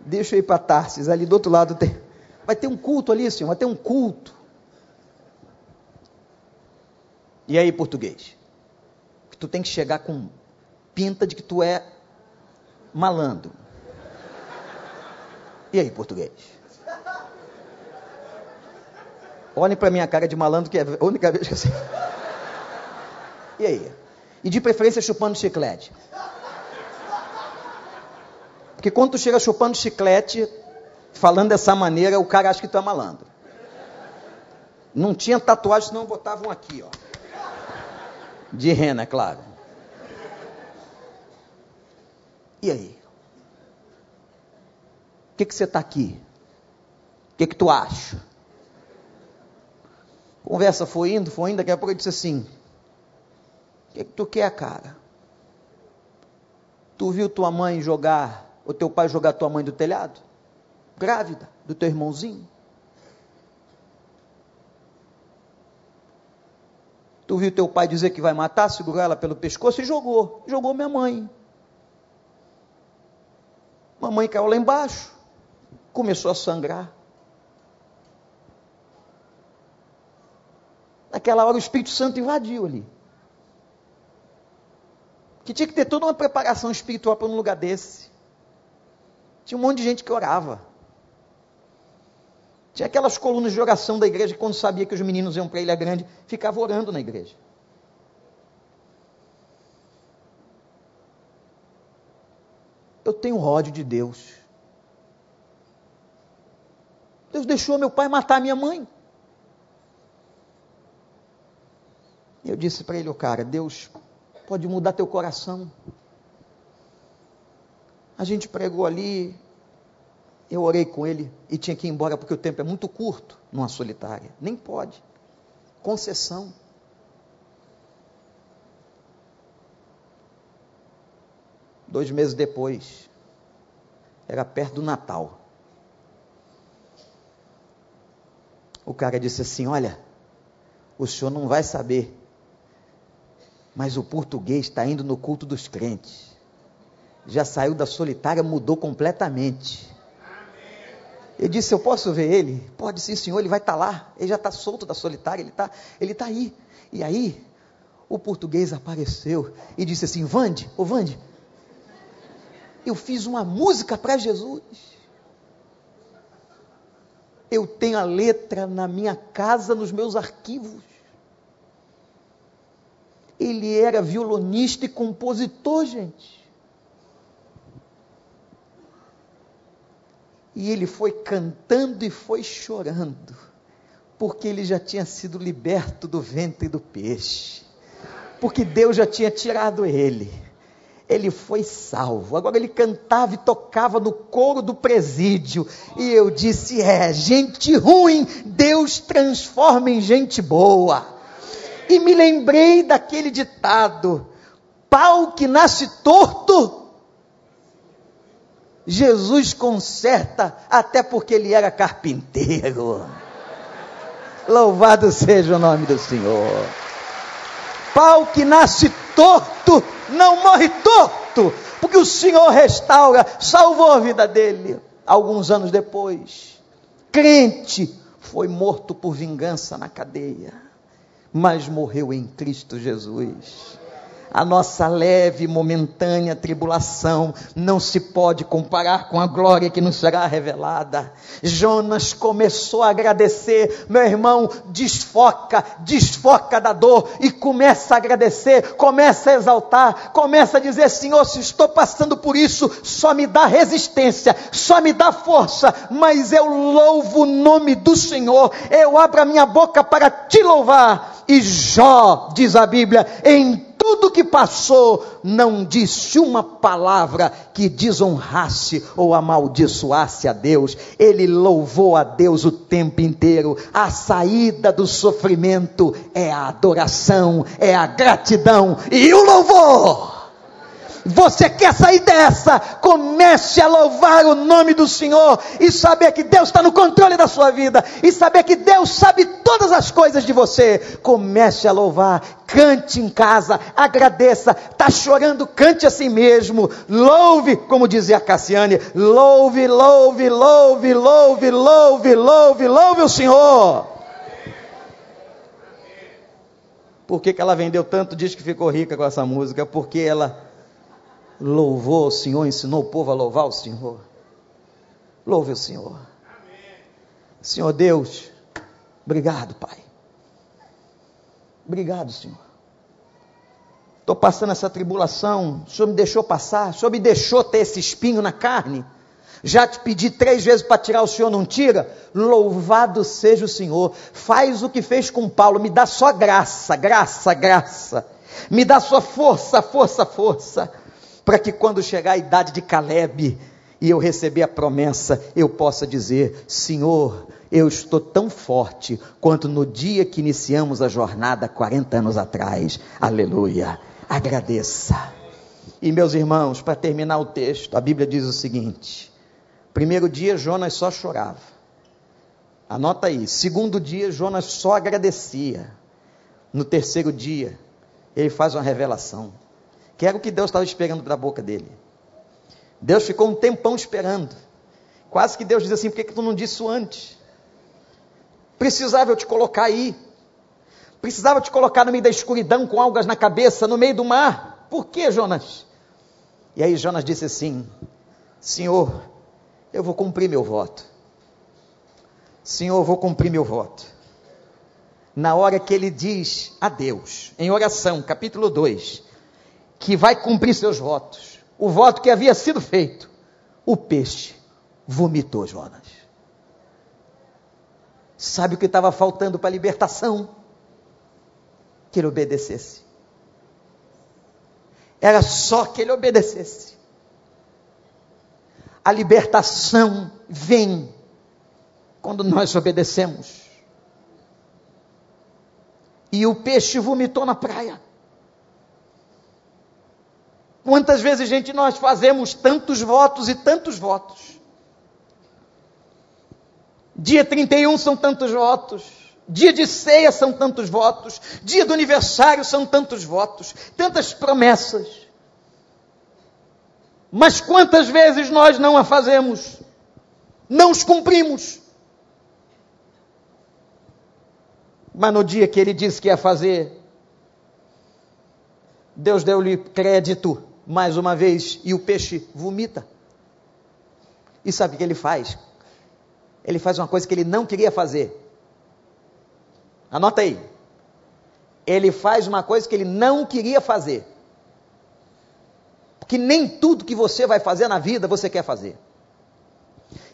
Deixa 0.00 0.34
eu 0.34 0.40
ir 0.40 0.42
para 0.42 0.58
Tarsis, 0.58 1.08
ali 1.08 1.26
do 1.26 1.34
outro 1.34 1.50
lado 1.50 1.74
tem. 1.74 1.96
Vai 2.44 2.56
ter 2.56 2.66
um 2.66 2.76
culto 2.76 3.12
ali, 3.12 3.30
senhor, 3.30 3.48
vai 3.48 3.56
ter 3.56 3.64
um 3.64 3.74
culto. 3.74 4.34
E 7.46 7.58
aí, 7.58 7.70
português? 7.70 8.36
Tu 9.38 9.48
tem 9.48 9.60
que 9.60 9.68
chegar 9.68 9.98
com 9.98 10.28
pinta 10.94 11.26
de 11.26 11.34
que 11.34 11.42
tu 11.42 11.62
é 11.62 11.84
malandro. 12.94 13.52
E 15.72 15.80
aí, 15.80 15.90
português? 15.90 16.30
Olhem 19.54 19.76
para 19.76 19.90
minha 19.90 20.06
cara 20.06 20.28
de 20.28 20.36
malandro, 20.36 20.70
que 20.70 20.78
é 20.78 20.82
a 20.82 21.04
única 21.04 21.30
vez 21.32 21.46
que 21.46 21.54
eu 21.54 21.58
sei. 21.58 21.72
E 23.58 23.66
aí? 23.66 23.92
E 24.44 24.50
de 24.50 24.60
preferência 24.60 25.00
chupando 25.00 25.38
chiclete. 25.38 25.92
Porque 28.76 28.90
quando 28.90 29.12
tu 29.12 29.18
chega 29.18 29.38
chupando 29.38 29.76
chiclete, 29.76 30.48
falando 31.12 31.50
dessa 31.50 31.74
maneira, 31.74 32.18
o 32.18 32.26
cara 32.26 32.50
acha 32.50 32.60
que 32.60 32.66
tu 32.66 32.76
é 32.76 32.80
malandro. 32.80 33.26
Não 34.94 35.14
tinha 35.14 35.38
tatuagem, 35.38 35.90
senão 35.90 36.04
botavam 36.04 36.50
aqui, 36.50 36.82
ó. 36.82 36.90
De 38.52 38.72
rena, 38.72 39.02
é 39.02 39.06
claro. 39.06 39.38
E 42.60 42.70
aí? 42.70 42.98
O 45.32 45.36
que, 45.36 45.44
que 45.46 45.54
você 45.54 45.64
está 45.64 45.78
aqui? 45.78 46.20
O 47.32 47.36
que, 47.36 47.46
que 47.46 47.56
tu 47.56 47.70
acha? 47.70 48.22
Conversa 50.44 50.84
foi 50.84 51.14
indo, 51.14 51.30
foi 51.30 51.50
indo, 51.50 51.58
daqui 51.58 51.70
a 51.70 51.76
pouco 51.76 51.90
ele 51.90 51.96
disse 51.96 52.08
assim: 52.08 52.46
O 53.92 53.94
que, 53.94 54.04
que 54.04 54.12
tu 54.12 54.24
quer, 54.24 54.50
cara? 54.56 54.96
Tu 56.96 57.10
viu 57.10 57.28
tua 57.28 57.50
mãe 57.50 57.82
jogar, 57.82 58.50
o 58.64 58.72
teu 58.72 58.88
pai 58.88 59.06
jogar 59.06 59.34
tua 59.34 59.50
mãe 59.50 59.62
do 59.62 59.70
telhado? 59.70 60.18
Grávida, 60.96 61.46
do 61.66 61.74
teu 61.74 61.90
irmãozinho? 61.90 62.48
Tu 67.26 67.36
viu 67.36 67.52
teu 67.52 67.68
pai 67.68 67.86
dizer 67.86 68.10
que 68.10 68.20
vai 68.22 68.32
matar, 68.32 68.70
segurar 68.70 69.04
ela 69.04 69.16
pelo 69.16 69.36
pescoço 69.36 69.82
e 69.82 69.84
jogou. 69.84 70.42
Jogou 70.46 70.72
minha 70.72 70.88
mãe. 70.88 71.28
Mamãe 74.00 74.26
caiu 74.26 74.46
lá 74.46 74.56
embaixo, 74.56 75.14
começou 75.92 76.30
a 76.30 76.34
sangrar. 76.34 76.90
Naquela 81.10 81.44
hora 81.44 81.56
o 81.56 81.58
Espírito 81.58 81.90
Santo 81.90 82.18
invadiu 82.18 82.64
ali. 82.64 82.86
Que 85.44 85.52
tinha 85.52 85.66
que 85.66 85.74
ter 85.74 85.84
toda 85.84 86.06
uma 86.06 86.14
preparação 86.14 86.70
espiritual 86.70 87.16
para 87.16 87.26
um 87.26 87.36
lugar 87.36 87.56
desse. 87.56 88.10
Tinha 89.44 89.58
um 89.58 89.60
monte 89.60 89.78
de 89.78 89.84
gente 89.84 90.04
que 90.04 90.12
orava. 90.12 90.60
Tinha 92.72 92.86
aquelas 92.86 93.18
colunas 93.18 93.52
de 93.52 93.60
oração 93.60 93.98
da 93.98 94.06
igreja 94.06 94.36
quando 94.36 94.54
sabia 94.54 94.86
que 94.86 94.94
os 94.94 95.00
meninos 95.00 95.36
iam 95.36 95.48
para 95.48 95.58
a 95.58 95.62
Ilha 95.62 95.74
Grande, 95.74 96.06
ficava 96.26 96.58
orando 96.58 96.90
na 96.90 97.00
igreja. 97.00 97.34
Eu 103.04 103.12
tenho 103.12 103.38
ódio 103.38 103.72
de 103.72 103.82
Deus. 103.82 104.34
Deus 107.32 107.44
deixou 107.44 107.78
meu 107.78 107.90
pai 107.90 108.08
matar 108.08 108.40
minha 108.40 108.54
mãe. 108.54 108.86
E 112.44 112.50
eu 112.50 112.56
disse 112.56 112.84
para 112.84 112.96
ele, 112.96 113.08
o 113.08 113.14
cara, 113.14 113.44
Deus 113.44 113.90
pode 114.46 114.66
mudar 114.68 114.92
teu 114.92 115.06
coração. 115.06 115.70
A 118.16 118.24
gente 118.24 118.48
pregou 118.48 118.86
ali, 118.86 119.34
eu 120.50 120.62
orei 120.62 120.84
com 120.84 121.06
ele 121.06 121.32
e 121.48 121.56
tinha 121.56 121.74
que 121.74 121.86
ir 121.86 121.90
embora 121.90 122.16
porque 122.16 122.34
o 122.34 122.36
tempo 122.36 122.60
é 122.60 122.64
muito 122.64 122.88
curto 122.88 123.38
numa 123.50 123.68
solitária. 123.68 124.30
Nem 124.40 124.54
pode. 124.54 125.02
Concessão. 125.82 126.52
Dois 131.88 132.10
meses 132.10 132.32
depois, 132.32 133.10
era 134.26 134.44
perto 134.44 134.76
do 134.76 134.82
Natal. 134.82 135.40
O 138.84 138.94
cara 138.94 139.20
disse 139.20 139.42
assim: 139.42 139.66
Olha, 139.66 139.98
o 140.98 141.06
senhor 141.06 141.30
não 141.30 141.48
vai 141.48 141.62
saber 141.62 142.21
mas 143.74 143.96
o 143.96 144.02
português 144.02 144.66
está 144.66 144.86
indo 144.86 145.02
no 145.02 145.16
culto 145.16 145.46
dos 145.46 145.68
crentes. 145.68 146.32
Já 147.26 147.44
saiu 147.44 147.74
da 147.74 147.86
solitária, 147.86 148.42
mudou 148.42 148.76
completamente. 148.76 149.88
Eu 151.38 151.48
disse: 151.48 151.72
Eu 151.72 151.78
posso 151.78 152.12
ver 152.12 152.30
ele? 152.30 152.70
Pode 152.76 153.00
sim, 153.00 153.16
senhor, 153.16 153.38
ele 153.38 153.48
vai 153.48 153.58
estar 153.58 153.72
tá 153.72 153.78
lá. 153.78 154.12
Ele 154.18 154.28
já 154.28 154.34
está 154.36 154.50
solto 154.50 154.84
da 154.84 154.94
solitária, 154.94 155.42
ele 155.42 155.50
está 155.50 155.70
ele 156.00 156.14
tá 156.14 156.26
aí. 156.26 156.54
E 156.92 157.02
aí, 157.02 157.44
o 158.08 158.18
português 158.18 158.72
apareceu 158.72 159.54
e 159.78 159.84
disse 159.84 160.04
assim: 160.04 160.24
Vande, 160.24 160.68
ô 160.76 160.84
Vande, 160.84 161.18
eu 162.84 162.94
fiz 162.94 163.26
uma 163.26 163.44
música 163.44 163.96
para 163.96 164.18
Jesus. 164.18 164.62
Eu 167.50 167.66
tenho 167.66 167.98
a 167.98 168.04
letra 168.04 168.66
na 168.66 168.88
minha 168.88 169.14
casa, 169.14 169.74
nos 169.74 169.92
meus 169.92 170.16
arquivos. 170.16 170.91
Ele 173.42 173.78
era 173.78 174.00
violonista 174.00 174.86
e 174.86 174.88
compositor, 174.88 175.84
gente. 175.84 176.42
E 180.54 180.70
ele 180.70 180.86
foi 180.86 181.12
cantando 181.12 182.04
e 182.04 182.10
foi 182.10 182.42
chorando, 182.42 183.34
porque 184.18 184.46
ele 184.46 184.64
já 184.64 184.78
tinha 184.78 185.04
sido 185.04 185.38
liberto 185.38 186.06
do 186.06 186.20
ventre 186.20 186.68
do 186.68 186.78
peixe, 186.78 187.62
porque 188.40 188.64
Deus 188.64 188.96
já 188.96 189.06
tinha 189.06 189.30
tirado 189.30 189.86
ele. 189.86 190.30
Ele 191.08 191.30
foi 191.30 191.62
salvo. 191.62 192.36
Agora 192.36 192.56
ele 192.56 192.68
cantava 192.68 193.34
e 193.34 193.38
tocava 193.38 193.98
no 194.00 194.12
coro 194.12 194.62
do 194.62 194.72
presídio. 194.72 195.66
E 195.96 196.10
eu 196.10 196.30
disse: 196.30 196.80
é, 196.80 197.12
gente 197.12 197.76
ruim, 197.76 198.26
Deus 198.46 198.98
transforma 198.98 199.90
em 199.90 200.00
gente 200.00 200.40
boa. 200.40 201.21
E 201.88 201.98
me 201.98 202.14
lembrei 202.14 202.82
daquele 202.82 203.30
ditado: 203.30 204.26
pau 204.88 205.32
que 205.32 205.46
nasce 205.46 205.88
torto, 206.02 206.90
Jesus 208.86 209.54
conserta, 209.54 210.56
até 210.70 211.02
porque 211.02 211.34
ele 211.34 211.54
era 211.54 211.70
carpinteiro. 211.70 213.06
Louvado 214.48 215.12
seja 215.12 215.56
o 215.56 215.58
nome 215.58 215.86
do 215.86 215.98
Senhor. 215.98 216.66
Pau 217.94 218.26
que 218.26 218.44
nasce 218.44 218.90
torto, 219.14 219.82
não 220.08 220.42
morre 220.42 220.68
torto, 220.68 221.52
porque 221.80 221.96
o 221.96 222.04
Senhor 222.04 222.48
restaura, 222.50 223.24
salvou 223.38 223.92
a 223.92 224.00
vida 224.00 224.26
dele. 224.26 224.80
Alguns 225.06 225.50
anos 225.50 225.70
depois, 225.70 226.60
crente 227.10 227.94
foi 228.20 228.48
morto 228.48 228.94
por 228.94 229.12
vingança 229.12 229.76
na 229.76 229.88
cadeia 229.88 230.61
mas 231.32 231.68
morreu 231.68 232.12
em 232.12 232.26
Cristo 232.26 232.78
Jesus. 232.78 233.78
A 234.34 234.46
nossa 234.46 234.88
leve 234.88 235.44
e 235.44 235.48
momentânea 235.48 236.34
tribulação 236.34 237.34
não 237.54 237.78
se 237.78 238.00
pode 238.00 238.46
comparar 238.46 239.10
com 239.10 239.20
a 239.20 239.26
glória 239.26 239.68
que 239.68 239.80
nos 239.80 239.96
será 239.96 240.26
revelada. 240.26 241.12
Jonas 241.42 242.14
começou 242.14 242.82
a 242.82 242.88
agradecer, 242.88 243.84
meu 243.90 244.02
irmão, 244.02 244.48
desfoca, 244.66 245.62
desfoca 245.80 246.58
da 246.58 246.72
dor 246.72 247.10
e 247.20 247.30
começa 247.30 247.92
a 247.92 247.98
agradecer, 247.98 248.74
começa 248.76 249.30
a 249.30 249.34
exaltar, 249.34 250.12
começa 250.12 250.56
a 250.56 250.60
dizer: 250.60 250.88
Senhor, 250.88 251.26
se 251.26 251.40
estou 251.40 251.68
passando 251.68 252.16
por 252.16 252.34
isso, 252.34 252.70
só 252.82 253.12
me 253.12 253.26
dá 253.26 253.44
resistência, 253.44 254.34
só 254.50 254.80
me 254.80 254.94
dá 254.94 255.12
força, 255.12 255.74
mas 255.90 256.32
eu 256.32 256.46
louvo 256.46 257.24
o 257.24 257.26
nome 257.26 257.74
do 257.74 257.94
Senhor, 257.94 258.50
eu 258.70 258.96
abro 258.96 259.20
a 259.20 259.26
minha 259.26 259.44
boca 259.44 259.84
para 259.84 260.10
te 260.10 260.42
louvar. 260.42 261.22
E 261.28 261.40
Jó, 261.40 262.30
diz 262.34 262.56
a 262.56 262.66
Bíblia, 262.66 263.06
em 263.24 263.71
tudo 263.82 264.12
que 264.12 264.22
passou, 264.22 265.04
não 265.24 265.64
disse 265.64 266.16
uma 266.20 266.40
palavra 266.40 267.32
que 267.52 267.68
desonrasse 267.68 268.80
ou 268.96 269.12
amaldiçoasse 269.12 270.28
a 270.28 270.32
Deus. 270.32 270.76
Ele 270.96 271.26
louvou 271.26 271.96
a 271.96 272.04
Deus 272.04 272.44
o 272.44 272.52
tempo 272.52 273.00
inteiro. 273.00 273.56
A 273.74 273.90
saída 273.90 274.72
do 274.72 274.86
sofrimento 274.86 275.92
é 276.14 276.30
a 276.30 276.46
adoração, 276.46 277.44
é 277.58 277.74
a 277.74 277.88
gratidão 277.88 278.76
e 278.88 279.12
o 279.12 279.24
louvor. 279.24 280.11
Você 281.04 281.50
quer 281.50 281.74
sair 281.74 282.00
dessa? 282.00 282.60
Comece 282.60 283.60
a 283.60 283.66
louvar 283.66 284.24
o 284.24 284.36
nome 284.36 284.72
do 284.72 284.86
Senhor 284.86 285.38
e 285.58 285.70
saber 285.72 286.12
que 286.12 286.22
Deus 286.22 286.48
está 286.48 286.62
no 286.62 286.70
controle 286.70 287.16
da 287.16 287.26
sua 287.26 287.50
vida 287.50 287.84
e 288.02 288.12
saber 288.12 288.44
que 288.44 288.54
Deus 288.54 288.90
sabe 288.90 289.24
todas 289.24 289.72
as 289.72 289.90
coisas 289.90 290.24
de 290.24 290.32
você. 290.32 290.78
Comece 291.02 291.66
a 291.66 291.72
louvar, 291.72 292.22
cante 292.46 293.00
em 293.00 293.08
casa, 293.08 293.58
agradeça. 293.76 294.56
Está 294.70 294.90
chorando, 294.90 295.44
cante 295.44 295.86
assim 295.86 296.08
mesmo. 296.08 296.70
Louve, 296.88 297.56
como 297.56 297.88
dizia 297.88 298.18
a 298.18 298.20
Cassiane, 298.20 298.80
louve, 298.94 299.66
louve, 299.66 300.28
louve, 300.28 300.94
louve, 300.94 301.50
louve, 301.50 302.14
louve, 302.14 302.68
louve 302.68 303.02
o 303.02 303.08
Senhor. 303.08 303.86
Por 307.08 307.20
que, 307.20 307.32
que 307.32 307.42
ela 307.42 307.56
vendeu 307.56 307.82
tanto? 307.82 308.14
Diz 308.14 308.36
que 308.36 308.42
ficou 308.42 308.70
rica 308.70 308.96
com 308.96 309.04
essa 309.04 309.26
música, 309.26 309.66
porque 309.66 309.98
ela 309.98 310.51
louvou 311.42 312.06
o 312.06 312.10
Senhor, 312.10 312.46
ensinou 312.46 312.82
o 312.82 312.84
povo 312.84 313.10
a 313.10 313.14
louvar 313.14 313.46
o 313.46 313.52
Senhor. 313.52 313.98
Louve 315.26 315.52
o 315.52 315.56
Senhor. 315.56 315.98
Senhor 317.40 317.72
Deus, 317.72 318.30
obrigado, 319.04 319.54
Pai. 319.56 319.78
Obrigado, 321.66 322.12
Senhor. 322.12 322.38
Estou 324.00 324.14
passando 324.14 324.52
essa 324.52 324.70
tribulação, 324.70 325.64
o 325.66 325.70
Senhor 325.70 325.88
me 325.88 325.94
deixou 325.94 326.22
passar, 326.22 326.70
o 326.70 326.74
Senhor 326.74 326.90
me 326.90 327.00
deixou 327.00 327.42
ter 327.42 327.58
esse 327.58 327.80
espinho 327.80 328.22
na 328.22 328.32
carne. 328.32 328.84
Já 329.44 329.66
te 329.66 329.80
pedi 329.80 330.10
três 330.10 330.44
vezes 330.44 330.62
para 330.62 330.78
tirar, 330.78 331.02
o 331.02 331.08
Senhor 331.08 331.30
não 331.30 331.44
tira. 331.44 331.92
Louvado 332.14 333.02
seja 333.02 333.44
o 333.44 333.48
Senhor. 333.48 333.92
Faz 334.12 334.62
o 334.62 334.70
que 334.70 334.80
fez 334.80 335.10
com 335.10 335.28
Paulo, 335.28 335.58
me 335.58 335.70
dá 335.70 335.86
só 335.86 336.12
graça, 336.12 336.76
graça, 336.76 337.34
graça. 337.34 338.06
Me 338.48 338.64
dá 338.64 338.78
sua 338.78 339.00
força, 339.00 339.60
força, 339.60 340.06
força, 340.06 340.72
para 341.24 341.38
que 341.38 341.52
quando 341.52 341.82
chegar 341.82 342.12
a 342.12 342.16
idade 342.16 342.52
de 342.52 342.62
Caleb 342.62 343.38
e 343.80 343.90
eu 343.90 343.98
receber 343.98 344.42
a 344.42 344.48
promessa, 344.48 345.22
eu 345.34 345.48
possa 345.48 345.86
dizer: 345.86 346.44
Senhor, 346.46 347.26
eu 347.50 347.68
estou 347.68 348.00
tão 348.00 348.30
forte 348.30 348.98
quanto 349.20 349.48
no 349.48 349.66
dia 349.66 350.04
que 350.04 350.20
iniciamos 350.20 350.80
a 350.80 350.88
jornada 350.88 351.48
40 351.48 351.98
anos 351.98 352.16
atrás. 352.16 352.80
Aleluia. 353.00 353.78
Agradeça. 354.08 355.12
E 355.80 355.90
meus 355.90 356.14
irmãos, 356.14 356.62
para 356.62 356.74
terminar 356.74 357.18
o 357.18 357.26
texto, 357.26 357.76
a 357.76 357.80
Bíblia 357.80 358.06
diz 358.06 358.24
o 358.24 358.32
seguinte: 358.32 359.12
primeiro 359.74 360.08
dia 360.08 360.36
Jonas 360.36 360.74
só 360.74 360.90
chorava. 360.90 361.40
Anota 362.68 363.08
aí. 363.08 363.26
Segundo 363.26 363.78
dia 363.80 364.10
Jonas 364.10 364.46
só 364.46 364.76
agradecia. 364.76 365.70
No 366.52 366.64
terceiro 366.64 367.12
dia, 367.12 367.58
ele 368.14 368.30
faz 368.30 368.54
uma 368.54 368.62
revelação, 368.62 369.32
que 370.02 370.06
era 370.08 370.16
o 370.16 370.20
que 370.20 370.32
Deus 370.32 370.48
estava 370.48 370.64
esperando 370.64 371.00
da 371.04 371.16
boca 371.16 371.40
dele. 371.40 371.70
Deus 372.80 373.04
ficou 373.04 373.28
um 373.28 373.36
tempão 373.36 373.76
esperando. 373.76 374.34
Quase 375.08 375.38
que 375.38 375.44
Deus 375.44 375.62
diz 375.62 375.70
assim: 375.70 375.90
por 375.90 375.94
que, 375.94 376.02
que 376.02 376.12
tu 376.12 376.20
não 376.20 376.34
disse 376.34 376.54
isso 376.54 376.68
antes? 376.68 377.16
Precisava 378.58 379.12
eu 379.12 379.16
te 379.16 379.24
colocar 379.24 379.62
aí. 379.62 379.94
Precisava 381.00 381.40
te 381.40 381.52
colocar 381.52 381.84
no 381.84 381.92
meio 381.92 382.02
da 382.02 382.10
escuridão 382.10 382.66
com 382.66 382.82
algas 382.82 383.06
na 383.06 383.14
cabeça, 383.14 383.68
no 383.68 383.78
meio 383.78 383.94
do 383.94 384.04
mar. 384.04 384.66
Por 384.68 384.86
que, 384.86 385.08
Jonas? 385.12 385.64
E 386.56 386.64
aí 386.64 386.74
Jonas 386.76 387.04
disse 387.04 387.24
assim: 387.24 387.64
Senhor, 388.40 389.04
eu 389.72 389.84
vou 389.84 389.94
cumprir 389.94 390.28
meu 390.28 390.42
voto. 390.42 390.84
Senhor, 392.42 392.76
eu 392.76 392.82
vou 392.82 392.96
cumprir 392.96 393.30
meu 393.30 393.44
voto 393.44 393.86
na 395.14 395.36
hora 395.36 395.60
que 395.60 395.72
ele 395.72 395.90
diz 395.90 396.56
a 396.60 396.68
Deus, 396.68 397.32
em 397.38 397.50
oração, 397.50 398.02
capítulo 398.02 398.50
2, 398.50 399.11
que 399.82 399.96
vai 399.96 400.14
cumprir 400.14 400.54
seus 400.54 400.78
votos, 400.78 401.40
o 401.58 401.68
voto 401.68 402.00
que 402.00 402.08
havia 402.08 402.34
sido 402.34 402.60
feito, 402.60 403.10
o 403.66 403.76
peixe 403.76 404.36
vomitou 404.86 405.44
Jonas. 405.44 405.82
Sabe 408.16 408.54
o 408.54 408.58
que 408.58 408.66
estava 408.66 408.92
faltando 408.92 409.40
para 409.40 409.48
a 409.48 409.50
libertação? 409.50 410.36
Que 411.90 411.98
ele 411.98 412.06
obedecesse. 412.06 412.82
Era 415.00 415.20
só 415.20 415.66
que 415.66 415.82
ele 415.82 415.90
obedecesse. 415.90 416.76
A 418.84 418.92
libertação 418.92 420.12
vem 420.28 420.94
quando 422.00 422.22
nós 422.22 422.54
obedecemos 422.54 423.42
e 426.12 426.24
o 426.24 426.36
peixe 426.36 426.78
vomitou 426.78 427.26
na 427.26 427.34
praia. 427.34 427.80
Quantas 430.64 431.00
vezes, 431.00 431.28
gente, 431.28 431.52
nós 431.52 431.76
fazemos 431.76 432.34
tantos 432.34 432.80
votos 432.80 433.28
e 433.28 433.34
tantos 433.34 433.78
votos? 433.78 434.40
Dia 436.94 437.24
31 437.24 437.76
são 437.78 437.96
tantos 437.96 438.30
votos. 438.30 438.84
Dia 439.28 439.52
de 439.52 439.66
ceia 439.66 440.12
são 440.12 440.32
tantos 440.32 440.68
votos. 440.68 441.20
Dia 441.42 441.64
do 441.64 441.72
aniversário 441.72 442.44
são 442.44 442.64
tantos 442.64 443.02
votos. 443.02 443.54
Tantas 443.76 444.14
promessas. 444.14 444.86
Mas 447.10 447.40
quantas 447.40 447.88
vezes 447.88 448.30
nós 448.30 448.58
não 448.58 448.76
a 448.76 448.84
fazemos? 448.84 449.60
Não 450.48 450.70
os 450.70 450.84
cumprimos. 450.84 451.60
Mas 454.94 455.12
no 455.12 455.24
dia 455.24 455.48
que 455.48 455.58
ele 455.58 455.74
disse 455.74 456.00
que 456.00 456.08
ia 456.08 456.16
fazer, 456.16 456.80
Deus 458.94 459.24
deu-lhe 459.24 459.56
crédito 459.56 460.51
mais 460.66 460.96
uma 460.96 461.14
vez 461.16 461.60
e 461.64 461.74
o 461.74 461.78
peixe 461.78 462.28
vomita. 462.34 462.86
E 464.44 464.52
sabe 464.52 464.74
o 464.74 464.78
que 464.78 464.84
ele 464.84 464.94
faz? 464.94 465.38
Ele 466.44 466.58
faz 466.58 466.78
uma 466.78 466.88
coisa 466.88 467.06
que 467.06 467.14
ele 467.14 467.24
não 467.24 467.46
queria 467.46 467.70
fazer. 467.70 468.18
Anota 469.90 470.22
aí. 470.22 470.38
Ele 471.66 471.92
faz 471.92 472.26
uma 472.26 472.42
coisa 472.42 472.68
que 472.68 472.74
ele 472.74 472.84
não 472.84 473.24
queria 473.24 473.60
fazer. 473.60 474.04
Porque 476.00 476.18
nem 476.18 476.48
tudo 476.48 476.84
que 476.84 476.94
você 476.94 477.26
vai 477.26 477.38
fazer 477.38 477.68
na 477.68 477.78
vida 477.78 478.08
você 478.08 478.28
quer 478.28 478.42
fazer. 478.42 478.76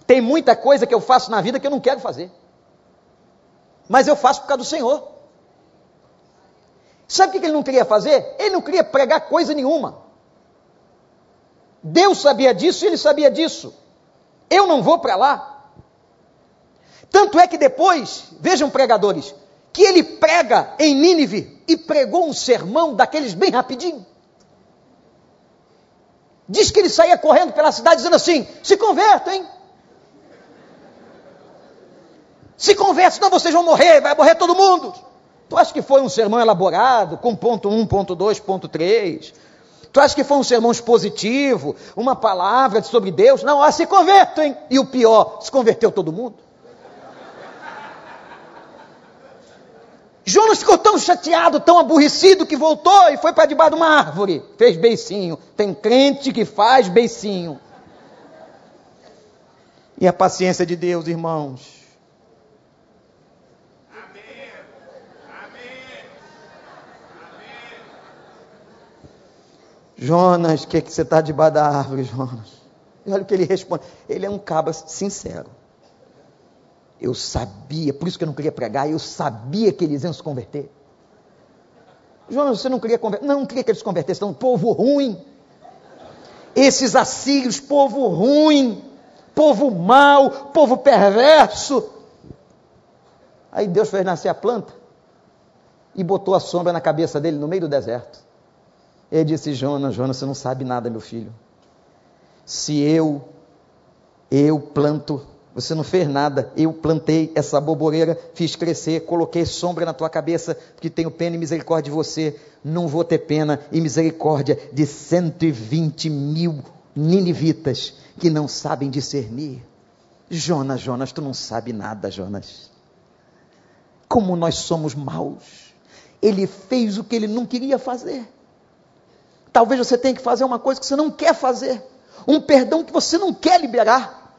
Tem 0.06 0.20
muita 0.20 0.54
coisa 0.54 0.86
que 0.86 0.94
eu 0.94 1.00
faço 1.00 1.30
na 1.30 1.40
vida 1.40 1.58
que 1.58 1.66
eu 1.66 1.70
não 1.70 1.80
quero 1.80 2.00
fazer 2.00 2.30
mas 3.88 4.06
eu 4.06 4.14
faço 4.14 4.42
por 4.42 4.48
causa 4.48 4.62
do 4.62 4.68
Senhor. 4.68 5.08
Sabe 7.06 7.30
o 7.30 7.40
que 7.40 7.46
ele 7.46 7.54
não 7.54 7.62
queria 7.62 7.86
fazer? 7.86 8.36
Ele 8.38 8.50
não 8.50 8.60
queria 8.60 8.84
pregar 8.84 9.22
coisa 9.28 9.54
nenhuma. 9.54 9.96
Deus 11.88 12.20
sabia 12.20 12.54
disso 12.54 12.84
e 12.84 12.88
ele 12.88 12.98
sabia 12.98 13.30
disso. 13.30 13.74
Eu 14.50 14.66
não 14.66 14.82
vou 14.82 14.98
para 14.98 15.16
lá. 15.16 15.72
Tanto 17.10 17.38
é 17.38 17.46
que 17.46 17.56
depois, 17.56 18.24
vejam 18.40 18.68
pregadores, 18.68 19.34
que 19.72 19.82
ele 19.82 20.02
prega 20.02 20.74
em 20.78 20.94
Nínive 20.94 21.62
e 21.66 21.76
pregou 21.76 22.26
um 22.26 22.32
sermão 22.32 22.94
daqueles 22.94 23.34
bem 23.34 23.50
rapidinho. 23.50 24.04
Diz 26.48 26.70
que 26.70 26.80
ele 26.80 26.88
saía 26.88 27.16
correndo 27.16 27.52
pela 27.52 27.72
cidade 27.72 27.96
dizendo 27.96 28.16
assim: 28.16 28.46
se 28.62 28.76
convertem. 28.76 29.46
Se 32.56 32.74
converte, 32.74 33.16
senão 33.16 33.30
vocês 33.30 33.54
vão 33.54 33.62
morrer, 33.62 34.00
vai 34.00 34.14
morrer 34.14 34.34
todo 34.34 34.54
mundo. 34.54 34.92
Tu 35.48 35.56
acha 35.56 35.72
que 35.72 35.80
foi 35.80 36.02
um 36.02 36.08
sermão 36.08 36.40
elaborado, 36.40 37.16
com 37.16 37.34
ponto 37.34 37.68
1, 37.68 37.86
ponto 37.86 38.14
2, 38.14 38.40
ponto 38.40 38.68
3? 38.68 39.32
Tu 39.92 40.00
acha 40.00 40.14
que 40.14 40.24
foi 40.24 40.36
um 40.36 40.44
sermão 40.44 40.70
expositivo, 40.70 41.74
uma 41.96 42.14
palavra 42.14 42.82
sobre 42.82 43.10
Deus? 43.10 43.42
Não, 43.42 43.62
ah, 43.62 43.72
se 43.72 43.86
convertem. 43.86 44.56
E 44.70 44.78
o 44.78 44.84
pior, 44.84 45.38
se 45.40 45.50
converteu 45.50 45.90
todo 45.90 46.12
mundo. 46.12 46.36
Jonas 50.28 50.58
ficou 50.58 50.76
tão 50.76 50.98
chateado, 50.98 51.58
tão 51.58 51.78
aborrecido, 51.78 52.44
que 52.44 52.54
voltou 52.54 53.08
e 53.08 53.16
foi 53.16 53.32
para 53.32 53.46
debaixo 53.46 53.70
de 53.70 53.76
uma 53.76 53.88
árvore. 53.88 54.42
Fez 54.58 54.76
beicinho. 54.76 55.38
Tem 55.56 55.72
crente 55.72 56.32
que 56.32 56.44
faz 56.44 56.86
beicinho. 56.86 57.58
E 59.98 60.06
a 60.06 60.12
paciência 60.12 60.66
de 60.66 60.76
Deus, 60.76 61.08
irmãos. 61.08 61.77
Jonas, 69.98 70.62
o 70.62 70.68
que, 70.68 70.76
é 70.76 70.80
que 70.80 70.92
você 70.92 71.02
está 71.02 71.20
debaixo 71.20 71.54
da 71.54 71.66
árvore, 71.66 72.04
Jonas? 72.04 72.62
E 73.04 73.12
olha 73.12 73.22
o 73.22 73.26
que 73.26 73.34
ele 73.34 73.44
responde. 73.44 73.82
Ele 74.08 74.24
é 74.24 74.30
um 74.30 74.38
cabra 74.38 74.72
sincero. 74.72 75.50
Eu 77.00 77.14
sabia, 77.14 77.92
por 77.92 78.06
isso 78.06 78.16
que 78.16 78.24
eu 78.24 78.26
não 78.26 78.34
queria 78.34 78.52
pregar, 78.52 78.88
eu 78.88 78.98
sabia 78.98 79.72
que 79.72 79.84
eles 79.84 80.04
iam 80.04 80.12
se 80.12 80.22
converter. 80.22 80.70
Jonas, 82.30 82.60
você 82.60 82.68
não 82.68 82.78
queria 82.78 82.98
converter? 82.98 83.26
Não, 83.26 83.40
não 83.40 83.46
queria 83.46 83.64
que 83.64 83.70
eles 83.70 83.78
se 83.78 83.84
convertessem, 83.84 84.26
um 84.26 84.34
povo 84.34 84.70
ruim. 84.72 85.20
Esses 86.54 86.94
assírios, 86.94 87.58
povo 87.58 88.06
ruim, 88.08 88.84
povo 89.34 89.70
mau, 89.70 90.30
povo 90.52 90.76
perverso. 90.78 91.88
Aí 93.50 93.66
Deus 93.66 93.90
fez 93.90 94.04
nascer 94.04 94.28
a 94.28 94.34
planta 94.34 94.72
e 95.94 96.04
botou 96.04 96.34
a 96.34 96.40
sombra 96.40 96.72
na 96.72 96.80
cabeça 96.80 97.20
dele 97.20 97.38
no 97.38 97.48
meio 97.48 97.62
do 97.62 97.68
deserto. 97.68 98.27
Ele 99.10 99.24
disse: 99.24 99.54
Jonas, 99.54 99.94
Jonas, 99.94 100.16
você 100.16 100.26
não 100.26 100.34
sabe 100.34 100.64
nada, 100.64 100.90
meu 100.90 101.00
filho. 101.00 101.32
Se 102.44 102.78
eu, 102.80 103.28
eu 104.30 104.58
planto, 104.58 105.26
você 105.54 105.74
não 105.74 105.82
fez 105.84 106.08
nada, 106.08 106.52
eu 106.56 106.72
plantei 106.72 107.32
essa 107.34 107.60
boboreira, 107.60 108.18
fiz 108.34 108.54
crescer, 108.54 109.00
coloquei 109.00 109.44
sombra 109.44 109.84
na 109.84 109.92
tua 109.92 110.08
cabeça, 110.08 110.54
porque 110.74 110.88
tenho 110.88 111.10
pena 111.10 111.36
e 111.36 111.38
misericórdia 111.38 111.90
de 111.90 111.96
você. 111.96 112.38
Não 112.64 112.88
vou 112.88 113.04
ter 113.04 113.18
pena 113.18 113.60
e 113.72 113.80
misericórdia 113.80 114.58
de 114.72 114.86
120 114.86 116.10
mil 116.10 116.62
ninivitas 116.94 117.94
que 118.18 118.30
não 118.30 118.46
sabem 118.46 118.90
discernir. 118.90 119.62
Jonas, 120.30 120.80
Jonas, 120.80 121.12
tu 121.12 121.22
não 121.22 121.32
sabe 121.32 121.72
nada, 121.72 122.10
Jonas. 122.10 122.70
Como 124.08 124.36
nós 124.36 124.56
somos 124.56 124.94
maus. 124.94 125.74
Ele 126.20 126.46
fez 126.46 126.98
o 126.98 127.04
que 127.04 127.16
ele 127.16 127.26
não 127.28 127.46
queria 127.46 127.78
fazer. 127.78 128.26
Talvez 129.58 129.84
você 129.84 129.98
tenha 129.98 130.14
que 130.14 130.22
fazer 130.22 130.44
uma 130.44 130.60
coisa 130.60 130.78
que 130.78 130.86
você 130.86 130.94
não 130.94 131.10
quer 131.10 131.34
fazer, 131.34 131.82
um 132.28 132.40
perdão 132.40 132.84
que 132.84 132.92
você 132.92 133.18
não 133.18 133.34
quer 133.34 133.60
liberar, 133.60 134.36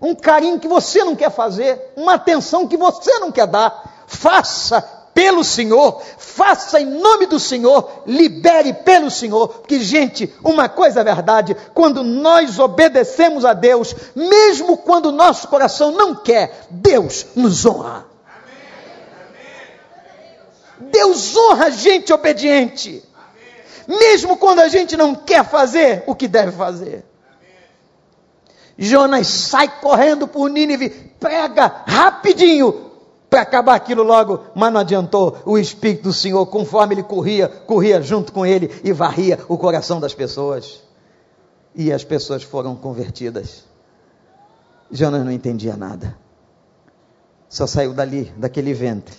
um 0.00 0.14
carinho 0.14 0.60
que 0.60 0.68
você 0.68 1.02
não 1.02 1.16
quer 1.16 1.28
fazer, 1.28 1.92
uma 1.96 2.14
atenção 2.14 2.68
que 2.68 2.76
você 2.76 3.18
não 3.18 3.32
quer 3.32 3.48
dar. 3.48 4.04
Faça 4.06 4.80
pelo 5.12 5.42
Senhor, 5.42 6.00
faça 6.18 6.80
em 6.80 6.84
nome 6.86 7.26
do 7.26 7.40
Senhor, 7.40 8.04
libere 8.06 8.72
pelo 8.74 9.10
Senhor, 9.10 9.48
porque, 9.48 9.80
gente, 9.80 10.32
uma 10.44 10.68
coisa 10.68 11.00
é 11.00 11.04
verdade: 11.04 11.56
quando 11.74 12.04
nós 12.04 12.60
obedecemos 12.60 13.44
a 13.44 13.54
Deus, 13.54 13.92
mesmo 14.14 14.76
quando 14.76 15.06
o 15.06 15.12
nosso 15.12 15.48
coração 15.48 15.90
não 15.90 16.14
quer, 16.14 16.68
Deus 16.70 17.26
nos 17.34 17.66
honra. 17.66 18.06
Deus 20.78 21.36
honra 21.36 21.72
gente 21.72 22.12
obediente. 22.12 23.10
Mesmo 23.86 24.36
quando 24.36 24.60
a 24.60 24.68
gente 24.68 24.96
não 24.96 25.14
quer 25.14 25.44
fazer 25.44 26.04
o 26.06 26.14
que 26.14 26.28
deve 26.28 26.52
fazer. 26.52 27.04
Jonas 28.78 29.26
sai 29.26 29.80
correndo 29.80 30.26
por 30.26 30.48
Nínive, 30.48 30.90
prega 31.20 31.82
rapidinho 31.86 32.90
para 33.28 33.42
acabar 33.42 33.74
aquilo 33.74 34.02
logo, 34.02 34.40
mas 34.54 34.72
não 34.72 34.80
adiantou. 34.80 35.38
O 35.44 35.58
Espírito 35.58 36.04
do 36.04 36.12
Senhor, 36.12 36.44
conforme 36.46 36.94
ele 36.94 37.02
corria, 37.02 37.48
corria 37.48 38.02
junto 38.02 38.32
com 38.32 38.44
ele 38.44 38.70
e 38.84 38.92
varria 38.92 39.38
o 39.48 39.56
coração 39.56 40.00
das 40.00 40.14
pessoas. 40.14 40.82
E 41.74 41.92
as 41.92 42.04
pessoas 42.04 42.42
foram 42.42 42.76
convertidas. 42.76 43.64
Jonas 44.90 45.24
não 45.24 45.32
entendia 45.32 45.76
nada. 45.76 46.16
Só 47.48 47.66
saiu 47.66 47.94
dali, 47.94 48.32
daquele 48.36 48.74
ventre, 48.74 49.14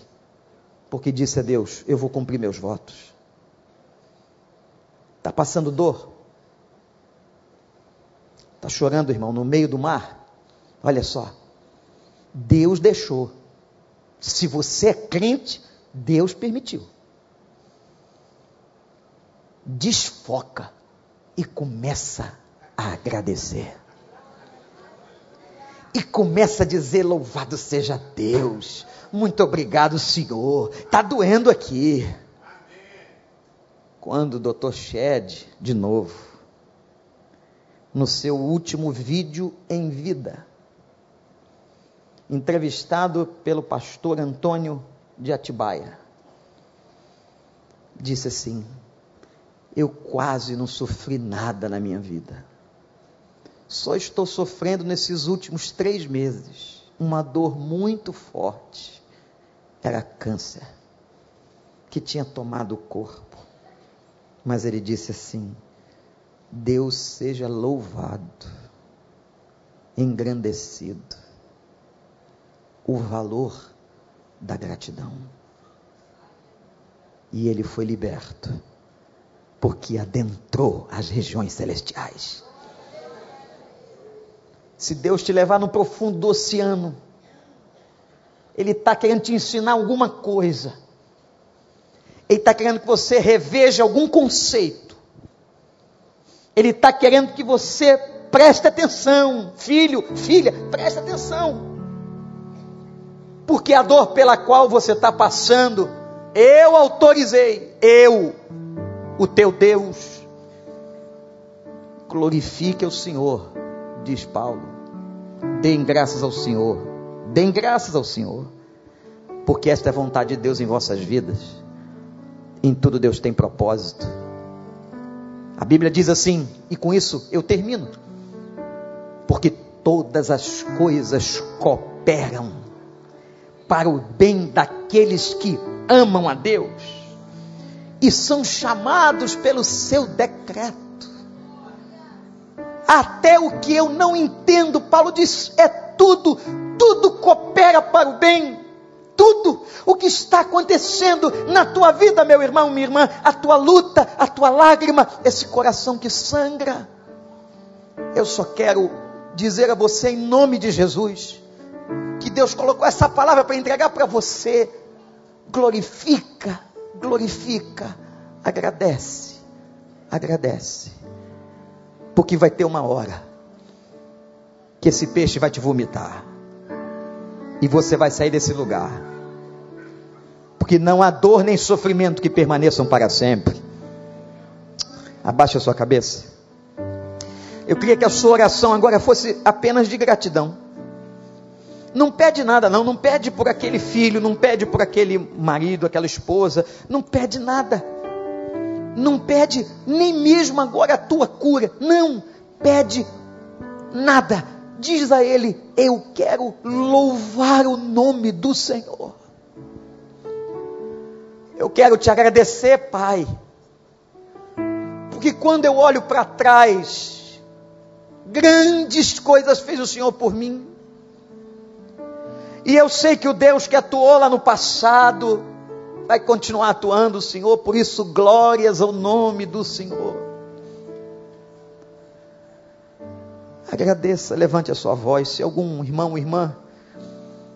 porque 0.90 1.12
disse 1.12 1.40
a 1.40 1.44
Deus: 1.44 1.84
Eu 1.88 1.98
vou 1.98 2.10
cumprir 2.10 2.40
meus 2.40 2.58
votos. 2.58 3.13
Está 5.24 5.32
passando 5.32 5.72
dor? 5.72 6.10
Está 8.58 8.68
chorando, 8.68 9.10
irmão, 9.10 9.32
no 9.32 9.46
meio 9.46 9.70
do 9.70 9.80
mar? 9.80 10.28
Olha 10.84 11.02
só. 11.02 11.34
Deus 12.34 12.78
deixou. 12.78 13.32
Se 14.20 14.48
você 14.48 14.90
é 14.90 14.94
crente, 14.94 15.64
Deus 15.94 16.34
permitiu. 16.34 16.84
Desfoca 19.66 20.74
e 21.38 21.46
começa 21.46 22.38
a 22.76 22.92
agradecer. 22.92 23.78
E 25.94 26.04
começa 26.04 26.64
a 26.64 26.66
dizer: 26.66 27.04
Louvado 27.04 27.56
seja 27.56 27.98
Deus. 28.14 28.86
Muito 29.10 29.42
obrigado, 29.42 29.98
Senhor. 29.98 30.70
Está 30.74 31.02
doendo 31.02 31.50
aqui. 31.50 32.06
Quando 34.04 34.34
o 34.34 34.40
doutor 34.40 34.74
Shed, 34.74 35.48
de 35.62 35.74
novo, 35.74 36.14
no 37.94 38.06
seu 38.06 38.36
último 38.36 38.92
vídeo 38.92 39.54
em 39.70 39.90
vida. 39.90 40.46
Entrevistado 42.30 43.26
pelo 43.46 43.64
pastor 43.64 44.20
Antônio 44.20 44.84
de 45.18 45.32
Atibaia. 45.32 45.98
Disse 47.96 48.28
assim: 48.28 48.66
Eu 49.74 49.88
quase 49.88 50.58
não 50.58 50.68
sofri 50.68 51.18
nada 51.18 51.70
na 51.70 51.80
minha 51.80 51.98
vida. 51.98 52.44
Só 53.70 53.96
estou 53.96 54.26
sofrendo 54.26 54.84
nesses 54.84 55.28
últimos 55.28 55.72
três 55.72 56.06
meses 56.06 56.84
uma 57.00 57.22
dor 57.22 57.58
muito 57.58 58.12
forte. 58.12 59.02
Era 59.82 60.02
câncer 60.02 60.68
que 61.90 62.02
tinha 62.02 62.26
tomado 62.26 62.74
o 62.74 62.78
corpo. 62.78 63.43
Mas 64.44 64.66
ele 64.66 64.80
disse 64.80 65.12
assim: 65.12 65.56
Deus 66.52 66.96
seja 66.96 67.48
louvado, 67.48 68.48
engrandecido. 69.98 71.24
O 72.86 72.98
valor 72.98 73.74
da 74.40 74.58
gratidão. 74.58 75.14
E 77.32 77.48
ele 77.48 77.64
foi 77.64 77.86
liberto, 77.86 78.62
porque 79.60 79.98
adentrou 79.98 80.88
as 80.92 81.10
regiões 81.10 81.54
celestiais. 81.54 82.44
Se 84.78 84.94
Deus 84.94 85.24
te 85.24 85.32
levar 85.32 85.60
no 85.60 85.70
profundo 85.70 86.20
do 86.20 86.28
oceano, 86.28 86.94
Ele 88.56 88.72
está 88.72 88.94
querendo 88.94 89.22
te 89.22 89.34
ensinar 89.34 89.72
alguma 89.72 90.10
coisa. 90.10 90.83
Ele 92.30 92.40
está 92.40 92.54
querendo 92.54 92.80
que 92.80 92.88
você 92.88 93.20
reveja 93.20 93.84
algum 93.84 94.08
conceito 94.08 94.84
ele 96.56 96.70
está 96.70 96.94
querendo 96.94 97.34
que 97.34 97.44
você 97.44 97.98
preste 98.32 98.68
atenção, 98.68 99.54
filho, 99.56 100.04
filha, 100.16 100.54
preste 100.70 101.00
atenção. 101.00 101.74
Porque 103.46 103.74
a 103.74 103.82
dor 103.82 104.08
pela 104.08 104.38
qual 104.38 104.70
você 104.70 104.92
está 104.92 105.12
passando, 105.12 105.90
eu 106.36 106.76
autorizei, 106.76 107.76
eu, 107.82 108.36
o 109.18 109.28
teu 109.28 109.52
Deus. 109.52 110.22
Glorifique 112.08 112.86
o 112.86 112.92
Senhor, 112.92 113.52
diz 114.04 114.24
Paulo. 114.24 114.62
Deem 115.62 115.84
graças 115.84 116.22
ao 116.22 116.32
Senhor, 116.32 116.78
deem 117.34 117.52
graças 117.52 117.96
ao 117.96 118.04
Senhor, 118.04 118.46
porque 119.46 119.70
esta 119.70 119.90
é 119.90 119.92
a 119.92 119.94
vontade 119.94 120.36
de 120.36 120.42
Deus 120.42 120.62
em 120.62 120.66
vossas 120.66 121.00
vidas. 121.00 121.63
Em 122.64 122.74
tudo 122.74 122.98
Deus 122.98 123.20
tem 123.20 123.34
propósito. 123.34 124.08
A 125.58 125.66
Bíblia 125.66 125.92
diz 125.92 126.08
assim, 126.08 126.48
e 126.70 126.78
com 126.78 126.94
isso 126.94 127.28
eu 127.30 127.44
termino. 127.44 127.90
Porque 129.28 129.50
todas 129.50 130.32
as 130.32 130.64
coisas 130.78 131.44
cooperam 131.60 132.54
para 133.68 133.90
o 133.90 134.00
bem 134.00 134.48
daqueles 134.48 135.34
que 135.34 135.60
amam 135.90 136.30
a 136.30 136.34
Deus 136.34 136.72
e 138.02 138.10
são 138.10 138.46
chamados 138.46 139.36
pelo 139.36 139.64
seu 139.64 140.08
decreto. 140.08 140.74
Até 142.88 143.40
o 143.40 143.60
que 143.60 143.74
eu 143.74 143.90
não 143.90 144.16
entendo, 144.16 144.80
Paulo 144.80 145.12
diz, 145.12 145.52
é 145.58 145.68
tudo, 145.68 146.38
tudo 146.78 147.12
coopera 147.12 147.82
para 147.82 148.10
o 148.10 148.20
bem 148.20 148.63
tudo 149.16 149.64
o 149.86 149.96
que 149.96 150.08
está 150.08 150.42
acontecendo 150.42 151.32
na 151.48 151.66
tua 151.66 151.92
vida, 151.92 152.24
meu 152.26 152.42
irmão, 152.42 152.70
minha 152.70 152.88
irmã, 152.88 153.10
a 153.24 153.32
tua 153.34 153.56
luta, 153.56 154.08
a 154.18 154.28
tua 154.28 154.50
lágrima, 154.50 155.08
esse 155.24 155.48
coração 155.48 155.98
que 155.98 156.10
sangra. 156.10 156.88
Eu 158.16 158.26
só 158.26 158.44
quero 158.44 158.90
dizer 159.36 159.70
a 159.70 159.76
você, 159.76 160.10
em 160.10 160.18
nome 160.18 160.58
de 160.58 160.72
Jesus, 160.72 161.40
que 162.20 162.30
Deus 162.30 162.54
colocou 162.54 162.86
essa 162.86 163.10
palavra 163.10 163.44
para 163.44 163.56
entregar 163.56 163.90
para 163.90 164.06
você. 164.06 164.70
Glorifica, 165.52 166.60
glorifica, 166.96 167.98
agradece, 168.44 169.36
agradece, 170.10 170.92
porque 172.16 172.38
vai 172.38 172.50
ter 172.50 172.66
uma 172.66 172.82
hora 172.82 173.24
que 174.80 174.90
esse 174.90 175.08
peixe 175.08 175.38
vai 175.38 175.50
te 175.50 175.60
vomitar 175.60 176.33
e 177.64 177.68
você 177.70 177.96
vai 177.96 178.12
sair 178.12 178.30
desse 178.30 178.52
lugar. 178.52 178.92
Porque 180.60 180.78
não 180.78 181.02
há 181.02 181.10
dor 181.10 181.46
nem 181.46 181.56
sofrimento 181.56 182.22
que 182.22 182.30
permaneçam 182.30 182.86
para 182.86 183.08
sempre. 183.08 183.56
Abaixe 185.24 185.56
a 185.56 185.62
sua 185.62 185.74
cabeça. 185.74 186.26
Eu 187.66 187.78
queria 187.78 187.96
que 187.96 188.04
a 188.04 188.10
sua 188.10 188.32
oração 188.32 188.74
agora 188.74 189.00
fosse 189.00 189.38
apenas 189.46 189.88
de 189.88 189.96
gratidão. 189.96 190.58
Não 191.94 192.12
pede 192.12 192.44
nada, 192.44 192.70
não. 192.70 192.84
Não 192.84 192.98
pede 192.98 193.32
por 193.32 193.48
aquele 193.48 193.80
filho, 193.80 194.20
não 194.20 194.36
pede 194.36 194.66
por 194.66 194.82
aquele 194.82 195.18
marido, 195.18 195.86
aquela 195.86 196.06
esposa. 196.06 196.66
Não 196.90 197.02
pede 197.02 197.40
nada. 197.40 197.82
Não 198.98 199.18
pede 199.18 199.66
nem 199.88 200.14
mesmo 200.14 200.60
agora 200.60 200.96
a 200.96 200.98
tua 200.98 201.28
cura. 201.28 201.72
Não 201.80 202.22
pede 202.62 203.08
nada 203.94 204.52
diz 204.84 205.12
a 205.12 205.24
ele: 205.24 205.60
Eu 205.76 206.04
quero 206.14 206.54
louvar 206.64 207.66
o 207.66 207.78
nome 207.78 208.32
do 208.32 208.54
Senhor. 208.54 209.16
Eu 211.58 211.70
quero 211.70 211.98
te 211.98 212.10
agradecer, 212.10 212.90
Pai, 212.90 213.26
porque 215.10 215.32
quando 215.32 215.66
eu 215.66 215.78
olho 215.78 216.02
para 216.02 216.26
trás, 216.26 217.40
grandes 218.26 219.18
coisas 219.18 219.60
fez 219.60 219.80
o 219.80 219.88
Senhor 219.88 220.12
por 220.12 220.34
mim. 220.34 220.68
E 222.66 222.76
eu 222.76 222.90
sei 222.90 223.16
que 223.16 223.28
o 223.28 223.34
Deus 223.34 223.68
que 223.68 223.76
atuou 223.76 224.20
lá 224.20 224.30
no 224.30 224.40
passado 224.40 225.44
vai 226.08 226.20
continuar 226.20 226.70
atuando, 226.70 227.22
Senhor, 227.22 227.58
por 227.60 227.76
isso 227.76 228.04
glórias 228.06 228.82
ao 228.82 228.92
nome 228.92 229.46
do 229.46 229.64
Senhor. 229.64 230.33
Agradeça, 233.74 234.36
levante 234.36 234.72
a 234.72 234.76
sua 234.76 234.94
voz. 234.94 235.30
Se 235.30 235.42
algum 235.42 235.84
irmão 235.84 236.12
ou 236.12 236.18
irmã 236.20 236.56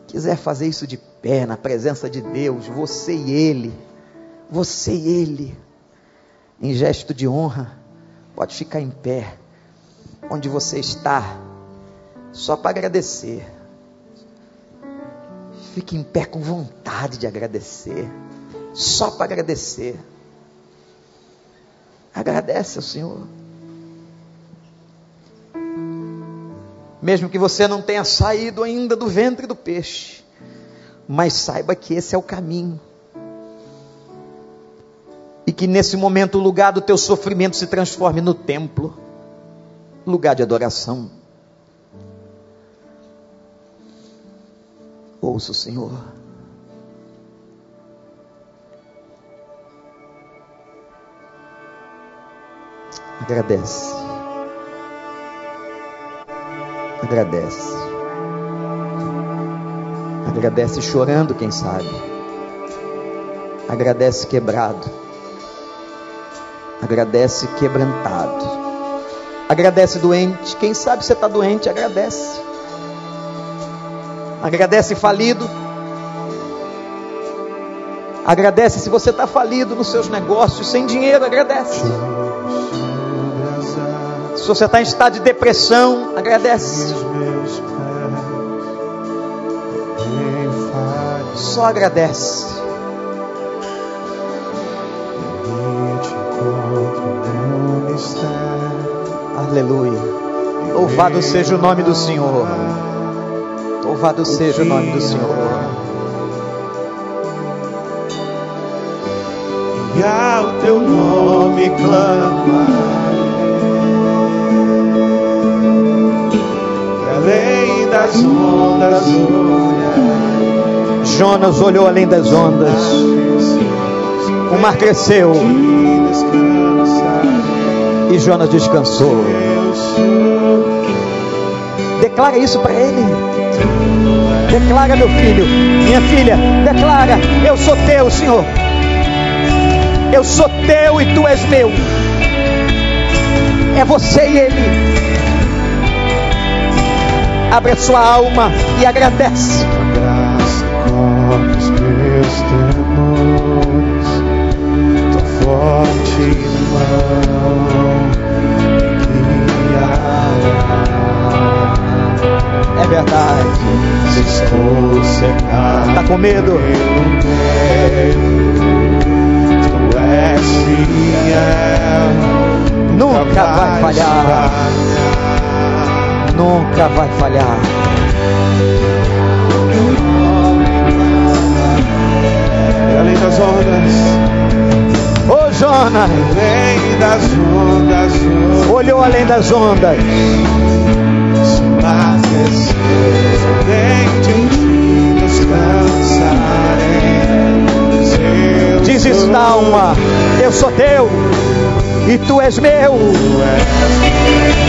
quiser 0.08 0.36
fazer 0.36 0.66
isso 0.66 0.88
de 0.88 0.98
pé, 0.98 1.46
na 1.46 1.56
presença 1.56 2.10
de 2.10 2.22
Deus, 2.22 2.66
você 2.66 3.14
e 3.14 3.32
Ele, 3.32 3.72
você 4.50 4.96
e 4.96 5.08
Ele, 5.08 5.58
em 6.60 6.74
gesto 6.74 7.14
de 7.14 7.28
honra, 7.28 7.78
pode 8.36 8.56
ficar 8.56 8.82
em 8.82 8.90
pé, 8.90 9.38
onde 10.28 10.50
você 10.50 10.80
está, 10.80 11.40
só 12.32 12.58
para 12.58 12.72
agradecer. 12.72 13.46
Fique 15.76 15.96
em 15.96 16.04
pé 16.04 16.26
com 16.26 16.42
vontade 16.42 17.20
de 17.20 17.28
agradecer, 17.28 18.10
só 18.74 19.12
para 19.12 19.26
agradecer. 19.26 20.00
Agradece 22.12 22.80
ao 22.80 22.84
Senhor. 22.84 23.37
Mesmo 27.08 27.30
que 27.30 27.40
você 27.40 27.70
não 27.70 27.82
tenha 27.82 28.04
saído 28.04 28.64
ainda 28.64 28.94
do 28.94 29.08
ventre 29.08 29.48
do 29.48 29.56
peixe, 29.56 30.26
mas 31.08 31.32
saiba 31.32 31.74
que 31.74 31.94
esse 31.94 32.14
é 32.14 32.18
o 32.18 32.22
caminho. 32.22 32.82
que 35.56 35.66
nesse 35.66 35.98
momento 35.98 36.38
o 36.38 36.42
lugar 36.42 36.72
do 36.72 36.82
teu 36.82 36.98
sofrimento 36.98 37.56
se 37.56 37.66
transforme 37.66 38.22
no 38.22 38.34
templo, 38.34 38.94
lugar 40.06 40.36
de 40.36 40.44
adoração. 40.44 41.10
Ouça 45.20 45.52
o 45.52 45.56
Senhor. 45.56 45.92
Agradece. 53.20 54.17
Agradece. 57.02 57.74
Agradece 60.28 60.82
chorando, 60.82 61.36
quem 61.36 61.52
sabe. 61.52 61.90
Agradece 63.68 64.28
quebrado. 64.28 64.88
Agradece 66.82 67.48
quebrantado. 67.60 68.46
Agradece 69.50 70.00
doente. 70.00 70.56
Quem 70.58 70.74
sabe 70.74 71.06
você 71.06 71.14
está 71.14 71.28
doente, 71.28 71.70
agradece. 71.70 72.42
Agradece 74.42 74.96
falido. 74.96 75.50
Agradece 78.26 78.80
se 78.80 78.90
você 78.90 79.10
está 79.10 79.26
falido 79.26 79.76
nos 79.76 79.88
seus 79.88 80.10
negócios, 80.10 80.68
sem 80.68 80.86
dinheiro, 80.86 81.24
agradece. 81.24 81.82
Se 84.48 84.56
você 84.56 84.64
está 84.64 84.80
em 84.80 84.84
estado 84.84 85.16
de 85.16 85.20
depressão, 85.20 86.14
agradece. 86.16 86.96
Só 91.36 91.66
agradece. 91.66 92.46
Aleluia. 99.38 100.00
Louvado 100.74 101.22
seja 101.22 101.56
o 101.56 101.58
nome 101.58 101.84
do 101.84 101.94
Senhor. 101.94 102.48
Louvado 103.84 104.24
seja 104.24 104.62
o 104.62 104.66
nome 104.66 104.92
do 104.92 105.02
Senhor. 105.02 105.36
E 109.98 110.04
ao 110.04 110.62
teu 110.62 110.80
nome 110.80 111.70
clama. 111.72 112.77
Além 117.28 117.90
das 117.90 118.24
ondas, 118.24 119.04
olha. 119.04 121.04
Jonas 121.04 121.62
olhou 121.62 121.86
além 121.86 122.08
das 122.08 122.32
ondas. 122.32 122.72
O 124.50 124.58
mar 124.62 124.78
cresceu 124.78 125.34
e 128.10 128.18
Jonas 128.18 128.50
descansou. 128.50 129.26
Declara 132.00 132.38
isso 132.38 132.60
para 132.60 132.72
ele. 132.72 133.06
Declara, 134.50 134.96
meu 134.96 135.10
filho, 135.10 135.46
minha 135.46 136.00
filha, 136.00 136.38
declara: 136.64 137.20
Eu 137.46 137.58
sou 137.58 137.76
teu, 137.86 138.10
Senhor. 138.10 138.46
Eu 140.14 140.24
sou 140.24 140.48
teu 140.66 141.02
e 141.02 141.14
tu 141.14 141.28
és 141.28 141.44
meu. 141.50 141.70
É 143.78 143.84
você 143.84 144.30
e 144.30 144.38
ele. 144.38 144.87
Abre 147.52 147.72
a 147.72 147.76
sua 147.76 148.00
alma 148.00 148.52
e 148.80 148.86
agradece. 148.86 149.66
É 162.80 162.88
verdade. 162.88 163.50
Se 164.14 164.20
estou 164.20 165.04
cercado 165.04 165.96
Tá 165.96 166.04
com 166.04 166.18
medo? 166.18 166.60
tu 169.64 169.98
és 169.98 170.42
fiel, 170.64 172.08
Nunca 172.98 173.44
vai 173.44 173.82
falhar. 173.82 174.52
Nunca 176.38 176.88
vai 176.90 177.10
falhar. 177.20 177.58
E 182.94 182.98
além 182.98 183.16
das 183.16 183.40
ondas, 183.40 184.28
Ô 185.30 185.52
Jonas, 185.52 186.10
além 186.12 187.00
das 187.00 187.24
ondas, 187.54 188.14
olhou 188.72 189.04
além 189.04 189.26
das 189.26 189.52
ondas. 189.52 189.98
Diz 198.84 199.28
na 199.28 199.40
alma: 199.40 199.96
Eu 200.42 200.52
sou 200.52 200.72
teu 200.72 201.10
e 202.08 202.18
tu 202.18 202.40
és 202.42 202.58
meu. 202.60 202.94
Tu 202.94 203.42
és 203.42 204.58
Ô 204.64 204.67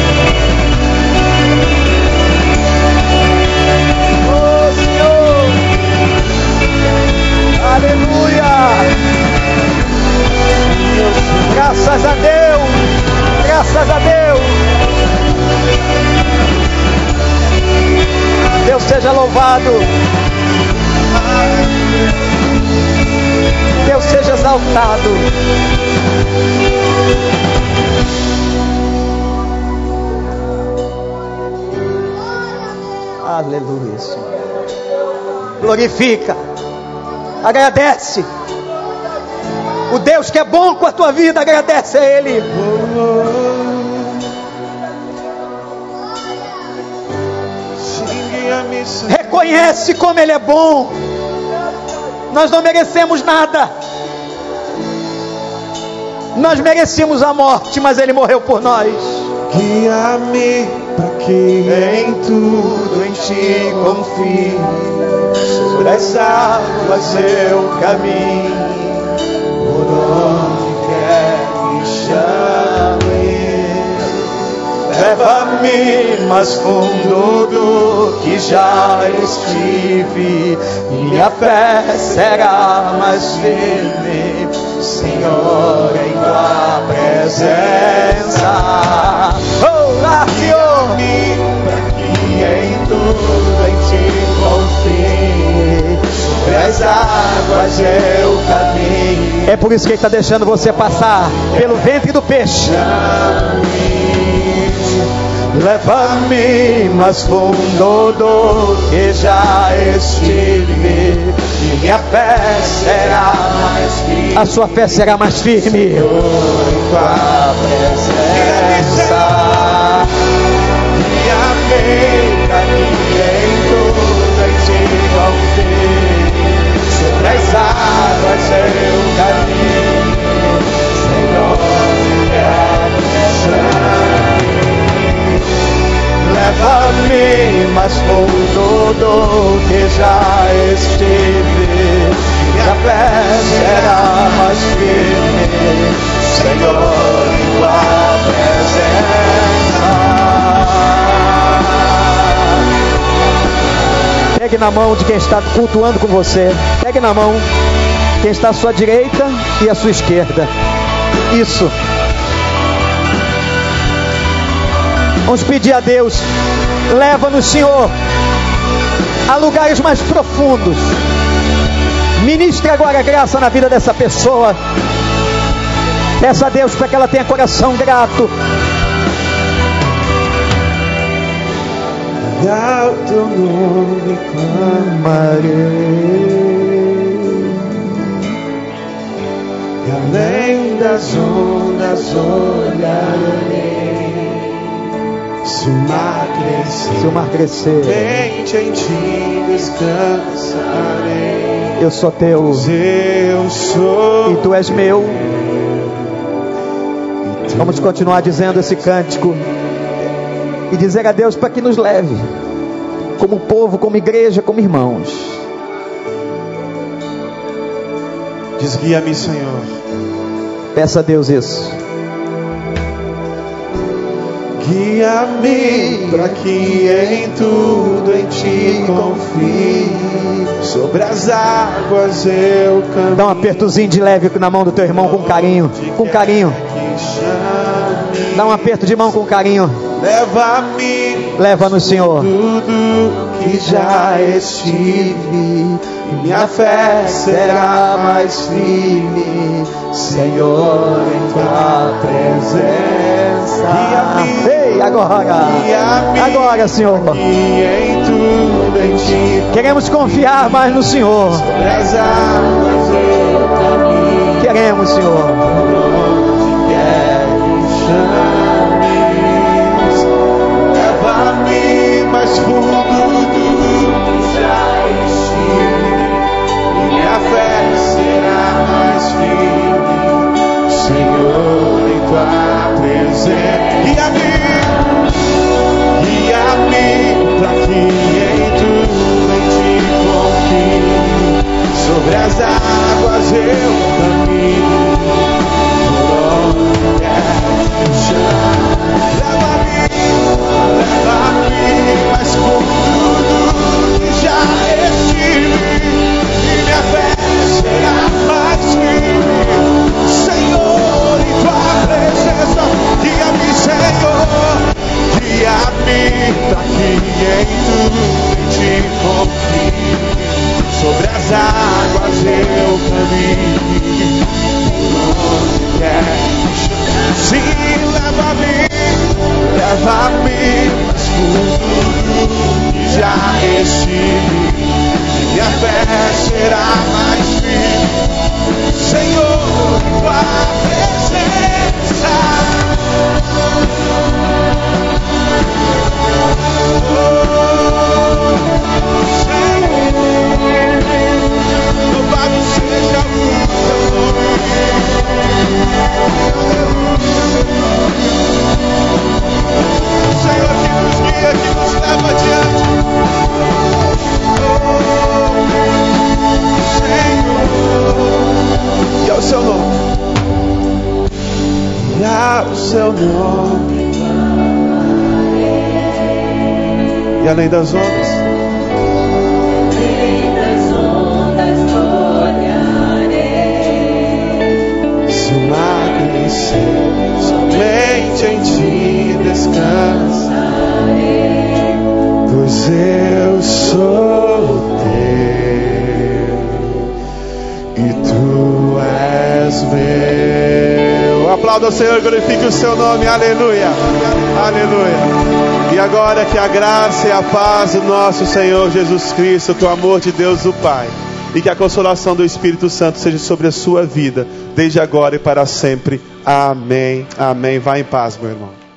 aleluia. 7.79 8.45
Graças 11.55 12.05
a 12.05 12.15
Deus, 12.15 12.69
graças 13.47 13.91
a 13.91 13.99
Deus. 13.99 14.41
Deus 18.67 18.83
seja 18.83 19.13
louvado. 19.13 19.71
Deus 23.87 24.05
seja 24.05 24.35
exaltado. 24.35 25.11
Aleluia. 33.25 33.99
Glorifica, 35.61 36.37
agradece. 37.43 38.25
O 39.93 39.99
Deus 39.99 40.31
que 40.31 40.39
é 40.39 40.45
bom 40.45 40.75
com 40.75 40.87
a 40.87 40.93
tua 40.93 41.13
vida, 41.13 41.41
agradece 41.41 41.97
a 41.99 42.05
Ele. 42.05 42.43
Reconhece 49.09 49.95
como 49.95 50.21
Ele 50.21 50.33
é 50.33 50.39
bom. 50.39 50.93
Nós 52.33 52.51
não 52.51 52.63
merecemos 52.63 53.23
nada. 53.23 53.71
Nós 56.37 56.61
merecemos 56.61 57.23
a 57.23 57.35
morte, 57.35 57.81
mas 57.81 57.99
Ele 57.99 58.13
morreu 58.13 58.41
por 58.41 58.61
nós. 58.61 58.93
Guia-me 59.53 60.69
para 60.97 61.09
que 61.25 61.33
em 61.33 62.15
tudo 62.23 63.05
em 63.05 63.13
ti 63.13 63.73
confie. 63.83 65.08
Sobre 65.47 65.89
as 65.89 66.17
águas 66.17 67.15
eu 67.15 67.69
caminho, 67.81 68.57
por 69.65 69.87
onde 69.95 70.69
quer 70.87 71.39
que 71.55 71.87
chame. 71.87 72.99
Leva-me 75.01 76.27
mais 76.29 76.55
fundo 76.55 77.47
do 77.47 78.21
que 78.23 78.39
já 78.39 79.01
estive. 79.23 80.59
Minha 80.91 81.31
fé 81.31 81.85
será 81.97 82.95
mais 82.99 83.35
firme, 83.37 84.49
Senhor, 84.83 85.93
em 85.95 86.13
tua 86.13 86.83
presença. 86.89 88.53
Oh, 89.63 89.89
Senhor. 90.39 90.59
Para 91.65 91.81
que 91.93 92.09
em 92.43 92.87
tudo 92.87 93.67
em 93.67 93.77
ti 93.89 94.05
confie. 94.41 95.28
As 96.67 96.83
águas 96.83 97.79
eu 97.79 98.43
caminho. 98.49 99.51
É 99.51 99.57
por 99.57 99.73
isso 99.73 99.85
que 99.87 99.93
Ele 99.93 99.99
está 99.99 100.09
deixando 100.09 100.45
você 100.45 100.73
passar 100.73 101.31
pelo 101.57 101.77
ventre 101.77 102.11
do 102.13 102.21
peixe. 102.21 102.71
Leva-me 105.63 106.89
mais 106.95 107.23
fundo 107.23 108.13
do 108.13 108.91
que 108.91 109.13
já 109.13 109.71
estive. 109.97 111.35
Minha 111.81 111.99
fé 111.99 112.37
será 112.63 113.33
mais 113.63 113.93
firme. 114.01 114.37
A 114.37 114.47
sua 114.47 114.69
fé 114.69 114.87
será 114.89 115.17
mais 115.17 115.41
firme. 115.41 115.87
Em 115.87 116.01
tua 116.91 117.55
presença. 117.63 119.39
qual 128.21 128.39
seria 128.49 128.93
o 128.95 129.03
caminho, 129.17 130.59
Senhor, 131.05 131.59
quero 132.31 133.01
sangue. 133.43 134.19
Leva-me, 136.35 137.67
mas 137.75 137.95
com 137.99 138.27
todo 138.55 139.07
que 139.69 139.83
já 139.97 140.21
estive, 140.73 141.65
minha 142.55 142.75
fé 142.85 143.07
será 143.51 144.01
mais 144.39 144.61
firme, 144.75 145.45
Senhor, 146.37 147.27
em 147.33 147.47
tua 147.59 147.79
presença. 148.25 149.29
Pegue 154.39 154.57
na 154.57 154.71
mão 154.71 154.97
de 154.97 155.05
quem 155.05 155.17
está 155.17 155.43
cultuando 155.55 155.99
com 155.99 156.07
você. 156.07 156.51
Pegue 156.83 157.01
na 157.01 157.13
mão 157.13 157.35
quem 158.23 158.31
está 158.31 158.51
à 158.51 158.53
sua 158.53 158.73
direita 158.73 159.27
e 159.63 159.69
à 159.69 159.75
sua 159.75 159.91
esquerda. 159.91 160.49
Isso. 161.41 161.71
Vamos 165.25 165.43
pedir 165.43 165.75
a 165.75 165.81
Deus, 165.81 166.19
leva-nos, 166.97 167.45
Senhor, 167.45 167.91
a 169.29 169.37
lugares 169.37 169.79
mais 169.81 170.01
profundos. 170.01 170.77
Ministre 172.25 172.71
agora 172.71 173.03
graça 173.03 173.39
na 173.39 173.49
vida 173.49 173.69
dessa 173.69 173.93
pessoa. 173.93 174.57
Peça 176.21 176.47
a 176.47 176.51
Deus 176.51 176.75
para 176.75 176.89
que 176.89 176.95
ela 176.95 177.07
tenha 177.07 177.25
coração 177.25 177.77
grato. 177.77 178.29
Teu 183.09 183.27
nome 183.27 184.19
clamarei. 184.33 186.48
E 189.89 189.91
além 189.91 190.77
das 190.77 191.17
ondas 191.17 192.15
olharei. 192.15 193.89
Se 195.47 195.71
o 195.71 195.73
mar 195.73 196.27
crescer, 196.37 197.01
Se 197.01 197.07
o 197.07 197.13
mar 197.13 197.31
crescer, 197.31 197.87
mente 197.87 198.55
em 198.59 198.71
ti 198.73 199.45
descansarei. 199.49 200.59
eu 201.81 201.91
sou 201.91 202.11
teu 202.11 202.43
Pois 202.43 202.69
eu 202.69 203.49
sou 203.49 204.33
e 204.33 204.37
tu 204.43 204.53
és 204.53 204.69
meu. 204.69 205.03
Vamos 207.57 207.81
continuar 207.81 208.21
dizendo 208.21 208.61
esse 208.61 208.77
cântico 208.77 209.35
e 210.71 210.77
dizer 210.77 211.07
a 211.07 211.13
Deus 211.13 211.35
para 211.35 211.49
que 211.49 211.63
nos 211.63 211.79
leve, 211.79 212.15
como 213.19 213.41
povo, 213.41 213.79
como 213.79 213.97
igreja, 213.97 214.43
como 214.43 214.61
irmãos. 214.61 215.28
Diz 218.61 218.77
guia-me, 218.77 219.15
Senhor. 219.15 219.63
Peça 220.75 220.99
a 220.99 221.03
Deus 221.03 221.29
isso. 221.29 221.71
Guia-me 224.69 226.11
para 226.11 226.29
que 226.29 226.89
em 226.89 227.31
tudo 227.31 228.13
em 228.15 228.27
ti 228.27 228.85
confie. 228.87 230.09
Sobre 230.63 231.03
as 231.03 231.29
águas 231.31 232.27
eu 232.27 232.83
caminho. 232.95 233.17
Dá 233.17 233.27
um 233.27 233.31
apertozinho 233.31 233.89
de 233.89 234.01
leve 234.01 234.31
na 234.39 234.51
mão 234.51 234.65
do 234.65 234.73
teu 234.73 234.85
irmão 234.85 235.09
com 235.09 235.23
carinho, 235.23 235.71
com 235.97 236.07
carinho. 236.09 236.53
Dá 238.37 238.45
um 238.45 238.51
aperto 238.51 238.85
de 238.85 238.95
mão 238.97 239.13
com 239.13 239.25
carinho. 239.25 239.88
Leva-me 240.03 241.35
Leva-nos, 241.39 241.85
Senhor. 241.85 242.21
tudo 242.23 243.13
que 243.41 243.59
já 243.59 244.21
estive. 244.37 245.79
E 246.11 246.15
minha 246.23 246.47
fé 246.47 247.05
será 247.07 247.97
mais 248.03 248.47
firme, 248.47 249.67
Senhor, 249.93 251.03
em 251.15 251.33
tua 251.33 251.93
presença. 252.01 253.67
Guia-me, 253.67 254.51
Ei, 254.75 254.81
agora. 254.83 255.49
Agora, 256.25 256.69
Senhor. 256.69 257.01
e 257.15 257.91
em 257.91 258.05
tudo 258.05 258.79
em 258.83 258.97
ti. 258.97 259.43
Queremos 259.53 259.89
confiar 259.89 260.49
mais 260.49 260.75
no 260.75 260.83
Senhor. 260.83 261.31
Queremos, 264.41 264.89
Senhor. 264.91 265.29
Sobre 292.09 292.25
as 292.25 292.41
águas 292.41 293.33
eu 293.33 293.78
e 407.09 407.11
a 407.11 407.23
paz 407.23 407.73
do 407.73 407.83
nosso 407.85 408.27
Senhor 408.27 408.71
Jesus 408.71 409.15
Cristo, 409.15 409.55
que 409.55 409.65
o 409.65 409.69
amor 409.69 409.99
de 409.99 410.13
Deus 410.13 410.45
o 410.45 410.53
Pai 410.53 410.87
e 411.35 411.41
que 411.41 411.49
a 411.49 411.57
consolação 411.57 412.15
do 412.15 412.23
Espírito 412.23 412.69
Santo 412.69 412.99
seja 412.99 413.19
sobre 413.19 413.47
a 413.47 413.53
sua 413.53 413.87
vida, 413.87 414.27
desde 414.55 414.79
agora 414.79 415.17
e 415.17 415.19
para 415.19 415.47
sempre. 415.47 416.03
Amém. 416.23 417.07
Amém. 417.17 417.59
Vá 417.59 417.79
em 417.79 417.85
paz, 417.85 418.19
meu 418.21 418.31
irmão. 418.31 418.68